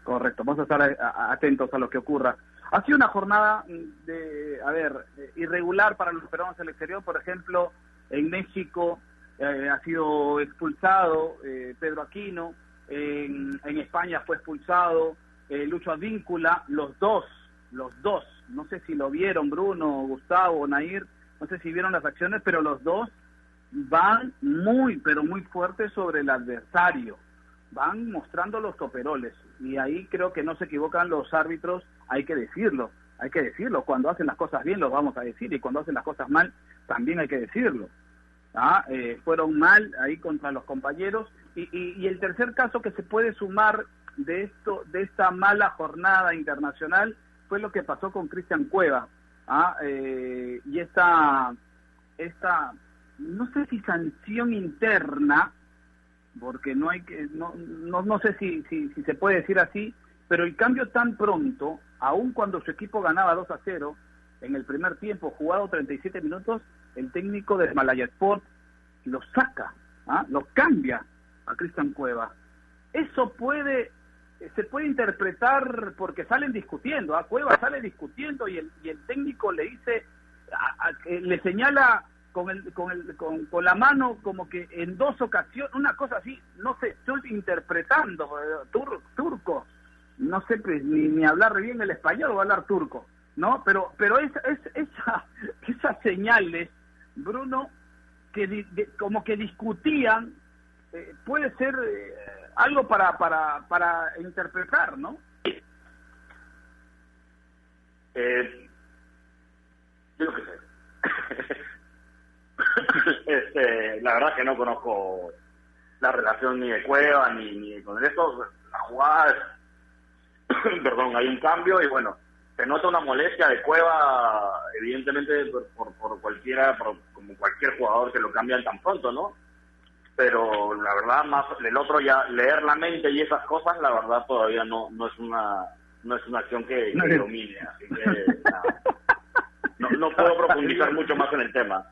Correcto, 0.04 0.44
vamos 0.44 0.60
a 0.60 0.62
estar 0.64 0.82
a- 0.82 1.32
atentos 1.32 1.72
a 1.72 1.78
lo 1.78 1.88
que 1.88 1.98
ocurra. 1.98 2.36
Ha 2.70 2.82
sido 2.84 2.96
una 2.96 3.08
jornada 3.08 3.64
mm, 3.66 4.04
de, 4.06 4.60
a 4.64 4.70
ver, 4.70 5.06
eh, 5.16 5.32
irregular 5.36 5.96
para 5.96 6.12
los 6.12 6.24
peruanos 6.28 6.56
en 6.58 6.64
el 6.64 6.68
exterior. 6.70 7.02
Por 7.02 7.16
ejemplo, 7.16 7.72
en 8.10 8.28
México 8.28 8.98
eh, 9.38 9.68
ha 9.70 9.80
sido 9.80 10.40
expulsado 10.40 11.36
eh, 11.44 11.74
Pedro 11.80 12.02
Aquino, 12.02 12.54
en 12.88 13.58
España 13.78 14.20
fue 14.26 14.36
expulsado 14.36 15.16
eh, 15.48 15.66
Lucho 15.66 15.92
Advíncula, 15.92 16.64
los 16.68 16.98
dos, 16.98 17.24
los 17.72 17.92
dos, 18.02 18.24
no 18.48 18.66
sé 18.68 18.80
si 18.86 18.94
lo 18.94 19.10
vieron 19.10 19.50
Bruno, 19.50 20.02
Gustavo, 20.06 20.66
Nair, 20.66 21.06
no 21.40 21.46
sé 21.46 21.58
si 21.58 21.72
vieron 21.72 21.92
las 21.92 22.04
acciones, 22.04 22.42
pero 22.44 22.62
los 22.62 22.82
dos 22.82 23.08
van 23.72 24.32
muy, 24.40 24.98
pero 24.98 25.24
muy 25.24 25.42
fuertes 25.42 25.92
sobre 25.92 26.20
el 26.20 26.30
adversario 26.30 27.18
van 27.72 28.10
mostrando 28.10 28.60
los 28.60 28.76
toperoles 28.76 29.34
y 29.60 29.76
ahí 29.76 30.06
creo 30.06 30.32
que 30.32 30.44
no 30.44 30.54
se 30.56 30.64
equivocan 30.64 31.08
los 31.08 31.34
árbitros, 31.34 31.82
hay 32.08 32.24
que 32.24 32.36
decirlo, 32.36 32.90
hay 33.18 33.30
que 33.30 33.42
decirlo, 33.42 33.82
cuando 33.82 34.10
hacen 34.10 34.26
las 34.26 34.36
cosas 34.36 34.62
bien 34.64 34.80
lo 34.80 34.90
vamos 34.90 35.16
a 35.16 35.22
decir 35.22 35.52
y 35.52 35.58
cuando 35.58 35.80
hacen 35.80 35.94
las 35.94 36.04
cosas 36.04 36.28
mal 36.30 36.52
también 36.86 37.18
hay 37.18 37.28
que 37.28 37.40
decirlo. 37.40 37.88
¿ah? 38.54 38.84
Eh, 38.88 39.20
fueron 39.24 39.58
mal 39.58 39.90
ahí 40.00 40.16
contra 40.18 40.52
los 40.52 40.64
compañeros 40.64 41.28
y, 41.56 41.68
y 41.72 42.06
el 42.06 42.20
tercer 42.20 42.54
caso 42.54 42.80
que 42.80 42.92
se 42.92 43.02
puede 43.02 43.34
sumar 43.34 43.84
de 44.16 44.44
esto 44.44 44.84
de 44.92 45.02
esta 45.02 45.30
mala 45.30 45.70
jornada 45.70 46.34
internacional 46.34 47.16
fue 47.48 47.58
lo 47.58 47.72
que 47.72 47.82
pasó 47.82 48.10
con 48.10 48.28
Cristian 48.28 48.64
Cueva 48.64 49.08
¿ah? 49.46 49.76
Eh, 49.82 50.60
y 50.64 50.78
esta 50.78 51.54
esta 52.18 52.72
no 53.18 53.50
sé 53.52 53.66
si 53.66 53.80
sanción 53.80 54.52
interna 54.52 55.52
porque 56.40 56.74
no 56.74 56.90
hay 56.90 57.02
que 57.02 57.28
no 57.32 57.54
no, 57.56 58.02
no 58.02 58.18
sé 58.20 58.36
si, 58.38 58.62
si, 58.64 58.88
si 58.90 59.02
se 59.02 59.14
puede 59.14 59.36
decir 59.36 59.58
así 59.58 59.94
pero 60.28 60.44
el 60.44 60.56
cambio 60.56 60.88
tan 60.88 61.16
pronto 61.16 61.80
aun 62.00 62.32
cuando 62.32 62.60
su 62.62 62.70
equipo 62.70 63.02
ganaba 63.02 63.34
2 63.34 63.50
a 63.50 63.60
0 63.64 63.96
en 64.40 64.56
el 64.56 64.64
primer 64.64 64.96
tiempo 64.96 65.30
jugado 65.30 65.68
37 65.68 66.20
minutos 66.20 66.62
el 66.96 67.10
técnico 67.12 67.56
del 67.56 67.74
Malaya 67.74 68.04
Sport 68.06 68.42
lo 69.04 69.20
saca 69.34 69.74
¿ah? 70.06 70.24
lo 70.28 70.46
cambia 70.54 71.04
a 71.46 71.54
Cristian 71.56 71.92
Cueva 71.92 72.32
eso 72.92 73.32
puede 73.32 73.90
se 74.54 74.64
puede 74.64 74.86
interpretar 74.86 75.92
porque 75.96 76.24
salen 76.24 76.52
discutiendo 76.52 77.16
a 77.16 77.24
Cueva 77.26 77.58
sale 77.60 77.80
discutiendo 77.80 78.46
y 78.48 78.58
el 78.58 78.70
y 78.82 78.88
el 78.90 78.98
técnico 79.06 79.52
le 79.52 79.64
dice 79.64 80.04
a- 80.78 80.90
eh, 81.06 81.20
le 81.20 81.40
señala 81.40 82.04
con, 82.32 82.50
el, 82.50 82.72
con, 82.72 82.90
el, 82.92 83.16
con, 83.16 83.46
con 83.46 83.64
la 83.64 83.74
mano 83.74 84.18
como 84.22 84.48
que 84.48 84.66
en 84.72 84.96
dos 84.96 85.20
ocasiones, 85.20 85.72
una 85.74 85.94
cosa 85.94 86.16
así, 86.16 86.40
no 86.56 86.76
sé, 86.80 86.88
estoy 86.88 87.20
interpretando, 87.30 88.24
eh, 88.40 88.66
tur- 88.72 89.00
turco, 89.16 89.66
no 90.18 90.40
sé 90.48 90.58
pues, 90.58 90.82
ni, 90.84 91.08
ni 91.08 91.24
hablar 91.24 91.54
bien 91.60 91.80
el 91.80 91.90
español 91.90 92.32
o 92.32 92.40
hablar 92.40 92.64
turco, 92.66 93.06
¿no? 93.36 93.62
Pero 93.64 93.92
pero 93.96 94.18
es, 94.18 94.32
es, 94.44 94.58
esa, 94.74 95.24
esas 95.68 95.96
señales, 96.02 96.70
Bruno, 97.16 97.70
que 98.32 98.46
di- 98.48 98.66
como 98.98 99.22
que 99.22 99.36
discutían, 99.36 100.34
eh, 100.92 101.14
puede 101.24 101.54
ser 101.56 101.74
eh, 101.86 102.14
algo 102.56 102.86
para, 102.86 103.16
para, 103.18 103.66
para 103.68 104.12
interpretar, 104.18 104.96
¿no? 104.98 105.18
Eh, 108.14 108.68
yo 110.18 110.34
qué 110.34 110.42
sé. 110.42 111.56
este, 113.26 114.00
la 114.02 114.14
verdad 114.14 114.36
que 114.36 114.44
no 114.44 114.56
conozco 114.56 115.32
la 116.00 116.12
relación 116.12 116.60
ni 116.60 116.70
de 116.70 116.82
Cueva 116.84 117.30
ni, 117.34 117.52
ni 117.56 117.82
con 117.82 118.02
esto. 118.04 118.46
La 118.70 118.78
jugada, 118.80 119.30
es- 120.48 120.80
perdón, 120.82 121.16
hay 121.16 121.26
un 121.28 121.40
cambio 121.40 121.82
y 121.82 121.88
bueno, 121.88 122.16
se 122.56 122.66
nota 122.66 122.88
una 122.88 123.00
molestia 123.00 123.48
de 123.48 123.62
Cueva, 123.62 124.60
evidentemente 124.78 125.46
por, 125.76 125.92
por, 125.94 126.20
cualquiera, 126.20 126.76
como 127.12 127.36
cualquier 127.36 127.76
jugador 127.78 128.12
que 128.12 128.20
lo 128.20 128.30
cambian 128.30 128.62
tan 128.62 128.78
pronto, 128.80 129.10
¿no? 129.10 129.32
Pero 130.16 130.74
la 130.74 130.94
verdad, 130.94 131.24
más 131.24 131.44
el 131.64 131.76
otro 131.76 132.00
ya 132.00 132.24
leer 132.28 132.62
la 132.62 132.76
mente 132.76 133.10
y 133.10 133.20
esas 133.20 133.44
cosas, 133.46 133.80
la 133.80 133.90
verdad 133.90 134.24
todavía 134.26 134.64
no 134.64 134.88
no 134.90 135.08
es 135.08 135.18
una 135.18 135.66
no 136.04 136.16
es 136.16 136.26
una 136.26 136.38
acción 136.40 136.64
que, 136.64 136.92
domine, 137.18 137.58
así 137.60 137.86
que 137.88 138.26
no, 139.78 139.90
no 139.90 140.10
puedo 140.10 140.36
profundizar 140.36 140.92
mucho 140.94 141.16
más 141.16 141.32
en 141.32 141.40
el 141.40 141.52
tema. 141.52 141.84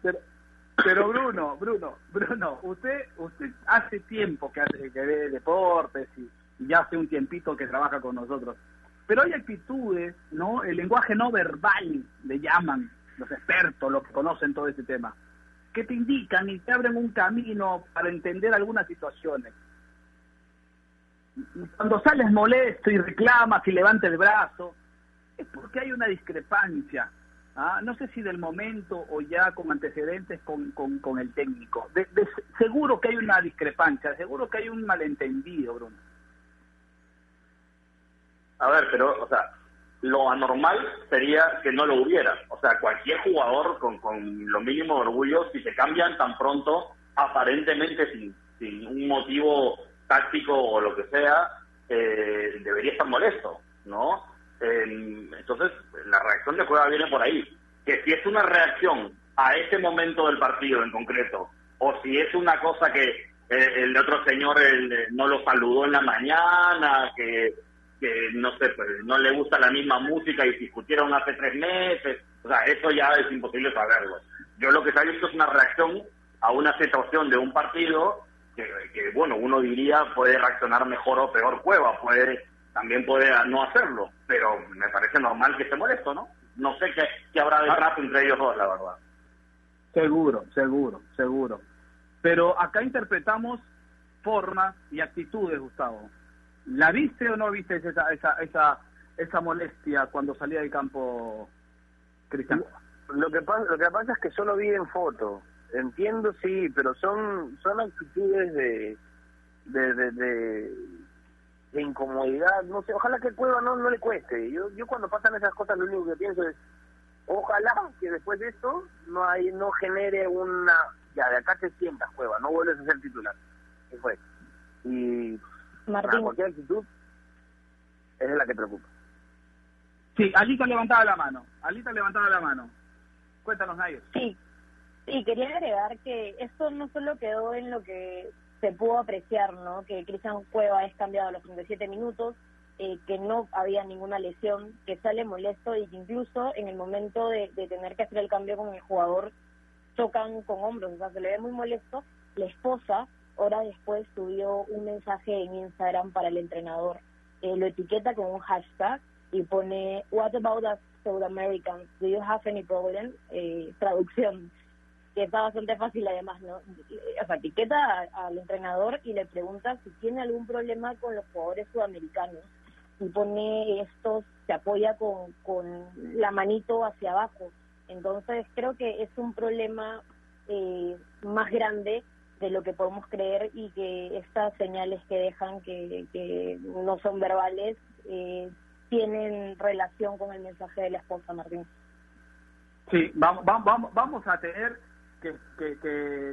Pero 0.84 1.08
Bruno, 1.08 1.56
Bruno, 1.56 1.98
Bruno, 2.12 2.58
usted 2.62 3.06
usted 3.16 3.50
hace 3.66 4.00
tiempo 4.00 4.52
que 4.52 4.60
hace 4.60 4.90
que 4.92 5.00
ve 5.00 5.30
deportes 5.30 6.08
y, 6.16 6.28
ya 6.68 6.78
hace 6.78 6.96
un 6.96 7.08
tiempito 7.08 7.56
que 7.56 7.66
trabaja 7.66 8.00
con 8.00 8.14
nosotros. 8.14 8.56
Pero 9.06 9.22
hay 9.22 9.32
actitudes, 9.32 10.14
¿no? 10.30 10.62
El 10.62 10.76
lenguaje 10.76 11.14
no 11.14 11.32
verbal, 11.32 12.04
le 12.24 12.38
llaman 12.38 12.88
los 13.18 13.30
expertos, 13.32 13.90
los 13.90 14.04
que 14.04 14.12
conocen 14.12 14.54
todo 14.54 14.68
este 14.68 14.84
tema, 14.84 15.12
que 15.72 15.84
te 15.84 15.94
indican 15.94 16.48
y 16.48 16.58
te 16.60 16.72
abren 16.72 16.96
un 16.96 17.08
camino 17.12 17.84
para 17.92 18.08
entender 18.08 18.54
algunas 18.54 18.86
situaciones. 18.86 19.52
Cuando 21.76 22.00
sales 22.02 22.30
molesto 22.30 22.90
y 22.90 22.98
reclamas 22.98 23.66
y 23.66 23.72
levantas 23.72 24.10
el 24.10 24.18
brazo, 24.18 24.74
es 25.38 25.46
porque 25.46 25.80
hay 25.80 25.92
una 25.92 26.06
discrepancia 26.06 27.10
¿ah? 27.56 27.80
no 27.82 27.94
sé 27.96 28.08
si 28.08 28.22
del 28.22 28.38
momento 28.38 29.06
o 29.10 29.20
ya 29.20 29.52
con 29.52 29.70
antecedentes 29.70 30.40
con, 30.42 30.72
con, 30.72 31.18
el 31.18 31.32
técnico. 31.34 31.88
seguro 32.58 33.00
que 33.00 33.08
hay 33.08 33.16
una 33.16 33.40
discrepancia, 33.40 34.16
seguro 34.16 34.48
que 34.48 34.58
hay 34.58 34.68
un 34.68 34.84
malentendido, 34.84 35.74
Bruno. 35.74 35.96
A 38.58 38.70
ver, 38.70 38.86
pero, 38.90 39.22
o 39.22 39.28
sea, 39.28 39.50
lo 40.02 40.30
anormal 40.30 40.78
sería 41.08 41.60
que 41.62 41.72
no 41.72 41.86
lo 41.86 42.02
hubiera. 42.02 42.36
O 42.48 42.58
sea, 42.60 42.78
cualquier 42.80 43.18
jugador 43.20 43.78
con, 43.78 43.98
con 43.98 44.50
lo 44.50 44.60
mínimo 44.60 44.96
de 44.96 45.00
orgullo, 45.02 45.50
si 45.52 45.62
se 45.62 45.74
cambian 45.74 46.16
tan 46.18 46.36
pronto, 46.36 46.90
aparentemente 47.14 48.10
sin, 48.12 48.34
un 48.86 49.08
motivo 49.08 49.78
táctico 50.08 50.54
o 50.54 50.80
lo 50.80 50.94
que 50.94 51.04
sea, 51.04 51.48
eh, 51.88 52.60
debería 52.62 52.92
estar 52.92 53.06
molesto, 53.06 53.58
¿no? 53.84 54.30
entonces, 54.60 55.72
la 56.06 56.22
reacción 56.22 56.56
de 56.56 56.64
Cueva 56.66 56.86
viene 56.86 57.08
por 57.08 57.20
ahí. 57.20 57.44
Que 57.84 58.00
si 58.04 58.12
es 58.12 58.24
una 58.24 58.42
reacción 58.42 59.12
a 59.36 59.56
ese 59.56 59.76
momento 59.78 60.28
del 60.28 60.38
partido 60.38 60.84
en 60.84 60.92
concreto, 60.92 61.50
o 61.78 62.00
si 62.00 62.16
es 62.16 62.32
una 62.32 62.60
cosa 62.60 62.92
que 62.92 63.02
eh, 63.02 63.72
el 63.78 63.96
otro 63.96 64.22
señor 64.24 64.56
no 65.10 65.26
lo 65.26 65.42
saludó 65.42 65.84
en 65.84 65.92
la 65.92 66.00
mañana, 66.00 67.10
que, 67.16 67.52
que 68.02 68.30
no 68.34 68.50
sé, 68.58 68.68
pues, 68.70 68.88
no 69.04 69.16
le 69.16 69.30
gusta 69.30 69.60
la 69.60 69.70
misma 69.70 70.00
música 70.00 70.44
y 70.44 70.58
discutieron 70.58 71.14
hace 71.14 71.34
tres 71.34 71.54
meses, 71.54 72.20
o 72.42 72.48
sea, 72.48 72.58
eso 72.64 72.90
ya 72.90 73.08
es 73.12 73.30
imposible 73.30 73.72
saberlo. 73.72 74.16
Yo 74.58 74.72
lo 74.72 74.82
que 74.82 74.90
he 74.90 75.10
visto 75.12 75.28
es 75.28 75.34
una 75.34 75.46
reacción 75.46 76.02
a 76.40 76.50
una 76.50 76.76
situación 76.78 77.30
de 77.30 77.36
un 77.36 77.52
partido 77.52 78.26
que, 78.56 78.68
que, 78.92 79.10
bueno, 79.14 79.36
uno 79.36 79.60
diría 79.60 80.04
puede 80.16 80.36
reaccionar 80.36 80.84
mejor 80.84 81.20
o 81.20 81.32
peor 81.32 81.62
Cueva, 81.62 82.00
puede 82.00 82.44
también 82.74 83.06
puede 83.06 83.30
no 83.48 83.62
hacerlo, 83.62 84.10
pero 84.26 84.58
me 84.70 84.88
parece 84.88 85.20
normal 85.20 85.56
que 85.56 85.62
esté 85.62 85.76
molesto, 85.76 86.12
¿no? 86.12 86.28
No 86.56 86.76
sé 86.78 86.92
qué, 86.94 87.02
qué 87.32 87.40
habrá 87.40 87.62
de 87.62 87.70
trato 87.70 88.00
entre 88.00 88.24
ellos 88.24 88.38
dos, 88.38 88.56
la 88.56 88.66
verdad. 88.66 88.96
Seguro, 89.94 90.44
seguro, 90.54 91.02
seguro. 91.16 91.60
Pero 92.20 92.60
acá 92.60 92.82
interpretamos 92.82 93.60
formas 94.22 94.74
y 94.90 95.00
actitudes, 95.00 95.60
Gustavo. 95.60 96.10
¿La 96.66 96.92
viste 96.92 97.28
o 97.28 97.36
no 97.36 97.50
viste 97.50 97.76
esa, 97.76 98.12
esa, 98.12 98.32
esa, 98.40 98.78
esa 99.16 99.40
molestia 99.40 100.06
cuando 100.06 100.34
salía 100.34 100.60
del 100.60 100.70
campo 100.70 101.48
Cristian? 102.28 102.64
Lo 103.08 103.30
que, 103.30 103.42
pasa, 103.42 103.64
lo 103.70 103.78
que 103.78 103.90
pasa 103.90 104.12
es 104.12 104.18
que 104.18 104.30
solo 104.30 104.56
vi 104.56 104.68
en 104.68 104.86
foto. 104.88 105.42
Entiendo, 105.74 106.32
sí, 106.42 106.68
pero 106.74 106.94
son, 106.94 107.58
son 107.62 107.80
actitudes 107.80 108.54
de, 108.54 108.96
de, 109.66 110.12
de 111.72 111.82
incomodidad, 111.82 112.62
no 112.64 112.82
sé, 112.82 112.92
ojalá 112.92 113.18
que 113.18 113.32
Cueva 113.32 113.60
no, 113.60 113.76
no 113.76 113.90
le 113.90 113.98
cueste. 113.98 114.50
Yo, 114.50 114.70
yo 114.70 114.86
cuando 114.86 115.08
pasan 115.08 115.34
esas 115.34 115.54
cosas 115.54 115.78
lo 115.78 115.84
único 115.86 116.06
que 116.06 116.16
pienso 116.16 116.42
es, 116.46 116.54
ojalá 117.26 117.72
que 117.98 118.10
después 118.10 118.38
de 118.40 118.48
esto 118.48 118.86
no 119.06 119.24
hay, 119.24 119.50
no 119.52 119.70
genere 119.72 120.28
una, 120.28 120.74
ya 121.14 121.28
de 121.30 121.36
acá 121.38 121.56
te 121.56 121.70
sientas 121.78 122.10
Cueva, 122.14 122.38
no 122.40 122.50
vuelves 122.50 122.78
a 122.78 122.84
ser 122.84 123.00
titular. 123.00 123.34
¿Qué 123.90 123.96
fue? 123.98 124.18
Y 124.84 125.40
Martín. 125.86 126.22
cualquier 126.22 126.48
actitud 126.48 126.84
es 128.20 128.30
la 128.30 128.46
que 128.46 128.54
preocupa. 128.54 128.88
Sí, 130.16 130.30
Alita 130.34 130.66
levantaba 130.66 131.04
la 131.04 131.16
mano, 131.16 131.46
Alita 131.62 131.92
levantaba 131.92 132.28
la 132.28 132.40
mano. 132.40 132.70
Cuéntanos, 133.42 133.76
Nair. 133.76 134.02
Sí, 134.12 134.36
sí, 135.06 135.24
quería 135.24 135.48
agregar 135.56 135.98
que 135.98 136.36
esto 136.38 136.70
no 136.70 136.88
solo 136.88 137.16
quedó 137.16 137.54
en 137.54 137.70
lo 137.70 137.82
que 137.82 138.30
se 138.62 138.72
pudo 138.72 138.98
apreciar 138.98 139.52
¿no? 139.52 139.84
que 139.84 140.04
Cristian 140.04 140.44
Cueva 140.44 140.84
es 140.84 140.94
cambiado 140.94 141.28
a 141.28 141.32
los 141.32 141.42
37 141.42 141.88
minutos, 141.88 142.36
eh, 142.78 142.96
que 143.06 143.18
no 143.18 143.48
había 143.52 143.84
ninguna 143.84 144.20
lesión, 144.20 144.72
que 144.86 144.96
sale 144.98 145.24
molesto 145.24 145.74
y 145.74 145.86
que 145.88 145.96
incluso 145.96 146.52
en 146.54 146.68
el 146.68 146.76
momento 146.76 147.28
de, 147.28 147.48
tener 147.68 147.96
que 147.96 148.04
hacer 148.04 148.18
el 148.18 148.28
cambio 148.28 148.56
con 148.56 148.72
el 148.72 148.80
jugador 148.80 149.32
chocan 149.96 150.42
con 150.42 150.62
hombros, 150.62 150.92
o 150.92 150.96
sea, 150.96 151.10
se 151.10 151.20
le 151.20 151.32
ve 151.32 151.38
muy 151.38 151.50
molesto. 151.50 152.04
La 152.36 152.46
esposa, 152.46 153.08
horas 153.36 153.66
después, 153.66 154.06
subió 154.14 154.64
un 154.64 154.84
mensaje 154.84 155.44
en 155.44 155.54
Instagram 155.54 156.12
para 156.12 156.28
el 156.28 156.36
entrenador, 156.36 156.98
eh, 157.42 157.56
lo 157.56 157.66
etiqueta 157.66 158.14
con 158.14 158.26
un 158.26 158.38
hashtag 158.40 159.00
y 159.32 159.42
pone, 159.42 160.04
What 160.10 160.34
about 160.34 160.64
us 160.64 160.78
South 161.04 161.22
Americans? 161.22 161.88
Do 162.00 162.08
you 162.08 162.20
have 162.20 162.48
any 162.48 162.62
problem? 162.62 163.12
Eh, 163.30 163.72
traducción 163.78 164.50
que 165.14 165.24
está 165.24 165.42
bastante 165.42 165.76
fácil 165.76 166.06
además, 166.08 166.40
¿no? 166.40 166.56
O 166.56 167.26
sea, 167.26 167.36
etiqueta 167.36 168.08
al 168.14 168.38
entrenador 168.38 169.00
y 169.04 169.12
le 169.12 169.26
pregunta 169.26 169.76
si 169.84 169.90
tiene 170.00 170.22
algún 170.22 170.46
problema 170.46 170.94
con 170.96 171.14
los 171.14 171.24
jugadores 171.32 171.68
sudamericanos 171.72 172.42
y 172.98 173.08
pone 173.08 173.80
esto, 173.80 174.24
se 174.46 174.52
apoya 174.52 174.96
con, 174.96 175.32
con 175.42 175.86
la 176.14 176.30
manito 176.30 176.84
hacia 176.84 177.12
abajo. 177.12 177.50
Entonces 177.88 178.46
creo 178.54 178.74
que 178.76 179.02
es 179.02 179.10
un 179.16 179.34
problema 179.34 180.02
eh, 180.48 180.96
más 181.22 181.50
grande 181.50 182.02
de 182.42 182.50
lo 182.50 182.62
que 182.64 182.72
podemos 182.72 183.06
creer 183.06 183.50
y 183.54 183.70
que 183.70 184.18
estas 184.18 184.52
señales 184.58 185.00
que 185.08 185.16
dejan 185.16 185.60
que, 185.60 186.06
que 186.12 186.58
no 186.60 186.98
son 186.98 187.20
verbales 187.20 187.78
eh, 188.04 188.50
tienen 188.90 189.56
relación 189.60 190.18
con 190.18 190.34
el 190.34 190.42
mensaje 190.42 190.82
de 190.82 190.90
la 190.90 190.98
esposa 190.98 191.32
Martín. 191.32 191.64
Sí, 192.90 193.12
vamos, 193.14 193.44
vamos, 193.44 193.94
vamos 193.94 194.26
a 194.26 194.38
tener 194.40 194.80
que, 195.22 195.36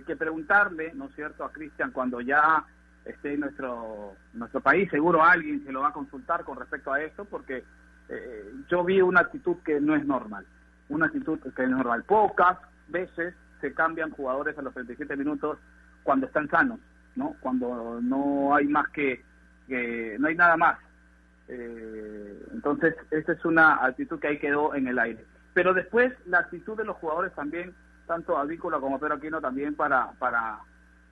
que, 0.03 0.15
preguntarle, 0.15 0.91
¿no 0.95 1.05
es 1.05 1.15
cierto?, 1.15 1.43
a 1.43 1.51
Cristian 1.51 1.91
cuando 1.91 2.21
ya 2.21 2.65
esté 3.05 3.35
en 3.35 3.41
nuestro, 3.41 4.15
nuestro 4.33 4.61
país, 4.61 4.89
seguro 4.89 5.23
alguien 5.23 5.63
se 5.63 5.71
lo 5.71 5.81
va 5.81 5.89
a 5.89 5.93
consultar 5.93 6.43
con 6.43 6.57
respecto 6.57 6.91
a 6.91 7.01
esto, 7.01 7.25
porque 7.25 7.63
eh, 8.09 8.51
yo 8.67 8.83
vi 8.83 8.99
una 8.99 9.21
actitud 9.21 9.57
que 9.63 9.79
no 9.79 9.95
es 9.95 10.03
normal, 10.05 10.43
una 10.89 11.05
actitud 11.05 11.39
que 11.39 11.63
es 11.63 11.69
normal. 11.69 12.03
Pocas 12.03 12.57
veces 12.87 13.35
se 13.61 13.75
cambian 13.75 14.09
jugadores 14.09 14.57
a 14.57 14.63
los 14.63 14.73
37 14.73 15.15
minutos 15.15 15.59
cuando 16.03 16.27
están 16.27 16.49
sanos, 16.49 16.79
¿no? 17.15 17.35
Cuando 17.39 17.99
no 18.01 18.55
hay 18.55 18.67
más 18.67 18.87
que, 18.89 19.23
que 19.67 20.17
no 20.19 20.27
hay 20.27 20.35
nada 20.35 20.57
más. 20.57 20.77
Eh, 21.47 22.45
entonces, 22.53 22.95
esa 23.11 23.33
es 23.33 23.45
una 23.45 23.83
actitud 23.85 24.19
que 24.19 24.27
ahí 24.27 24.39
quedó 24.39 24.75
en 24.75 24.87
el 24.87 24.99
aire. 24.99 25.25
Pero 25.53 25.73
después, 25.73 26.13
la 26.25 26.39
actitud 26.39 26.77
de 26.77 26.85
los 26.85 26.97
jugadores 26.97 27.33
también 27.33 27.73
tanto 28.09 28.37
Avícola 28.37 28.79
como 28.79 28.99
Pedro 28.99 29.15
Aquino 29.15 29.39
también 29.39 29.75
para, 29.75 30.11
para, 30.17 30.59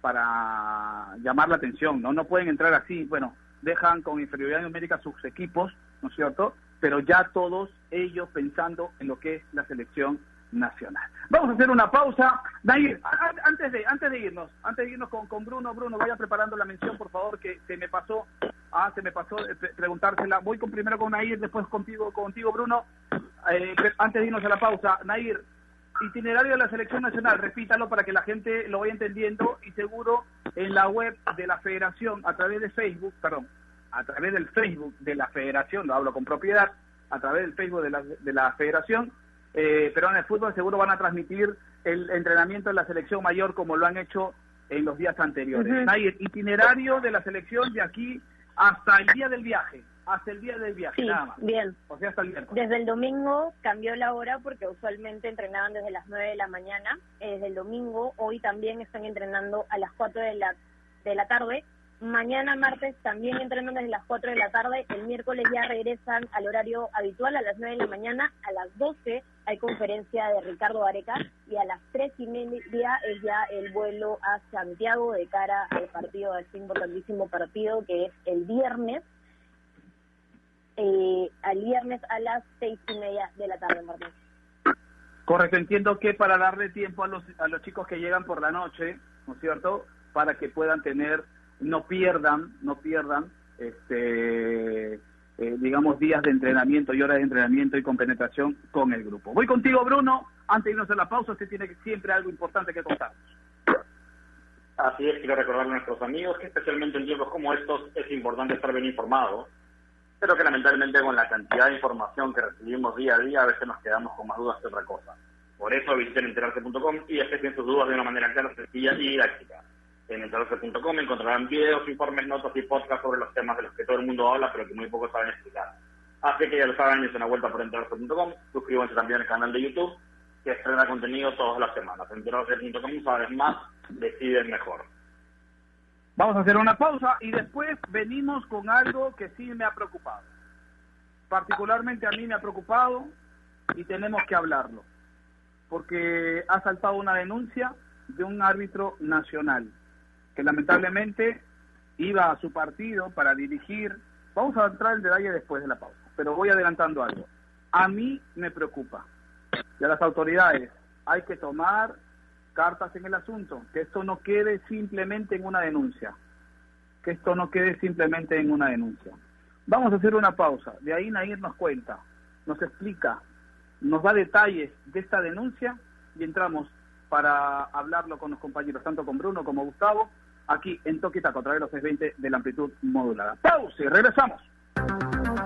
para 0.01 1.15
llamar 1.21 1.47
la 1.47 1.57
atención, 1.57 2.01
¿no? 2.01 2.11
No 2.11 2.25
pueden 2.25 2.47
entrar 2.47 2.73
así, 2.73 3.03
bueno, 3.03 3.35
dejan 3.61 4.01
con 4.01 4.19
inferioridad 4.19 4.63
numérica 4.63 4.99
sus 4.99 5.13
equipos, 5.23 5.71
¿no 6.01 6.09
es 6.09 6.15
cierto? 6.15 6.55
Pero 6.79 6.99
ya 6.99 7.29
todos 7.33 7.69
ellos 7.91 8.29
pensando 8.33 8.91
en 8.99 9.09
lo 9.09 9.19
que 9.19 9.35
es 9.35 9.43
la 9.53 9.63
selección 9.65 10.19
nacional. 10.51 11.09
Vamos 11.29 11.49
a 11.49 11.53
hacer 11.53 11.69
una 11.69 11.89
pausa. 11.89 12.41
Nair, 12.63 12.99
antes 13.43 13.71
de, 13.71 13.85
antes 13.85 14.11
de 14.11 14.19
irnos, 14.19 14.49
antes 14.63 14.85
de 14.85 14.91
irnos 14.91 15.09
con, 15.09 15.27
con 15.27 15.45
Bruno, 15.45 15.73
Bruno, 15.73 15.97
vaya 15.97 16.15
preparando 16.15 16.55
la 16.55 16.65
mención, 16.65 16.97
por 16.97 17.09
favor, 17.09 17.39
que 17.39 17.59
se 17.67 17.77
me 17.77 17.89
pasó, 17.89 18.25
ah, 18.71 18.91
se 18.95 19.01
me 19.01 19.11
pasó 19.11 19.37
eh, 19.47 19.55
preguntársela. 19.75 20.39
Voy 20.39 20.57
con, 20.57 20.71
primero 20.71 20.97
con 20.97 21.11
Nair, 21.11 21.39
después 21.39 21.67
contigo, 21.67 22.11
contigo 22.11 22.51
Bruno. 22.51 22.85
Eh, 23.51 23.75
antes 23.97 24.21
de 24.21 24.27
irnos 24.27 24.43
a 24.43 24.49
la 24.49 24.59
pausa, 24.59 24.99
Nair, 25.03 25.43
itinerario 26.01 26.51
de 26.53 26.57
la 26.57 26.69
selección 26.69 27.01
nacional, 27.01 27.39
repítalo 27.39 27.89
para 27.89 28.03
que 28.03 28.13
la 28.13 28.21
gente 28.21 28.67
lo 28.67 28.79
vaya 28.79 28.93
entendiendo 28.93 29.59
y 29.63 29.71
seguro 29.71 30.25
en 30.55 30.73
la 30.73 30.87
web 30.87 31.17
de 31.35 31.47
la 31.47 31.57
federación, 31.59 32.21
a 32.25 32.35
través 32.35 32.61
de 32.61 32.69
Facebook, 32.69 33.13
perdón, 33.21 33.47
a 33.91 34.03
través 34.03 34.33
del 34.33 34.47
Facebook 34.49 34.95
de 34.99 35.15
la 35.15 35.27
federación, 35.27 35.87
lo 35.87 35.95
hablo 35.95 36.13
con 36.13 36.25
propiedad, 36.25 36.71
a 37.09 37.19
través 37.19 37.43
del 37.43 37.53
Facebook 37.53 37.83
de 37.83 37.89
la, 37.89 38.03
de 38.03 38.33
la 38.33 38.51
federación, 38.53 39.11
eh, 39.59 39.91
pero 39.93 40.09
en 40.11 40.17
el 40.17 40.23
fútbol 40.25 40.53
seguro 40.53 40.77
van 40.77 40.91
a 40.91 40.97
transmitir 40.97 41.49
el 41.83 42.09
entrenamiento 42.11 42.69
de 42.69 42.75
la 42.75 42.85
selección 42.85 43.23
mayor 43.23 43.55
como 43.55 43.75
lo 43.75 43.87
han 43.87 43.97
hecho 43.97 44.33
en 44.69 44.85
los 44.85 44.97
días 44.97 45.19
anteriores. 45.19 45.87
Hay 45.89 46.05
el 46.07 46.15
itinerario 46.19 46.99
de 47.01 47.09
la 47.11 47.23
selección 47.23 47.73
de 47.73 47.81
aquí 47.81 48.21
hasta 48.55 48.97
el 48.97 49.07
día 49.07 49.29
del 49.29 49.41
viaje, 49.43 49.83
hasta 50.05 50.31
el 50.31 50.41
día 50.41 50.57
del 50.59 50.73
viaje, 50.73 51.01
Sí, 51.01 51.07
nada 51.07 51.25
más. 51.25 51.37
bien. 51.41 51.75
O 51.87 51.97
sea, 51.97 52.09
hasta 52.09 52.21
el 52.21 52.29
miércoles. 52.29 52.63
Desde 52.63 52.75
el 52.81 52.85
domingo 52.85 53.53
cambió 53.61 53.95
la 53.95 54.13
hora 54.13 54.37
porque 54.39 54.67
usualmente 54.67 55.27
entrenaban 55.29 55.73
desde 55.73 55.89
las 55.91 56.05
9 56.07 56.27
de 56.29 56.35
la 56.35 56.47
mañana. 56.47 56.99
Eh, 57.19 57.31
Desde 57.33 57.47
el 57.47 57.55
domingo, 57.55 58.13
hoy 58.17 58.39
también 58.39 58.81
están 58.81 59.05
entrenando 59.05 59.65
a 59.69 59.77
las 59.79 59.91
4 59.93 60.21
de 60.21 60.35
la, 60.35 60.53
de 61.03 61.15
la 61.15 61.27
tarde. 61.27 61.63
Mañana, 61.99 62.55
martes, 62.55 62.95
también 63.01 63.41
entrenan 63.41 63.73
desde 63.73 63.87
las 63.87 64.03
4 64.05 64.29
de 64.29 64.37
la 64.37 64.51
tarde. 64.51 64.85
El 64.89 65.07
miércoles 65.07 65.45
ya 65.51 65.63
regresan 65.63 66.27
al 66.31 66.47
horario 66.47 66.89
habitual 66.93 67.35
a 67.35 67.41
las 67.41 67.57
9 67.57 67.75
de 67.75 67.81
la 67.81 67.87
mañana. 67.87 68.33
A 68.47 68.51
las 68.51 68.77
12 68.77 69.23
hay 69.45 69.57
conferencia 69.57 70.27
de 70.27 70.41
Ricardo 70.41 70.85
Areca 70.85 71.15
y 71.49 71.55
a 71.55 71.65
las 71.65 71.81
3 71.93 72.13
y 72.19 72.27
media 72.27 72.99
es 73.07 73.21
ya 73.23 73.45
el 73.51 73.71
vuelo 73.71 74.19
a 74.21 74.39
Santiago 74.51 75.13
de 75.13 75.25
cara 75.27 75.67
al 75.71 75.85
partido, 75.85 76.33
a 76.33 76.41
este 76.41 76.59
importantísimo 76.59 77.27
partido 77.29 77.83
que 77.85 78.05
es 78.05 78.11
el 78.25 78.43
viernes 78.45 79.03
eh, 80.77 81.31
al 81.41 81.57
viernes 81.57 82.01
a 82.09 82.19
las 82.19 82.43
seis 82.59 82.79
y 82.87 82.99
media 82.99 83.31
de 83.35 83.47
la 83.47 83.57
tarde, 83.57 83.81
Martín. 83.81 84.09
Correcto, 85.25 85.57
entiendo 85.57 85.97
que 85.97 86.13
para 86.13 86.37
darle 86.37 86.69
tiempo 86.69 87.03
a 87.03 87.07
los, 87.07 87.23
a 87.39 87.47
los 87.47 87.61
chicos 87.63 87.87
que 87.87 87.97
llegan 87.97 88.23
por 88.23 88.41
la 88.41 88.51
noche, 88.51 88.99
¿no 89.25 89.33
es 89.33 89.39
cierto? 89.39 89.85
Para 90.13 90.35
que 90.35 90.49
puedan 90.49 90.83
tener, 90.83 91.23
no 91.59 91.87
pierdan, 91.87 92.53
no 92.61 92.75
pierdan, 92.79 93.25
este, 93.57 94.93
eh, 94.93 94.99
digamos, 95.37 95.99
días 95.99 96.21
de 96.21 96.31
entrenamiento 96.31 96.93
y 96.93 97.01
horas 97.01 97.17
de 97.17 97.23
entrenamiento 97.23 97.77
y 97.77 97.83
compenetración 97.83 98.57
con 98.71 98.93
el 98.93 99.03
grupo. 99.03 99.33
Voy 99.33 99.45
contigo, 99.45 99.83
Bruno. 99.83 100.27
Antes 100.47 100.65
de 100.65 100.71
irnos 100.71 100.89
a 100.89 100.95
la 100.95 101.09
pausa, 101.09 101.33
usted 101.33 101.49
tiene 101.49 101.67
siempre 101.83 102.13
algo 102.13 102.29
importante 102.29 102.73
que 102.73 102.83
contar. 102.83 103.11
Así 104.77 105.09
es, 105.09 105.19
quiero 105.19 105.35
recordar 105.35 105.65
a 105.65 105.69
nuestros 105.69 105.99
amigos 106.03 106.37
que 106.37 106.47
especialmente 106.47 106.99
en 106.99 107.05
tiempos 107.05 107.29
como 107.29 107.51
estos 107.53 107.89
es 107.95 108.11
importante 108.11 108.53
estar 108.53 108.71
bien 108.71 108.85
informado, 108.85 109.47
pero 110.19 110.35
que 110.35 110.43
lamentablemente 110.43 111.01
con 111.01 111.15
la 111.15 111.27
cantidad 111.27 111.67
de 111.67 111.75
información 111.75 112.31
que 112.31 112.41
recibimos 112.41 112.95
día 112.95 113.15
a 113.15 113.19
día 113.19 113.41
a 113.41 113.47
veces 113.47 113.67
nos 113.67 113.77
quedamos 113.81 114.13
con 114.13 114.27
más 114.27 114.37
dudas 114.37 114.57
que 114.61 114.67
otra 114.67 114.85
cosa. 114.85 115.15
Por 115.57 115.73
eso 115.73 115.95
visiten 115.95 116.25
enterarse.com 116.25 116.95
y 117.07 117.17
despejen 117.17 117.55
sus 117.55 117.65
dudas 117.65 117.87
de 117.87 117.95
una 117.95 118.03
manera 118.03 118.31
clara, 118.31 118.53
sencilla 118.53 118.93
y 118.93 119.09
didáctica. 119.09 119.63
En 120.09 120.23
enterarse.com 120.23 120.99
encontrarán 120.99 121.49
videos, 121.49 121.87
informes, 121.87 122.27
notas 122.27 122.55
y 122.55 122.61
podcasts 122.61 123.01
sobre 123.03 123.19
los 123.19 123.33
temas 123.33 123.57
de 123.57 123.63
los 123.63 123.73
que 123.73 123.83
todo 123.83 123.99
el 123.99 124.05
mundo 124.05 124.33
habla 124.33 124.51
pero 124.53 124.65
que 124.65 124.73
muy 124.73 124.89
pocos 124.89 125.11
saben 125.11 125.29
explicar. 125.29 125.73
Así 126.21 126.49
que 126.49 126.57
ya 126.57 126.65
lo 126.65 126.75
saben, 126.75 127.03
es 127.03 127.13
una 127.13 127.25
vuelta 127.25 127.51
por 127.51 127.61
enterarse.com, 127.61 128.33
suscríbanse 128.53 128.95
también 128.95 129.21
al 129.21 129.27
canal 129.27 129.51
de 129.51 129.61
YouTube 129.61 129.97
que 130.43 130.51
estrena 130.51 130.87
contenido 130.87 131.33
todas 131.35 131.59
las 131.59 131.73
semanas. 131.73 132.07
Enterarse.com 132.09 133.03
sabes 133.03 133.29
más, 133.31 133.57
decides 133.89 134.47
mejor. 134.47 134.85
Vamos 136.15 136.37
a 136.37 136.39
hacer 136.39 136.55
una 136.55 136.77
pausa 136.77 137.17
y 137.19 137.31
después 137.31 137.77
venimos 137.89 138.45
con 138.47 138.69
algo 138.69 139.13
que 139.15 139.29
sí 139.37 139.43
me 139.53 139.65
ha 139.65 139.71
preocupado. 139.71 140.23
Particularmente 141.27 142.07
a 142.07 142.11
mí 142.11 142.25
me 142.25 142.33
ha 142.33 142.39
preocupado 142.39 143.05
y 143.75 143.83
tenemos 143.83 144.23
que 144.25 144.35
hablarlo. 144.35 144.83
Porque 145.69 146.45
ha 146.47 146.61
saltado 146.61 146.95
una 146.95 147.13
denuncia 147.13 147.73
de 148.07 148.23
un 148.23 148.41
árbitro 148.41 148.95
nacional 149.01 149.69
que 150.37 150.43
lamentablemente 150.43 151.41
iba 151.97 152.29
a 152.29 152.39
su 152.39 152.53
partido 152.53 153.09
para 153.09 153.33
dirigir. 153.33 153.97
Vamos 154.35 154.55
a 154.55 154.67
entrar 154.67 154.95
en 154.95 155.01
detalle 155.01 155.31
después 155.31 155.63
de 155.63 155.67
la 155.67 155.79
pausa, 155.79 155.97
pero 156.15 156.35
voy 156.35 156.49
adelantando 156.49 157.03
algo. 157.03 157.25
A 157.71 157.87
mí 157.87 158.21
me 158.35 158.51
preocupa 158.51 159.03
y 159.79 159.83
a 159.83 159.87
las 159.87 159.99
autoridades 159.99 160.69
hay 161.07 161.23
que 161.23 161.37
tomar 161.37 161.95
cartas 162.53 162.95
en 162.95 163.07
el 163.07 163.15
asunto, 163.15 163.63
que 163.73 163.81
esto 163.81 164.03
no 164.03 164.19
quede 164.19 164.61
simplemente 164.67 165.35
en 165.35 165.45
una 165.45 165.61
denuncia, 165.61 166.13
que 167.03 167.11
esto 167.11 167.35
no 167.35 167.49
quede 167.49 167.79
simplemente 167.79 168.39
en 168.39 168.51
una 168.51 168.69
denuncia. 168.69 169.13
Vamos 169.65 169.91
a 169.91 169.95
hacer 169.95 170.13
una 170.13 170.33
pausa, 170.33 170.73
de 170.81 170.93
ahí 170.93 171.09
Nair 171.09 171.39
nos 171.39 171.55
cuenta, 171.55 171.97
nos 172.45 172.61
explica, 172.61 173.21
nos 173.81 174.03
da 174.03 174.13
detalles 174.13 174.71
de 174.85 174.99
esta 174.99 175.19
denuncia 175.19 175.79
y 176.15 176.23
entramos 176.23 176.69
para 177.09 177.63
hablarlo 177.63 178.19
con 178.19 178.29
los 178.31 178.39
compañeros, 178.39 178.83
tanto 178.83 179.03
con 179.03 179.17
Bruno 179.17 179.43
como 179.43 179.65
Gustavo, 179.65 180.11
aquí 180.47 180.79
en 180.85 180.99
Toquita 180.99 181.31
contra 181.31 181.57
los 181.59 181.69
620 181.71 182.15
de 182.17 182.29
la 182.29 182.37
amplitud 182.37 182.71
modulada. 182.81 183.35
Pausa 183.41 183.83
y 183.83 183.87
regresamos. 183.87 184.41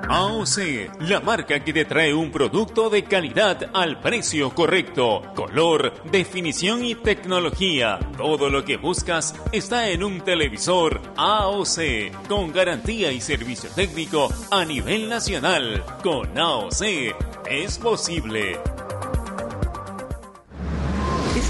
AOC, 0.10 1.08
la 1.08 1.22
marca 1.22 1.64
que 1.64 1.72
te 1.72 1.86
trae 1.86 2.14
un 2.14 2.32
producto 2.32 2.90
de 2.90 3.06
calidad 3.06 3.70
al 3.74 4.02
precio 4.02 4.50
correcto. 4.50 5.22
Color, 5.36 6.04
definición 6.12 6.84
y 6.84 6.96
tecnología. 6.96 7.98
Todo 8.18 8.50
lo 8.50 8.66
que 8.66 8.76
buscas 8.76 9.34
está 9.54 9.88
en 9.90 10.04
un 10.04 10.20
televisor 10.20 11.00
AOC, 11.16 12.28
con 12.28 12.52
garantía 12.52 13.14
y 13.14 13.22
servicio 13.22 13.70
técnico 13.74 14.28
a 14.52 14.66
nivel 14.66 15.08
nacional. 15.08 15.82
Con 16.04 16.38
AOC 16.38 16.82
es 17.50 17.80
posible. 17.80 18.60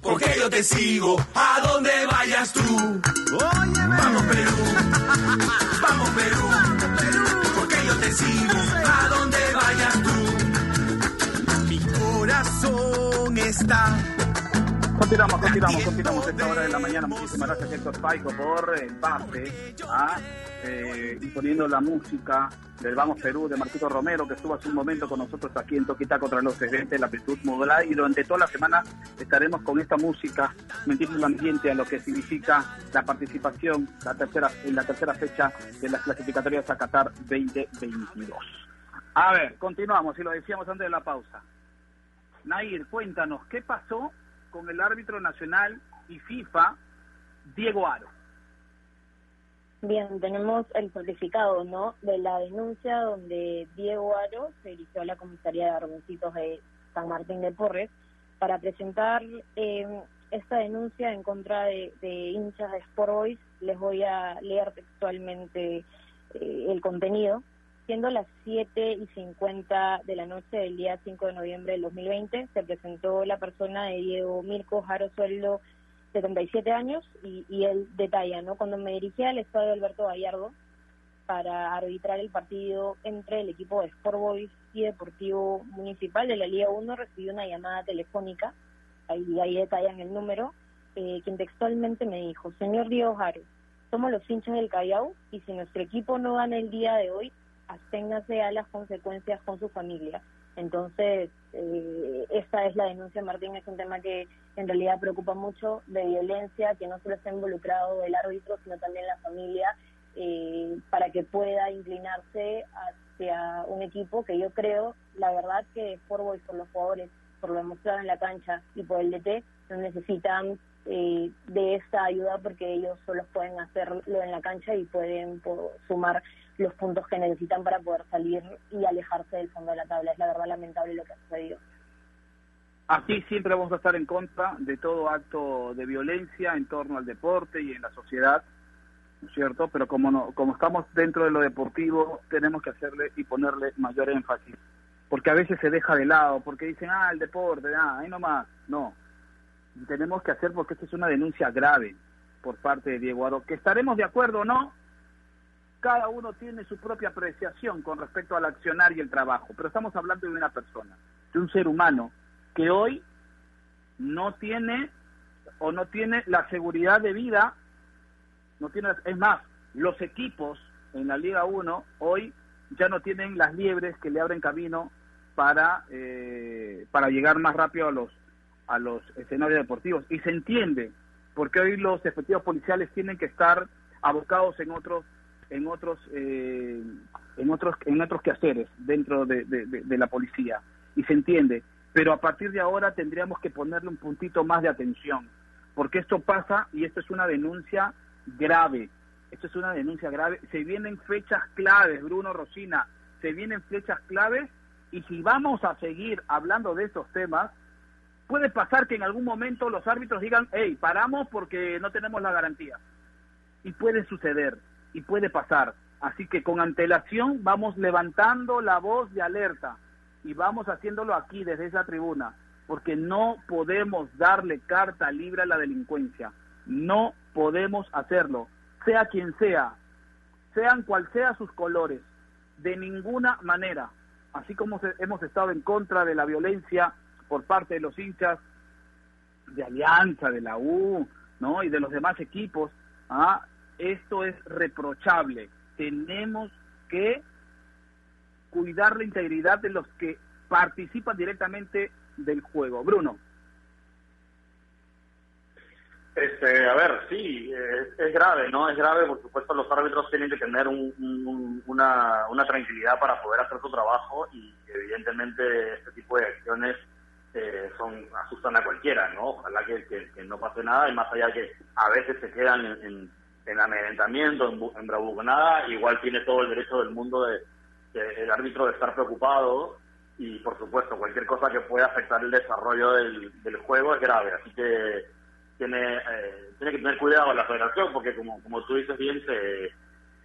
porque 0.00 0.34
yo 0.38 0.48
te 0.50 0.62
sigo 0.62 1.16
a 1.34 1.60
donde 1.66 1.90
vayas 2.06 2.52
tú. 2.52 3.00
Vamos 3.38 4.22
Perú, 4.22 4.56
vamos 5.82 6.10
Perú, 6.10 6.46
porque 7.56 7.76
yo 7.86 7.96
te 7.96 8.12
sigo 8.12 8.58
a 8.86 9.08
donde 9.08 9.38
vayas 9.54 10.02
tú. 10.02 11.68
Mi 11.68 11.78
corazón 11.78 13.38
está 13.38 13.98
Continuamos, 15.00 15.40
continuamos, 15.40 15.84
continuamos 15.84 16.26
a 16.26 16.30
esta 16.30 16.46
hora 16.46 16.60
de 16.60 16.68
la 16.68 16.78
mañana. 16.78 17.06
Muchísimas 17.06 17.48
gracias, 17.48 17.72
Héctor 17.72 18.00
Paico, 18.02 18.30
por 18.36 18.78
el 18.78 18.94
pase, 18.96 19.74
¿ah? 19.88 20.20
eh, 20.62 21.18
imponiendo 21.22 21.66
la 21.66 21.80
música 21.80 22.50
del 22.80 22.94
Vamos 22.94 23.20
Perú 23.20 23.48
de 23.48 23.56
Marquito 23.56 23.88
Romero, 23.88 24.28
que 24.28 24.34
estuvo 24.34 24.54
hace 24.54 24.68
un 24.68 24.74
momento 24.74 25.08
con 25.08 25.20
nosotros 25.20 25.50
aquí 25.56 25.78
en 25.78 25.86
Toquita 25.86 26.18
contra 26.18 26.42
los 26.42 26.54
60 26.54 26.98
la 26.98 27.06
amplitud 27.06 27.38
modular. 27.44 27.84
Y 27.86 27.94
durante 27.94 28.24
toda 28.24 28.40
la 28.40 28.46
semana 28.46 28.82
estaremos 29.18 29.62
con 29.62 29.80
esta 29.80 29.96
música, 29.96 30.54
metiendo 30.84 31.16
el 31.16 31.24
ambiente 31.24 31.70
a 31.70 31.74
lo 31.74 31.86
que 31.86 31.98
significa 31.98 32.62
la 32.92 33.02
participación 33.02 33.88
la 34.04 34.14
tercera, 34.14 34.50
en 34.64 34.74
la 34.74 34.84
tercera 34.84 35.14
fecha 35.14 35.50
de 35.80 35.88
las 35.88 36.02
clasificatorias 36.02 36.68
a 36.68 36.76
Qatar 36.76 37.10
2022. 37.26 38.38
A 39.14 39.32
ver, 39.32 39.56
continuamos, 39.56 40.18
y 40.18 40.22
lo 40.22 40.30
decíamos 40.30 40.68
antes 40.68 40.84
de 40.84 40.90
la 40.90 41.00
pausa. 41.00 41.40
Nair, 42.44 42.86
cuéntanos, 42.86 43.46
¿qué 43.46 43.62
pasó 43.62 44.12
con 44.50 44.68
el 44.68 44.80
árbitro 44.80 45.20
nacional 45.20 45.80
y 46.08 46.18
FIFA, 46.20 46.76
Diego 47.56 47.86
Aro. 47.86 48.08
Bien, 49.82 50.20
tenemos 50.20 50.66
el 50.74 50.92
certificado, 50.92 51.64
¿no? 51.64 51.94
De 52.02 52.18
la 52.18 52.38
denuncia 52.40 53.00
donde 53.00 53.66
Diego 53.76 54.14
Aro 54.16 54.50
se 54.62 54.70
dirigió 54.70 55.00
a 55.00 55.06
la 55.06 55.16
comisaría 55.16 55.66
de 55.66 55.70
Arboncitos 55.70 56.34
de 56.34 56.60
San 56.92 57.08
Martín 57.08 57.40
de 57.40 57.52
Porres 57.52 57.88
para 58.38 58.58
presentar 58.58 59.22
eh, 59.56 60.02
esta 60.30 60.58
denuncia 60.58 61.12
en 61.12 61.22
contra 61.22 61.64
de, 61.64 61.94
de, 62.02 62.08
hinchas 62.08 62.70
de 62.72 62.78
Sport 62.78 63.12
Boys. 63.12 63.38
Les 63.60 63.78
voy 63.78 64.02
a 64.02 64.38
leer 64.42 64.70
textualmente 64.72 65.78
eh, 66.34 66.66
el 66.68 66.80
contenido. 66.82 67.42
Siendo 67.90 68.08
las 68.08 68.28
7 68.44 68.92
y 68.92 69.06
50 69.16 70.02
de 70.04 70.14
la 70.14 70.24
noche 70.24 70.56
del 70.56 70.76
día 70.76 71.00
5 71.02 71.26
de 71.26 71.32
noviembre 71.32 71.72
del 71.72 71.82
2020, 71.82 72.46
se 72.54 72.62
presentó 72.62 73.24
la 73.24 73.38
persona 73.38 73.86
de 73.86 73.96
Diego 73.96 74.44
Mirko 74.44 74.82
Jaro 74.82 75.10
Sueldo, 75.16 75.60
77 76.12 76.70
años, 76.70 77.04
y, 77.24 77.64
él 77.64 77.88
detalla, 77.96 78.42
¿no? 78.42 78.54
Cuando 78.54 78.76
me 78.76 78.92
dirigí 78.92 79.24
al 79.24 79.38
estadio 79.38 79.72
Alberto 79.72 80.06
Gallardo 80.06 80.52
para 81.26 81.74
arbitrar 81.74 82.20
el 82.20 82.30
partido 82.30 82.96
entre 83.02 83.40
el 83.40 83.48
equipo 83.48 83.80
de 83.80 83.88
Sport 83.88 84.18
Boys 84.18 84.50
y 84.72 84.82
Deportivo 84.82 85.64
Municipal 85.72 86.28
de 86.28 86.36
la 86.36 86.46
Liga 86.46 86.70
1, 86.70 86.94
recibí 86.94 87.28
una 87.28 87.48
llamada 87.48 87.82
telefónica, 87.82 88.54
ahí, 89.08 89.40
ahí 89.40 89.56
detallan 89.56 89.98
el 89.98 90.14
número, 90.14 90.54
eh, 90.94 91.22
quien 91.24 91.36
textualmente 91.36 92.06
me 92.06 92.20
dijo, 92.20 92.52
señor 92.60 92.88
Diego 92.88 93.16
Jaro, 93.16 93.40
somos 93.90 94.12
los 94.12 94.30
hinchas 94.30 94.54
del 94.54 94.68
Callao 94.68 95.12
y 95.32 95.40
si 95.40 95.52
nuestro 95.54 95.82
equipo 95.82 96.18
no 96.20 96.36
gana 96.36 96.56
el 96.56 96.70
día 96.70 96.94
de 96.94 97.10
hoy, 97.10 97.32
asténgase 97.70 98.42
a 98.42 98.52
las 98.52 98.66
consecuencias 98.68 99.40
con 99.42 99.58
su 99.58 99.68
familia. 99.68 100.22
Entonces, 100.56 101.30
eh, 101.52 102.26
esta 102.30 102.66
es 102.66 102.76
la 102.76 102.86
denuncia, 102.86 103.22
Martín, 103.22 103.56
es 103.56 103.66
un 103.66 103.76
tema 103.76 104.00
que 104.00 104.26
en 104.56 104.66
realidad 104.66 105.00
preocupa 105.00 105.34
mucho 105.34 105.82
de 105.86 106.04
violencia, 106.04 106.74
que 106.74 106.86
no 106.86 106.98
solo 107.00 107.14
está 107.14 107.30
involucrado 107.30 108.02
el 108.04 108.14
árbitro, 108.14 108.58
sino 108.64 108.76
también 108.78 109.06
la 109.06 109.16
familia, 109.18 109.76
eh, 110.16 110.76
para 110.90 111.10
que 111.10 111.22
pueda 111.22 111.70
inclinarse 111.70 112.64
hacia 112.74 113.64
un 113.68 113.82
equipo 113.82 114.24
que 114.24 114.38
yo 114.38 114.50
creo, 114.50 114.94
la 115.16 115.32
verdad, 115.32 115.64
que 115.72 115.98
por 116.08 116.20
y 116.36 116.38
por 116.40 116.56
los 116.56 116.68
jugadores, 116.70 117.10
por 117.40 117.50
lo 117.50 117.56
demostrado 117.56 118.00
en 118.00 118.06
la 118.06 118.18
cancha 118.18 118.60
y 118.74 118.82
por 118.82 119.00
el 119.00 119.12
DT, 119.12 119.44
no 119.70 119.76
necesitan 119.76 120.58
eh, 120.86 121.30
de 121.46 121.74
esta 121.76 122.04
ayuda 122.04 122.38
porque 122.38 122.74
ellos 122.74 122.98
solo 123.06 123.24
pueden 123.32 123.58
hacerlo 123.60 124.22
en 124.22 124.30
la 124.30 124.40
cancha 124.40 124.74
y 124.74 124.84
pueden 124.84 125.40
sumar 125.86 126.22
los 126.60 126.74
puntos 126.74 127.06
que 127.08 127.18
necesitan 127.18 127.64
para 127.64 127.80
poder 127.80 128.04
salir 128.10 128.42
y 128.70 128.84
alejarse 128.84 129.36
del 129.36 129.50
fondo 129.50 129.72
de 129.72 129.78
la 129.78 129.86
tabla. 129.86 130.12
Es 130.12 130.18
la 130.18 130.26
verdad 130.26 130.46
lamentable 130.46 130.94
lo 130.94 131.04
que 131.04 131.12
ha 131.12 131.16
sucedido. 131.16 131.58
Aquí 132.88 133.22
siempre 133.28 133.54
vamos 133.54 133.72
a 133.72 133.76
estar 133.76 133.94
en 133.94 134.04
contra 134.04 134.56
de 134.58 134.76
todo 134.76 135.08
acto 135.08 135.74
de 135.74 135.86
violencia 135.86 136.54
en 136.54 136.66
torno 136.66 136.98
al 136.98 137.06
deporte 137.06 137.62
y 137.62 137.72
en 137.72 137.82
la 137.82 137.90
sociedad, 137.90 138.42
¿no 139.22 139.28
es 139.28 139.34
cierto? 139.34 139.68
Pero 139.68 139.86
como, 139.86 140.10
no, 140.10 140.32
como 140.32 140.54
estamos 140.54 140.86
dentro 140.92 141.24
de 141.24 141.30
lo 141.30 141.40
deportivo, 141.40 142.20
tenemos 142.28 142.62
que 142.62 142.70
hacerle 142.70 143.12
y 143.16 143.24
ponerle 143.24 143.72
mayor 143.76 144.10
énfasis. 144.10 144.56
Porque 145.08 145.30
a 145.30 145.34
veces 145.34 145.58
se 145.60 145.70
deja 145.70 145.94
de 145.94 146.04
lado, 146.04 146.40
porque 146.40 146.66
dicen, 146.66 146.90
ah, 146.90 147.10
el 147.12 147.20
deporte, 147.20 147.68
ah, 147.76 147.98
ahí 147.98 148.08
nomás. 148.08 148.46
No, 148.66 148.92
tenemos 149.86 150.22
que 150.22 150.32
hacer 150.32 150.52
porque 150.52 150.74
esta 150.74 150.86
es 150.86 150.92
una 150.92 151.06
denuncia 151.06 151.50
grave 151.50 151.94
por 152.42 152.56
parte 152.56 152.90
de 152.90 152.98
Diego 152.98 153.26
Aro. 153.26 153.42
Que 153.42 153.54
estaremos 153.54 153.96
de 153.96 154.04
acuerdo 154.04 154.44
no, 154.44 154.72
cada 155.80 156.08
uno 156.08 156.32
tiene 156.34 156.64
su 156.64 156.76
propia 156.76 157.08
apreciación 157.08 157.82
con 157.82 157.98
respecto 157.98 158.36
al 158.36 158.44
accionar 158.44 158.92
y 158.92 159.00
el 159.00 159.10
trabajo, 159.10 159.48
pero 159.56 159.68
estamos 159.68 159.94
hablando 159.96 160.26
de 160.26 160.32
una 160.32 160.50
persona, 160.50 160.96
de 161.32 161.38
un 161.38 161.50
ser 161.50 161.66
humano 161.66 162.12
que 162.54 162.70
hoy 162.70 163.02
no 163.98 164.34
tiene 164.34 164.90
o 165.58 165.72
no 165.72 165.86
tiene 165.86 166.22
la 166.26 166.48
seguridad 166.50 167.00
de 167.00 167.12
vida, 167.12 167.54
no 168.60 168.68
tiene, 168.70 168.90
es 169.04 169.16
más, 169.16 169.42
los 169.74 170.00
equipos 170.00 170.58
en 170.92 171.08
la 171.08 171.16
Liga 171.16 171.44
1 171.44 171.84
hoy 171.98 172.32
ya 172.78 172.88
no 172.88 173.00
tienen 173.00 173.36
las 173.36 173.54
liebres 173.54 173.96
que 173.98 174.10
le 174.10 174.20
abren 174.20 174.40
camino 174.40 174.90
para, 175.34 175.84
eh, 175.90 176.86
para 176.90 177.08
llegar 177.08 177.38
más 177.38 177.54
rápido 177.54 177.88
a 177.88 177.92
los, 177.92 178.10
a 178.66 178.78
los 178.78 179.02
escenarios 179.16 179.60
deportivos. 179.60 180.04
Y 180.10 180.18
se 180.20 180.30
entiende, 180.30 180.92
porque 181.34 181.60
hoy 181.60 181.76
los 181.76 182.04
efectivos 182.04 182.42
policiales 182.42 182.90
tienen 182.90 183.16
que 183.16 183.26
estar 183.26 183.66
abocados 184.02 184.58
en 184.60 184.70
otros 184.70 185.04
en 185.50 185.66
otros 185.66 185.98
eh, 186.12 186.82
en 187.36 187.50
otros 187.50 187.74
en 187.84 188.00
otros 188.00 188.22
quehaceres 188.22 188.68
dentro 188.78 189.26
de, 189.26 189.44
la 189.98 190.06
policía 190.06 190.60
y 190.96 191.02
se 191.04 191.12
entiende. 191.12 191.62
Pero 191.92 192.12
a 192.12 192.20
partir 192.20 192.52
de 192.52 192.60
ahora 192.60 192.92
tendríamos 192.92 193.40
que 193.40 193.50
ponerle 193.50 193.88
un 193.88 193.96
puntito 193.96 194.44
más 194.44 194.62
de 194.62 194.68
atención 194.68 195.28
porque 195.74 195.98
esto 195.98 196.20
pasa 196.20 196.68
y 196.72 196.84
esto 196.84 197.00
es 197.00 197.10
una 197.10 197.26
denuncia 197.26 197.92
grave. 198.38 198.88
Esto 199.30 199.46
es 199.46 199.56
una 199.56 199.72
denuncia 199.72 200.10
grave. 200.10 200.40
Se 200.50 200.64
vienen 200.64 200.98
fechas 200.98 201.42
claves 201.54 202.02
Bruno 202.02 202.32
Rosina 202.32 202.86
se 203.20 203.32
vienen 203.32 203.62
fechas 203.62 204.00
claves 204.06 204.48
y 204.90 205.02
si 205.02 205.22
vamos 205.22 205.62
a 205.64 205.76
seguir 205.76 206.22
hablando 206.28 206.74
de 206.74 206.84
estos 206.84 207.06
temas 207.12 207.50
puede 208.26 208.50
pasar 208.50 208.86
que 208.86 208.94
en 208.94 209.02
algún 209.02 209.24
momento 209.24 209.70
los 209.70 209.86
árbitros 209.86 210.20
digan 210.20 210.48
hey 210.52 210.76
paramos 210.80 211.28
porque 211.28 211.78
no 211.80 211.90
tenemos 211.90 212.20
la 212.22 212.32
garantía 212.32 212.78
y 213.62 213.72
puede 213.72 214.04
suceder 214.06 214.56
y 214.92 215.02
puede 215.02 215.30
pasar. 215.30 215.74
Así 216.00 216.26
que 216.26 216.42
con 216.42 216.60
antelación 216.60 217.42
vamos 217.42 217.76
levantando 217.76 218.60
la 218.60 218.78
voz 218.78 219.12
de 219.12 219.22
alerta 219.22 219.76
y 220.24 220.34
vamos 220.34 220.68
haciéndolo 220.68 221.14
aquí 221.14 221.44
desde 221.44 221.66
esa 221.66 221.84
tribuna, 221.84 222.34
porque 222.66 222.96
no 222.96 223.36
podemos 223.48 224.08
darle 224.16 224.60
carta 224.60 225.10
libre 225.10 225.42
a 225.42 225.46
la 225.46 225.58
delincuencia. 225.58 226.32
No 226.66 227.14
podemos 227.34 227.86
hacerlo, 227.92 228.48
sea 228.84 229.06
quien 229.06 229.36
sea, 229.38 229.74
sean 230.54 230.82
cual 230.82 231.08
sea 231.12 231.34
sus 231.34 231.50
colores, 231.52 232.00
de 232.58 232.76
ninguna 232.76 233.38
manera. 233.42 233.90
Así 234.32 234.54
como 234.54 234.80
hemos 234.98 235.22
estado 235.22 235.50
en 235.50 235.60
contra 235.60 236.04
de 236.04 236.14
la 236.14 236.24
violencia 236.24 236.92
por 237.28 237.44
parte 237.44 237.74
de 237.74 237.80
los 237.80 237.98
hinchas 237.98 238.38
de 239.48 239.64
Alianza, 239.64 240.30
de 240.30 240.40
la 240.40 240.56
U, 240.56 241.08
¿no? 241.40 241.62
y 241.62 241.68
de 241.68 241.80
los 241.80 241.90
demás 241.90 242.18
equipos, 242.20 242.70
¿ah? 243.08 243.44
Esto 243.80 244.24
es 244.24 244.34
reprochable. 244.44 245.48
Tenemos 245.76 246.50
que 246.88 247.22
cuidar 248.50 248.96
la 248.96 249.04
integridad 249.04 249.58
de 249.58 249.70
los 249.70 249.86
que 249.98 250.18
participan 250.48 251.16
directamente 251.16 251.90
del 252.16 252.40
juego. 252.40 252.84
Bruno. 252.84 253.18
Este, 256.14 256.68
a 256.68 256.74
ver, 256.74 257.00
sí, 257.08 257.52
es, 257.96 258.12
grave, 258.12 258.50
¿no? 258.50 258.68
Es 258.68 258.76
grave, 258.76 259.06
por 259.06 259.22
supuesto, 259.22 259.54
los 259.54 259.70
árbitros 259.70 260.10
tienen 260.10 260.28
que 260.28 260.36
tener 260.36 260.66
una, 260.68 262.26
una, 262.28 262.44
tranquilidad 262.44 262.98
para 262.98 263.22
poder 263.22 263.40
hacer 263.40 263.58
su 263.60 263.70
trabajo 263.70 264.26
y 264.32 264.52
evidentemente 264.66 265.74
este 265.74 265.92
tipo 265.92 266.18
de 266.18 266.26
acciones 266.26 266.76
eh, 267.32 267.70
son 267.78 268.06
asustan 268.26 268.56
a 268.56 268.64
cualquiera, 268.64 269.08
¿no? 269.14 269.28
Ojalá 269.30 269.64
que, 269.64 270.10
no 270.24 270.38
pase 270.38 270.64
nada 270.64 270.88
y 270.88 270.94
más 270.94 271.10
allá 271.12 271.32
que 271.32 271.52
a 271.76 271.88
veces 271.90 272.16
se 272.20 272.30
quedan 272.32 272.66
en 272.66 273.10
amedrentamiento, 273.46 274.52
en, 274.52 274.60
en 274.80 274.86
bravuconada, 274.86 275.68
igual 275.68 276.00
tiene 276.00 276.20
todo 276.20 276.42
el 276.42 276.50
derecho 276.50 276.78
del 276.78 276.90
mundo 276.90 277.26
de, 277.26 277.40
el 277.94 278.30
árbitro 278.30 278.66
de 278.66 278.72
estar 278.72 278.94
preocupado 278.94 279.78
y 280.18 280.38
por 280.38 280.58
supuesto 280.58 280.96
cualquier 280.96 281.26
cosa 281.26 281.50
que 281.50 281.60
pueda 281.60 281.86
afectar 281.86 282.22
el 282.22 282.30
desarrollo 282.30 282.92
del, 282.92 283.56
juego 283.66 283.94
es 283.94 284.00
grave, 284.00 284.32
así 284.32 284.50
que 284.50 285.04
tiene 285.58 285.96
eh, 285.96 286.52
tiene 286.58 286.72
que 286.72 286.78
tener 286.78 286.98
cuidado 286.98 287.32
la 287.32 287.44
federación 287.44 287.92
porque 287.92 288.14
como, 288.14 288.42
como 288.42 288.64
tú 288.64 288.76
dices 288.76 288.96
bien 288.98 289.24
se, 289.24 289.72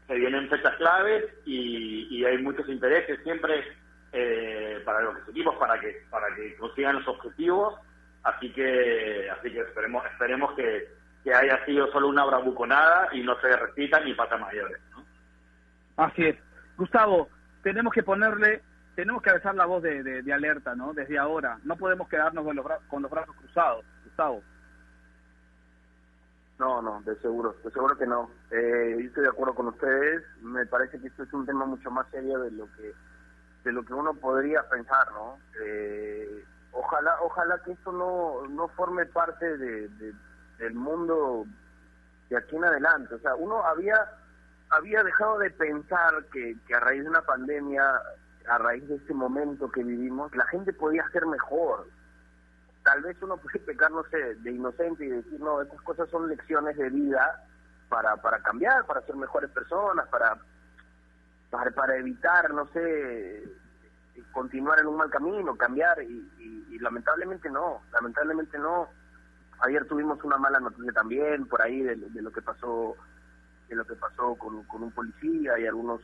se 0.08 0.14
vienen 0.14 0.50
fechas 0.50 0.76
claves 0.76 1.24
y, 1.46 2.08
y 2.10 2.26
hay 2.26 2.38
muchos 2.40 2.68
intereses 2.70 3.20
siempre 3.24 3.64
eh, 4.12 4.82
para 4.86 5.02
los 5.02 5.28
equipos 5.28 5.56
para 5.58 5.80
que 5.80 6.04
para 6.10 6.34
que 6.36 6.56
consigan 6.56 6.96
los 6.98 7.08
objetivos. 7.08 7.76
Así 8.24 8.52
que 8.54 9.30
así 9.30 9.52
que 9.52 9.60
esperemos 9.60 10.06
esperemos 10.06 10.54
que 10.56 10.88
que 11.26 11.34
haya 11.34 11.66
sido 11.66 11.92
solo 11.92 12.08
una 12.08 12.24
bravuconada 12.24 13.10
y 13.12 13.24
no 13.24 13.36
se 13.42 13.48
repita 13.58 14.00
ni 14.00 14.14
pata 14.14 14.38
mayores. 14.38 14.80
¿no? 14.92 15.04
Así 15.98 16.24
es. 16.24 16.38
Gustavo, 16.78 17.30
tenemos 17.64 17.92
que 17.92 18.04
ponerle, 18.04 18.62
tenemos 18.96 19.24
que 19.24 19.32
alzar 19.32 19.56
la 19.56 19.66
voz 19.66 19.82
de, 19.82 20.04
de, 20.04 20.34
alerta, 20.34 20.76
¿no? 20.76 20.94
Desde 20.94 21.18
ahora. 21.18 21.58
No 21.64 21.78
podemos 21.78 22.08
quedarnos 22.08 22.46
con 22.46 22.56
los, 22.56 22.66
con 22.88 23.02
los 23.02 23.10
brazos 23.10 23.36
cruzados, 23.38 23.84
Gustavo. 24.04 24.44
No, 26.60 26.80
no, 26.84 27.02
de 27.02 27.16
seguro, 27.18 27.56
de 27.64 27.72
seguro 27.72 27.98
que 27.98 28.06
no. 28.06 28.30
Eh, 28.52 28.96
yo 29.00 29.08
estoy 29.08 29.24
de 29.24 29.30
acuerdo 29.30 29.56
con 29.56 29.68
ustedes. 29.70 30.24
Me 30.42 30.68
parece 30.68 31.02
que 31.02 31.08
esto 31.08 31.24
es 31.24 31.34
un 31.34 31.48
tema 31.48 31.66
mucho 31.66 31.90
más 31.90 32.06
serio 32.12 32.38
de 32.40 32.52
lo 32.52 32.68
que 32.74 32.94
de 33.64 33.72
lo 33.72 33.84
que 33.84 33.96
uno 33.96 34.14
podría 34.14 34.62
pensar, 34.70 35.12
¿no? 35.12 35.40
Eh, 35.60 36.46
ojalá, 36.72 37.18
ojalá 37.24 37.60
que 37.64 37.72
esto 37.72 37.92
no 37.92 38.48
no 38.48 38.68
forme 38.70 39.08
parte 39.08 39.58
de, 39.58 39.90
del 40.58 40.74
mundo 40.74 41.46
de 42.30 42.38
aquí 42.38 42.56
en 42.56 42.66
adelante. 42.66 43.16
O 43.16 43.20
sea, 43.20 43.36
uno 43.36 43.64
había, 43.66 43.96
había 44.70 45.04
dejado 45.04 45.40
de 45.40 45.52
pensar 45.52 46.26
que, 46.32 46.56
que 46.68 46.76
a 46.76 46.80
raíz 46.80 47.04
de 47.04 47.10
una 47.10 47.22
pandemia, 47.22 47.84
a 48.48 48.58
raíz 48.58 48.88
de 48.88 48.96
este 48.96 49.14
momento 49.14 49.72
que 49.72 49.84
vivimos, 49.84 50.36
la 50.36 50.46
gente 50.48 50.74
podía 50.74 51.08
ser 51.10 51.26
mejor. 51.26 51.88
Tal 52.84 53.02
vez 53.02 53.18
uno 53.22 53.38
puede 53.38 53.60
pecar, 53.60 53.92
no 53.92 54.04
sé, 54.06 54.36
de 54.36 54.52
inocente 54.52 55.06
y 55.06 55.10
decir, 55.10 55.40
no, 55.40 55.62
estas 55.62 55.82
cosas 55.82 56.10
son 56.10 56.28
lecciones 56.30 56.78
de 56.78 56.90
vida 56.90 57.44
para, 57.90 58.16
para 58.18 58.40
cambiar, 58.42 58.86
para 58.86 59.02
ser 59.02 59.16
mejores 59.16 59.50
personas, 59.52 60.08
para, 60.10 60.38
para, 61.50 61.72
para 61.72 61.98
evitar, 61.98 62.54
no 62.54 62.68
sé, 62.68 63.44
continuar 64.32 64.80
en 64.80 64.88
un 64.88 64.98
mal 64.98 65.10
camino, 65.10 65.58
cambiar, 65.58 66.02
y, 66.04 66.68
y 66.70 66.80
lamentablemente 66.80 67.50
no, 67.50 67.82
lamentablemente 67.92 68.60
no 68.60 68.90
Ayer 69.62 69.86
tuvimos 69.88 70.24
una 70.24 70.38
mala 70.38 70.60
noticia 70.60 70.92
también 70.92 71.46
por 71.48 71.62
ahí 71.62 71.82
de, 71.82 71.96
lo 72.22 72.32
que 72.32 72.42
pasó 72.42 72.96
de 73.70 73.76
lo 73.76 73.86
que 73.86 73.96
pasó 73.96 74.36
con, 74.36 74.56
un 74.56 74.92
policía 74.92 75.58
y 75.58 75.66
algunos 75.66 76.02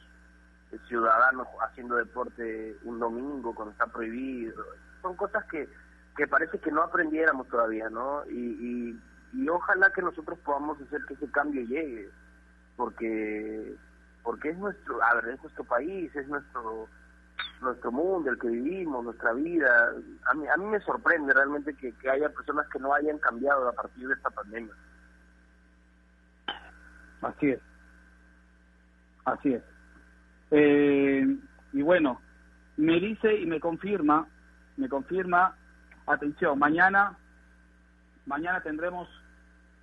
ciudadanos 0.87 1.47
haciendo 1.61 1.95
deporte 1.95 2.77
un 2.83 2.99
domingo 2.99 3.53
cuando 3.53 3.73
está 3.73 3.87
prohibido. 3.87 4.63
Son 5.01 5.15
cosas 5.15 5.43
que, 5.45 5.69
que 6.15 6.27
parece 6.27 6.59
que 6.59 6.71
no 6.71 6.81
aprendiéramos 6.81 7.47
todavía, 7.49 7.89
¿no? 7.89 8.23
Y, 8.29 8.97
y, 9.33 9.49
ojalá 9.49 9.91
que 9.91 10.01
nosotros 10.01 10.39
podamos 10.39 10.79
hacer 10.81 11.01
que 11.07 11.13
ese 11.13 11.29
cambio 11.31 11.61
llegue, 11.63 12.09
porque 12.77 13.75
porque 14.23 14.49
es 14.49 14.57
nuestro, 14.57 15.01
a 15.03 15.15
ver, 15.15 15.29
es 15.29 15.41
nuestro 15.41 15.63
país, 15.63 16.15
es 16.15 16.27
nuestro 16.27 16.87
nuestro 17.61 17.91
mundo, 17.91 18.31
el 18.31 18.39
que 18.39 18.47
vivimos, 18.47 19.03
nuestra 19.03 19.33
vida. 19.33 19.93
A 20.25 20.33
mí, 20.33 20.47
a 20.47 20.57
mí 20.57 20.65
me 20.65 20.79
sorprende 20.81 21.33
realmente 21.33 21.75
que, 21.75 21.93
haya 22.09 22.29
personas 22.29 22.67
que 22.69 22.79
no 22.79 22.93
hayan 22.93 23.19
cambiado 23.19 23.67
a 23.69 23.73
partir 23.73 24.07
de 24.07 24.13
esta 24.13 24.29
pandemia. 24.29 24.73
Así 27.21 27.49
es. 27.49 27.59
Así 29.25 29.53
es. 29.53 29.63
Eh, 30.51 31.37
y 31.73 31.81
bueno, 31.81 32.19
me 32.77 32.99
dice 32.99 33.33
y 33.35 33.45
me 33.45 33.59
confirma, 33.59 34.27
me 34.77 34.89
confirma, 34.89 35.55
atención, 36.07 36.57
mañana, 36.57 37.17
mañana 38.25 38.61
tendremos 38.61 39.07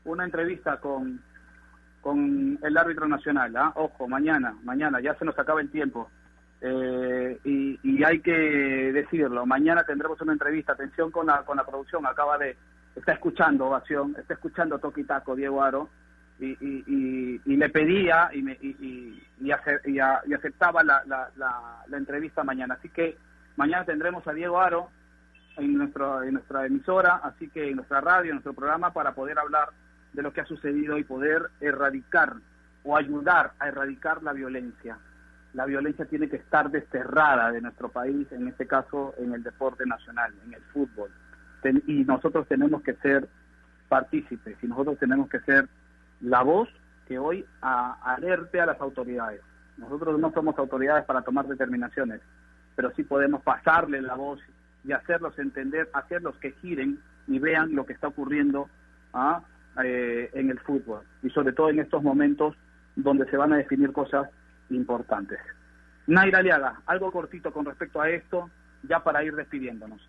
una 0.05 0.25
entrevista 0.25 0.79
con, 0.81 1.23
con 2.01 2.59
el 2.63 2.77
árbitro 2.77 3.07
nacional, 3.07 3.57
¿ah? 3.57 3.73
ojo, 3.77 4.09
mañana, 4.09 4.57
mañana, 4.65 5.01
ya 5.01 5.15
se 5.15 5.25
nos 5.25 5.39
acaba 5.39 5.61
el 5.61 5.71
tiempo. 5.71 6.11
Eh, 6.61 7.39
y, 7.45 8.05
hay 8.05 8.21
que 8.21 8.33
decirlo, 8.33 9.45
mañana 9.45 9.85
tendremos 9.85 10.21
una 10.21 10.33
entrevista, 10.33 10.73
atención 10.73 11.11
con 11.11 11.27
la, 11.27 11.43
con 11.43 11.57
la 11.57 11.65
producción, 11.65 12.07
acaba 12.07 12.39
de, 12.39 12.57
está 12.95 13.13
escuchando 13.13 13.67
Ovación, 13.67 14.15
está 14.19 14.35
escuchando 14.35 14.79
Toki 14.79 15.05
Taco, 15.05 15.37
Diego 15.37 15.63
Aro, 15.63 15.89
y, 16.39 16.51
y, 16.61 17.41
y, 17.45 17.57
le 17.57 17.69
pedía 17.69 18.31
y, 18.33 18.43
me, 18.43 18.53
y, 18.61 19.21
y, 19.41 19.51
aceptaba 19.51 20.85
la, 20.85 21.03
la, 21.07 21.31
la, 21.37 21.97
entrevista 21.97 22.45
mañana. 22.45 22.75
Así 22.75 22.89
que 22.89 23.17
mañana 23.57 23.85
tendremos 23.85 24.27
a 24.27 24.33
Diego 24.33 24.61
Aro 24.61 24.89
en, 25.57 25.77
nuestro, 25.77 26.23
en 26.23 26.35
nuestra 26.35 26.67
emisora, 26.67 27.17
así 27.25 27.49
que 27.49 27.71
en 27.71 27.77
nuestra 27.77 28.01
radio, 28.01 28.31
en 28.31 28.37
nuestro 28.37 28.53
programa, 28.53 28.93
para 28.93 29.15
poder 29.15 29.39
hablar 29.39 29.71
de 30.13 30.23
lo 30.23 30.33
que 30.33 30.41
ha 30.41 30.47
sucedido 30.47 30.97
y 30.97 31.05
poder 31.05 31.51
erradicar 31.61 32.35
o 32.85 32.97
ayudar 32.97 33.53
a 33.59 33.69
erradicar 33.69 34.23
la 34.23 34.33
violencia. 34.33 34.97
La 35.55 35.65
violencia 35.65 36.05
tiene 36.05 36.29
que 36.29 36.37
estar 36.37 36.71
desterrada 36.71 37.51
de 37.51 37.61
nuestro 37.61 37.89
país, 37.89 38.31
en 38.33 38.49
este 38.49 38.67
caso 38.67 39.15
en 39.19 39.33
el 39.33 39.43
deporte 39.43 39.87
nacional, 39.87 40.33
en 40.47 40.55
el 40.55 40.63
fútbol. 40.73 41.11
y 41.87 42.05
nosotros 42.05 42.47
tenemos 42.47 42.83
que 42.83 42.95
ser 42.95 43.29
partícipes 43.89 44.57
y 44.63 44.67
nosotros 44.67 44.99
tenemos 44.99 45.29
que 45.29 45.41
ser 45.41 45.69
la 46.21 46.43
voz 46.43 46.69
que 47.07 47.19
hoy 47.19 47.45
alerte 47.61 48.61
a 48.61 48.67
las 48.67 48.81
autoridades. 48.81 49.41
Nosotros 49.79 50.21
no 50.21 50.31
somos 50.33 50.59
autoridades 50.59 51.05
para 51.05 51.23
tomar 51.23 51.47
determinaciones, 51.47 52.21
pero 52.77 52.93
sí 52.95 53.03
podemos 53.03 53.43
pasarle 53.43 54.03
la 54.03 54.15
voz 54.15 54.41
y 54.85 54.93
hacerlos 54.93 55.39
entender, 55.39 55.89
hacerlos 55.93 56.37
que 56.37 56.53
giren 56.53 57.01
y 57.27 57.39
vean 57.39 57.75
lo 57.75 57.87
que 57.87 57.93
está 57.93 58.09
ocurriendo 58.09 58.69
¿ah? 59.13 59.43
eh, 59.83 60.31
en 60.35 60.51
el 60.51 60.59
fútbol 60.61 61.03
y 61.23 61.31
sobre 61.31 61.53
todo 61.53 61.71
en 61.71 61.79
estos 61.79 62.03
momentos 62.03 62.57
donde 62.97 63.29
se 63.31 63.37
van 63.37 63.53
a 63.53 63.57
definir 63.57 63.93
cosas 63.93 64.29
importantes. 64.71 65.39
Naira 66.07 66.39
Aliaga, 66.39 66.81
algo 66.87 67.13
cortito 67.13 67.53
con 67.53 67.65
respecto 67.65 68.01
a 68.01 68.09
esto, 68.09 68.51
ya 68.83 69.01
para 69.01 69.23
ir 69.23 69.35
despidiéndonos. 69.35 70.01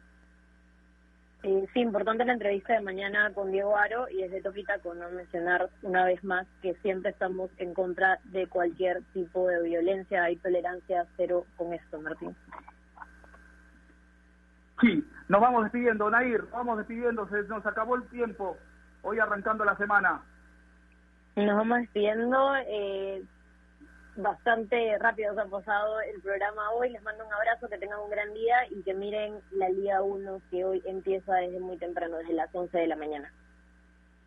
Eh, 1.44 1.68
sí, 1.74 1.80
importante 1.80 2.26
la 2.26 2.34
entrevista 2.34 2.74
de 2.74 2.82
mañana 2.82 3.32
con 3.34 3.52
Diego 3.52 3.78
Aro 3.78 4.10
y 4.10 4.22
desde 4.22 4.42
Toquita 4.42 4.80
con 4.80 5.00
no 5.00 5.10
mencionar 5.10 5.70
una 5.84 6.04
vez 6.04 6.22
más 6.22 6.46
que 6.62 6.74
siempre 6.82 7.12
estamos 7.12 7.50
en 7.58 7.74
contra 7.74 8.20
de 8.26 8.48
cualquier 8.48 9.02
tipo 9.14 9.48
de 9.48 9.64
violencia, 9.64 10.24
hay 10.24 10.36
tolerancia 10.36 11.06
cero 11.16 11.46
con 11.56 11.74
esto, 11.74 12.02
Martín. 12.02 12.36
Sí, 14.82 15.06
nos 15.30 15.42
vamos 15.42 15.64
despidiendo, 15.64 16.10
Nair, 16.10 16.44
vamos 16.52 16.78
despidiendo, 16.78 17.28
se 17.30 17.44
nos 17.44 17.66
acabó 17.66 17.96
el 17.96 18.04
tiempo, 18.10 18.58
hoy 19.02 19.20
arrancando 19.20 19.64
la 19.64 19.78
semana. 19.78 20.22
Nos 21.38 21.56
vamos 21.56 21.80
despidiendo, 21.80 22.56
eh, 22.68 23.24
bastante 24.22 24.98
rápido 25.00 25.34
se 25.34 25.42
ha 25.42 25.46
pasado 25.46 26.02
el 26.02 26.22
programa 26.22 26.72
hoy. 26.72 26.90
Les 26.92 27.02
mando 27.04 27.26
un 27.26 27.34
abrazo, 27.34 27.68
que 27.70 27.78
tengan 27.78 28.00
un 28.00 28.10
gran 28.10 28.34
día 28.34 28.56
y 28.70 28.84
que 28.84 28.94
miren 28.94 29.40
la 29.52 29.70
Liga 29.70 30.02
1 30.02 30.42
que 30.52 30.66
hoy 30.66 30.82
empieza 30.86 31.36
desde 31.36 31.60
muy 31.60 31.78
temprano, 31.78 32.18
desde 32.18 32.34
las 32.34 32.54
11 32.54 32.78
de 32.78 32.88
la 32.88 32.96
mañana. 32.96 33.32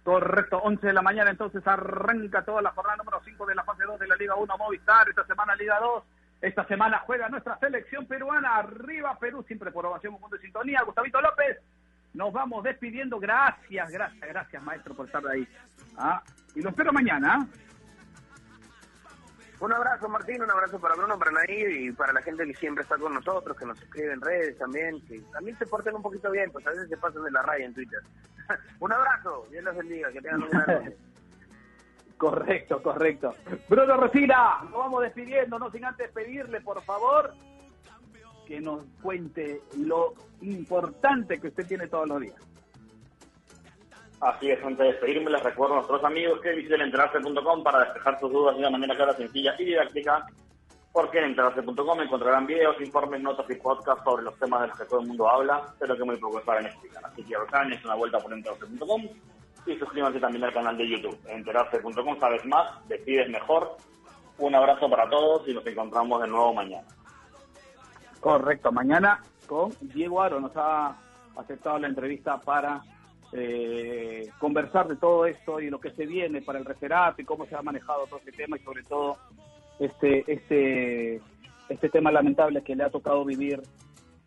Correcto, 0.03 0.59
11 0.59 0.85
de 0.85 0.93
la 0.93 1.03
mañana 1.03 1.31
entonces 1.31 1.63
arranca 1.65 2.45
toda 2.45 2.61
la 2.61 2.73
jornada 2.73 2.97
número 2.97 3.21
5 3.25 3.47
de 3.47 3.55
la 3.55 3.63
fase 3.63 3.85
2 3.85 4.01
de 4.01 4.09
la 4.09 4.17
Liga 4.17 4.35
1 4.35 4.59
Movistar, 4.59 5.09
esta 5.09 5.25
semana 5.27 5.55
Liga 5.55 5.79
2, 5.79 6.05
esta 6.41 6.67
semana 6.67 6.99
juega 7.07 7.29
nuestra 7.29 7.57
selección 7.61 8.07
peruana, 8.07 8.57
arriba 8.57 9.17
Perú, 9.21 9.45
siempre 9.47 9.71
por 9.71 9.87
ovación, 9.87 10.15
un 10.15 10.21
punto 10.21 10.35
de 10.35 10.43
sintonía, 10.43 10.83
Gustavito 10.83 11.21
López, 11.21 11.59
nos 12.15 12.33
vamos 12.33 12.65
despidiendo, 12.65 13.21
gracias, 13.21 13.91
gracias, 13.93 14.29
gracias 14.29 14.63
maestro 14.65 14.93
por 14.93 15.07
estar 15.07 15.25
ahí, 15.25 15.47
¿ah? 15.97 16.21
y 16.57 16.63
lo 16.63 16.71
espero 16.71 16.93
mañana, 16.93 17.39
¿ah? 17.41 17.47
Un 19.63 19.73
abrazo, 19.73 20.09
Martín, 20.09 20.43
un 20.43 20.51
abrazo 20.51 20.81
para 20.81 20.97
Bruno, 20.97 21.17
para 21.17 21.31
Nair 21.31 21.71
y 21.71 21.93
para 21.93 22.13
la 22.13 22.21
gente 22.21 22.45
que 22.45 22.55
siempre 22.55 22.83
está 22.83 22.99
con 22.99 23.15
nosotros, 23.15 23.57
que 23.57 23.65
nos 23.65 23.81
escribe 23.81 24.13
en 24.13 24.21
redes 24.21 24.59
también, 24.59 25.01
que 25.07 25.21
también 25.33 25.57
se 25.57 25.67
porten 25.67 25.95
un 25.95 26.03
poquito 26.03 26.33
bien, 26.33 26.51
pues 26.51 26.67
a 26.67 26.71
veces 26.71 26.89
se 26.89 26.97
pasan 26.97 27.23
de 27.23 27.31
la 27.31 27.43
raya 27.43 27.67
en 27.67 27.73
Twitter. 27.73 28.01
un 28.81 28.93
abrazo, 28.93 29.47
Dios 29.53 29.63
los 29.63 29.77
bendiga, 29.77 30.11
que 30.11 30.21
tengan 30.21 30.43
un 30.43 30.49
gran 30.49 30.95
Correcto, 32.19 32.83
correcto. 32.83 33.37
Bruno 33.69 33.97
Rosina, 33.99 34.63
nos 34.65 34.73
vamos 34.73 35.03
despidiendo, 35.03 35.61
no 35.61 35.71
sin 35.71 35.85
antes 35.85 36.11
pedirle, 36.11 36.61
por 36.61 36.83
favor, 36.83 37.33
que 38.45 38.61
nos 38.61 38.83
cuente 39.01 39.63
lo 39.79 40.15
importante 40.41 41.41
que 41.41 41.49
usted 41.49 41.69
tiene 41.69 41.87
todos 41.87 42.09
los 42.09 42.21
días. 42.21 42.52
Así 44.23 44.49
es, 44.53 44.63
antes 44.63 44.79
de 44.79 44.93
despedirme 44.93 45.33
les 45.33 45.43
recuerdo 45.43 45.75
a 45.75 45.77
nuestros 45.79 46.05
amigos 46.05 46.41
que 46.41 46.53
visiten 46.53 46.81
enterarse.com 46.81 47.65
para 47.65 47.81
despejar 47.81 48.21
sus 48.21 48.31
dudas 48.31 48.55
de 48.55 48.61
una 48.61 48.71
manera 48.71 48.95
clara, 48.95 49.15
sencilla 49.15 49.53
y 49.59 49.65
didáctica, 49.65 50.25
porque 50.93 51.19
en 51.19 51.25
enterarse.com 51.25 52.01
encontrarán 52.01 52.47
videos, 52.47 52.81
informes, 52.81 53.21
notas 53.21 53.51
y 53.51 53.57
podcasts 53.57 54.05
sobre 54.05 54.23
los 54.23 54.39
temas 54.39 54.61
de 54.61 54.69
los 54.69 54.79
que 54.79 54.85
todo 54.85 55.01
el 55.01 55.09
mundo 55.09 55.29
habla, 55.29 55.75
pero 55.77 55.97
que 55.97 56.05
muy 56.05 56.17
pocos 56.19 56.45
saben 56.45 56.67
explicar. 56.67 57.05
Así 57.05 57.25
que 57.25 57.35
es 57.35 57.85
una 57.85 57.97
vuelta 57.97 58.21
por 58.21 58.33
enterarse.com 58.33 59.03
y 59.67 59.77
suscríbanse 59.77 60.21
también 60.21 60.45
al 60.45 60.53
canal 60.53 60.79
de 60.79 60.89
YouTube. 60.89 61.19
Enterarse.com 61.27 62.21
sabes 62.21 62.45
más, 62.47 62.87
decides 62.87 63.29
mejor. 63.29 63.77
Un 64.39 64.55
abrazo 64.55 64.89
para 64.89 65.11
todos 65.11 65.49
y 65.49 65.53
nos 65.53 65.67
encontramos 65.67 66.23
de 66.23 66.29
nuevo 66.29 66.55
mañana. 66.55 66.87
Correcto, 68.21 68.71
mañana 68.71 69.21
con 69.49 69.73
Diego 69.81 70.23
Aro 70.23 70.39
nos 70.39 70.57
ha 70.57 70.97
aceptado 71.37 71.81
la 71.81 71.89
entrevista 71.89 72.39
para 72.39 72.83
eh, 73.33 74.29
conversar 74.39 74.89
de 74.89 74.97
todo 74.97 75.27
esto 75.27 75.61
y 75.61 75.71
lo 75.71 75.81
que 75.81 75.91
se 75.93 76.07
viene 76.07 76.43
para 76.43 76.59
el 76.59 76.65
referato 76.65 77.23
y 77.23 77.25
cómo 77.25 77.47
se 77.47 77.57
ha 77.57 77.63
manejado 77.63 78.07
todo 78.07 78.19
este 78.19 78.33
tema 78.33 78.57
y 78.59 78.61
sobre 78.61 78.83
todo 78.83 79.17
este 79.79 80.25
este 80.31 81.21
este 81.69 81.89
tema 81.89 82.13
lamentable 82.13 82.63
que 82.63 82.77
le 82.77 82.85
ha 82.85 82.91
tocado 82.91 83.25
vivir 83.25 83.63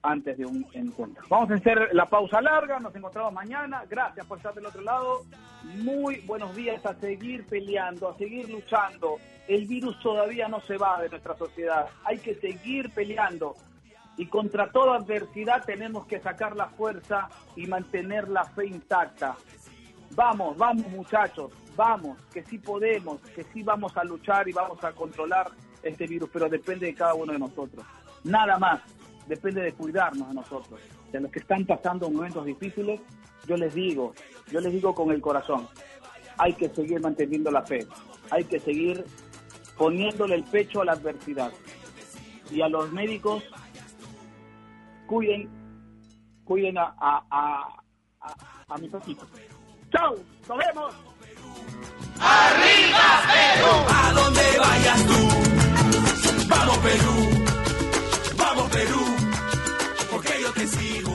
antes 0.02 0.38
de 0.38 0.46
un 0.46 0.66
encuentro. 0.74 1.24
Vamos 1.30 1.50
a 1.52 1.56
hacer 1.56 1.90
la 1.94 2.06
pausa 2.06 2.42
larga, 2.42 2.80
nos 2.80 2.96
encontramos 2.96 3.34
mañana. 3.34 3.84
Gracias 3.90 4.26
por 4.26 4.38
estar 4.38 4.54
del 4.54 4.66
otro 4.68 4.82
lado. 4.82 5.22
Muy 5.64 6.18
buenos 6.28 6.56
días 6.56 6.86
a 6.86 6.94
seguir 6.96 7.46
peleando, 7.48 8.10
a 8.10 8.18
seguir 8.18 8.50
luchando. 8.50 9.18
El 9.48 9.66
virus 9.66 10.00
todavía 10.00 10.48
no 10.48 10.62
se 10.62 10.78
va 10.78 11.02
de 11.02 11.10
nuestra 11.10 11.36
sociedad. 11.36 11.88
Hay 12.04 12.18
que 12.20 12.36
seguir 12.36 12.92
peleando 12.92 13.56
y 14.18 14.28
contra 14.28 14.72
toda 14.72 14.98
adversidad 14.98 15.64
tenemos 15.66 16.06
que 16.06 16.20
sacar 16.20 16.56
la 16.56 16.68
fuerza 16.70 17.30
y 17.56 17.68
mantener 17.68 18.30
la 18.30 18.46
fe 18.46 18.68
intacta. 18.68 19.36
Vamos, 20.12 20.58
vamos 20.58 20.88
muchachos, 20.90 21.52
vamos, 21.76 22.18
que 22.34 22.44
sí 22.44 22.58
podemos, 22.58 23.20
que 23.36 23.44
sí 23.44 23.64
vamos 23.64 23.96
a 23.98 24.04
luchar 24.04 24.48
y 24.48 24.54
vamos 24.54 24.82
a 24.84 24.94
controlar 24.94 25.52
este 25.84 26.08
virus, 26.08 26.30
pero 26.32 26.48
depende 26.50 26.88
de 26.88 26.96
cada 26.96 27.14
uno 27.14 27.34
de 27.34 27.40
nosotros. 27.40 27.86
Nada 28.24 28.58
más, 28.58 28.82
depende 29.28 29.62
de 29.62 29.74
cuidarnos 29.74 30.30
a 30.30 30.34
nosotros. 30.34 30.80
De 31.12 31.20
los 31.20 31.32
que 31.32 31.40
están 31.40 31.66
pasando 31.66 32.10
momentos 32.10 32.46
difíciles, 32.46 33.02
yo 33.46 33.58
les 33.58 33.74
digo, 33.74 34.14
yo 34.52 34.62
les 34.62 34.72
digo 34.72 34.96
con 34.96 35.12
el 35.12 35.22
corazón, 35.22 35.68
hay 36.38 36.54
que 36.54 36.70
seguir 36.70 37.02
manteniendo 37.02 37.52
la 37.52 37.62
fe, 37.62 37.86
hay 38.32 38.46
que 38.46 38.60
seguir 38.60 39.06
poniéndole 39.78 40.36
el 40.36 40.44
pecho 40.44 40.82
a 40.82 40.86
la 40.86 40.94
adversidad. 40.94 41.52
Y 42.52 42.62
a 42.62 42.70
los 42.70 42.92
médicos 42.92 43.44
cuiden, 45.08 45.50
cuiden 46.44 46.78
a, 46.78 46.94
a, 47.00 47.24
a, 47.32 47.78
a, 48.68 48.78
mi 48.78 48.88
papito. 48.90 49.26
¡Chao! 49.92 50.16
¡Nos 50.48 50.58
vemos! 50.58 50.96
¡Arriba 52.20 53.06
Perú! 53.34 53.72
A 53.90 54.14
donde 54.14 54.42
vayas 54.60 55.06
tú. 55.06 55.36
Vamos 56.48 56.78
Perú, 56.78 57.16
vamos 58.38 58.70
Perú, 58.70 59.02
porque 60.12 60.42
yo 60.42 60.52
te 60.54 60.68
sigo. 60.68 61.15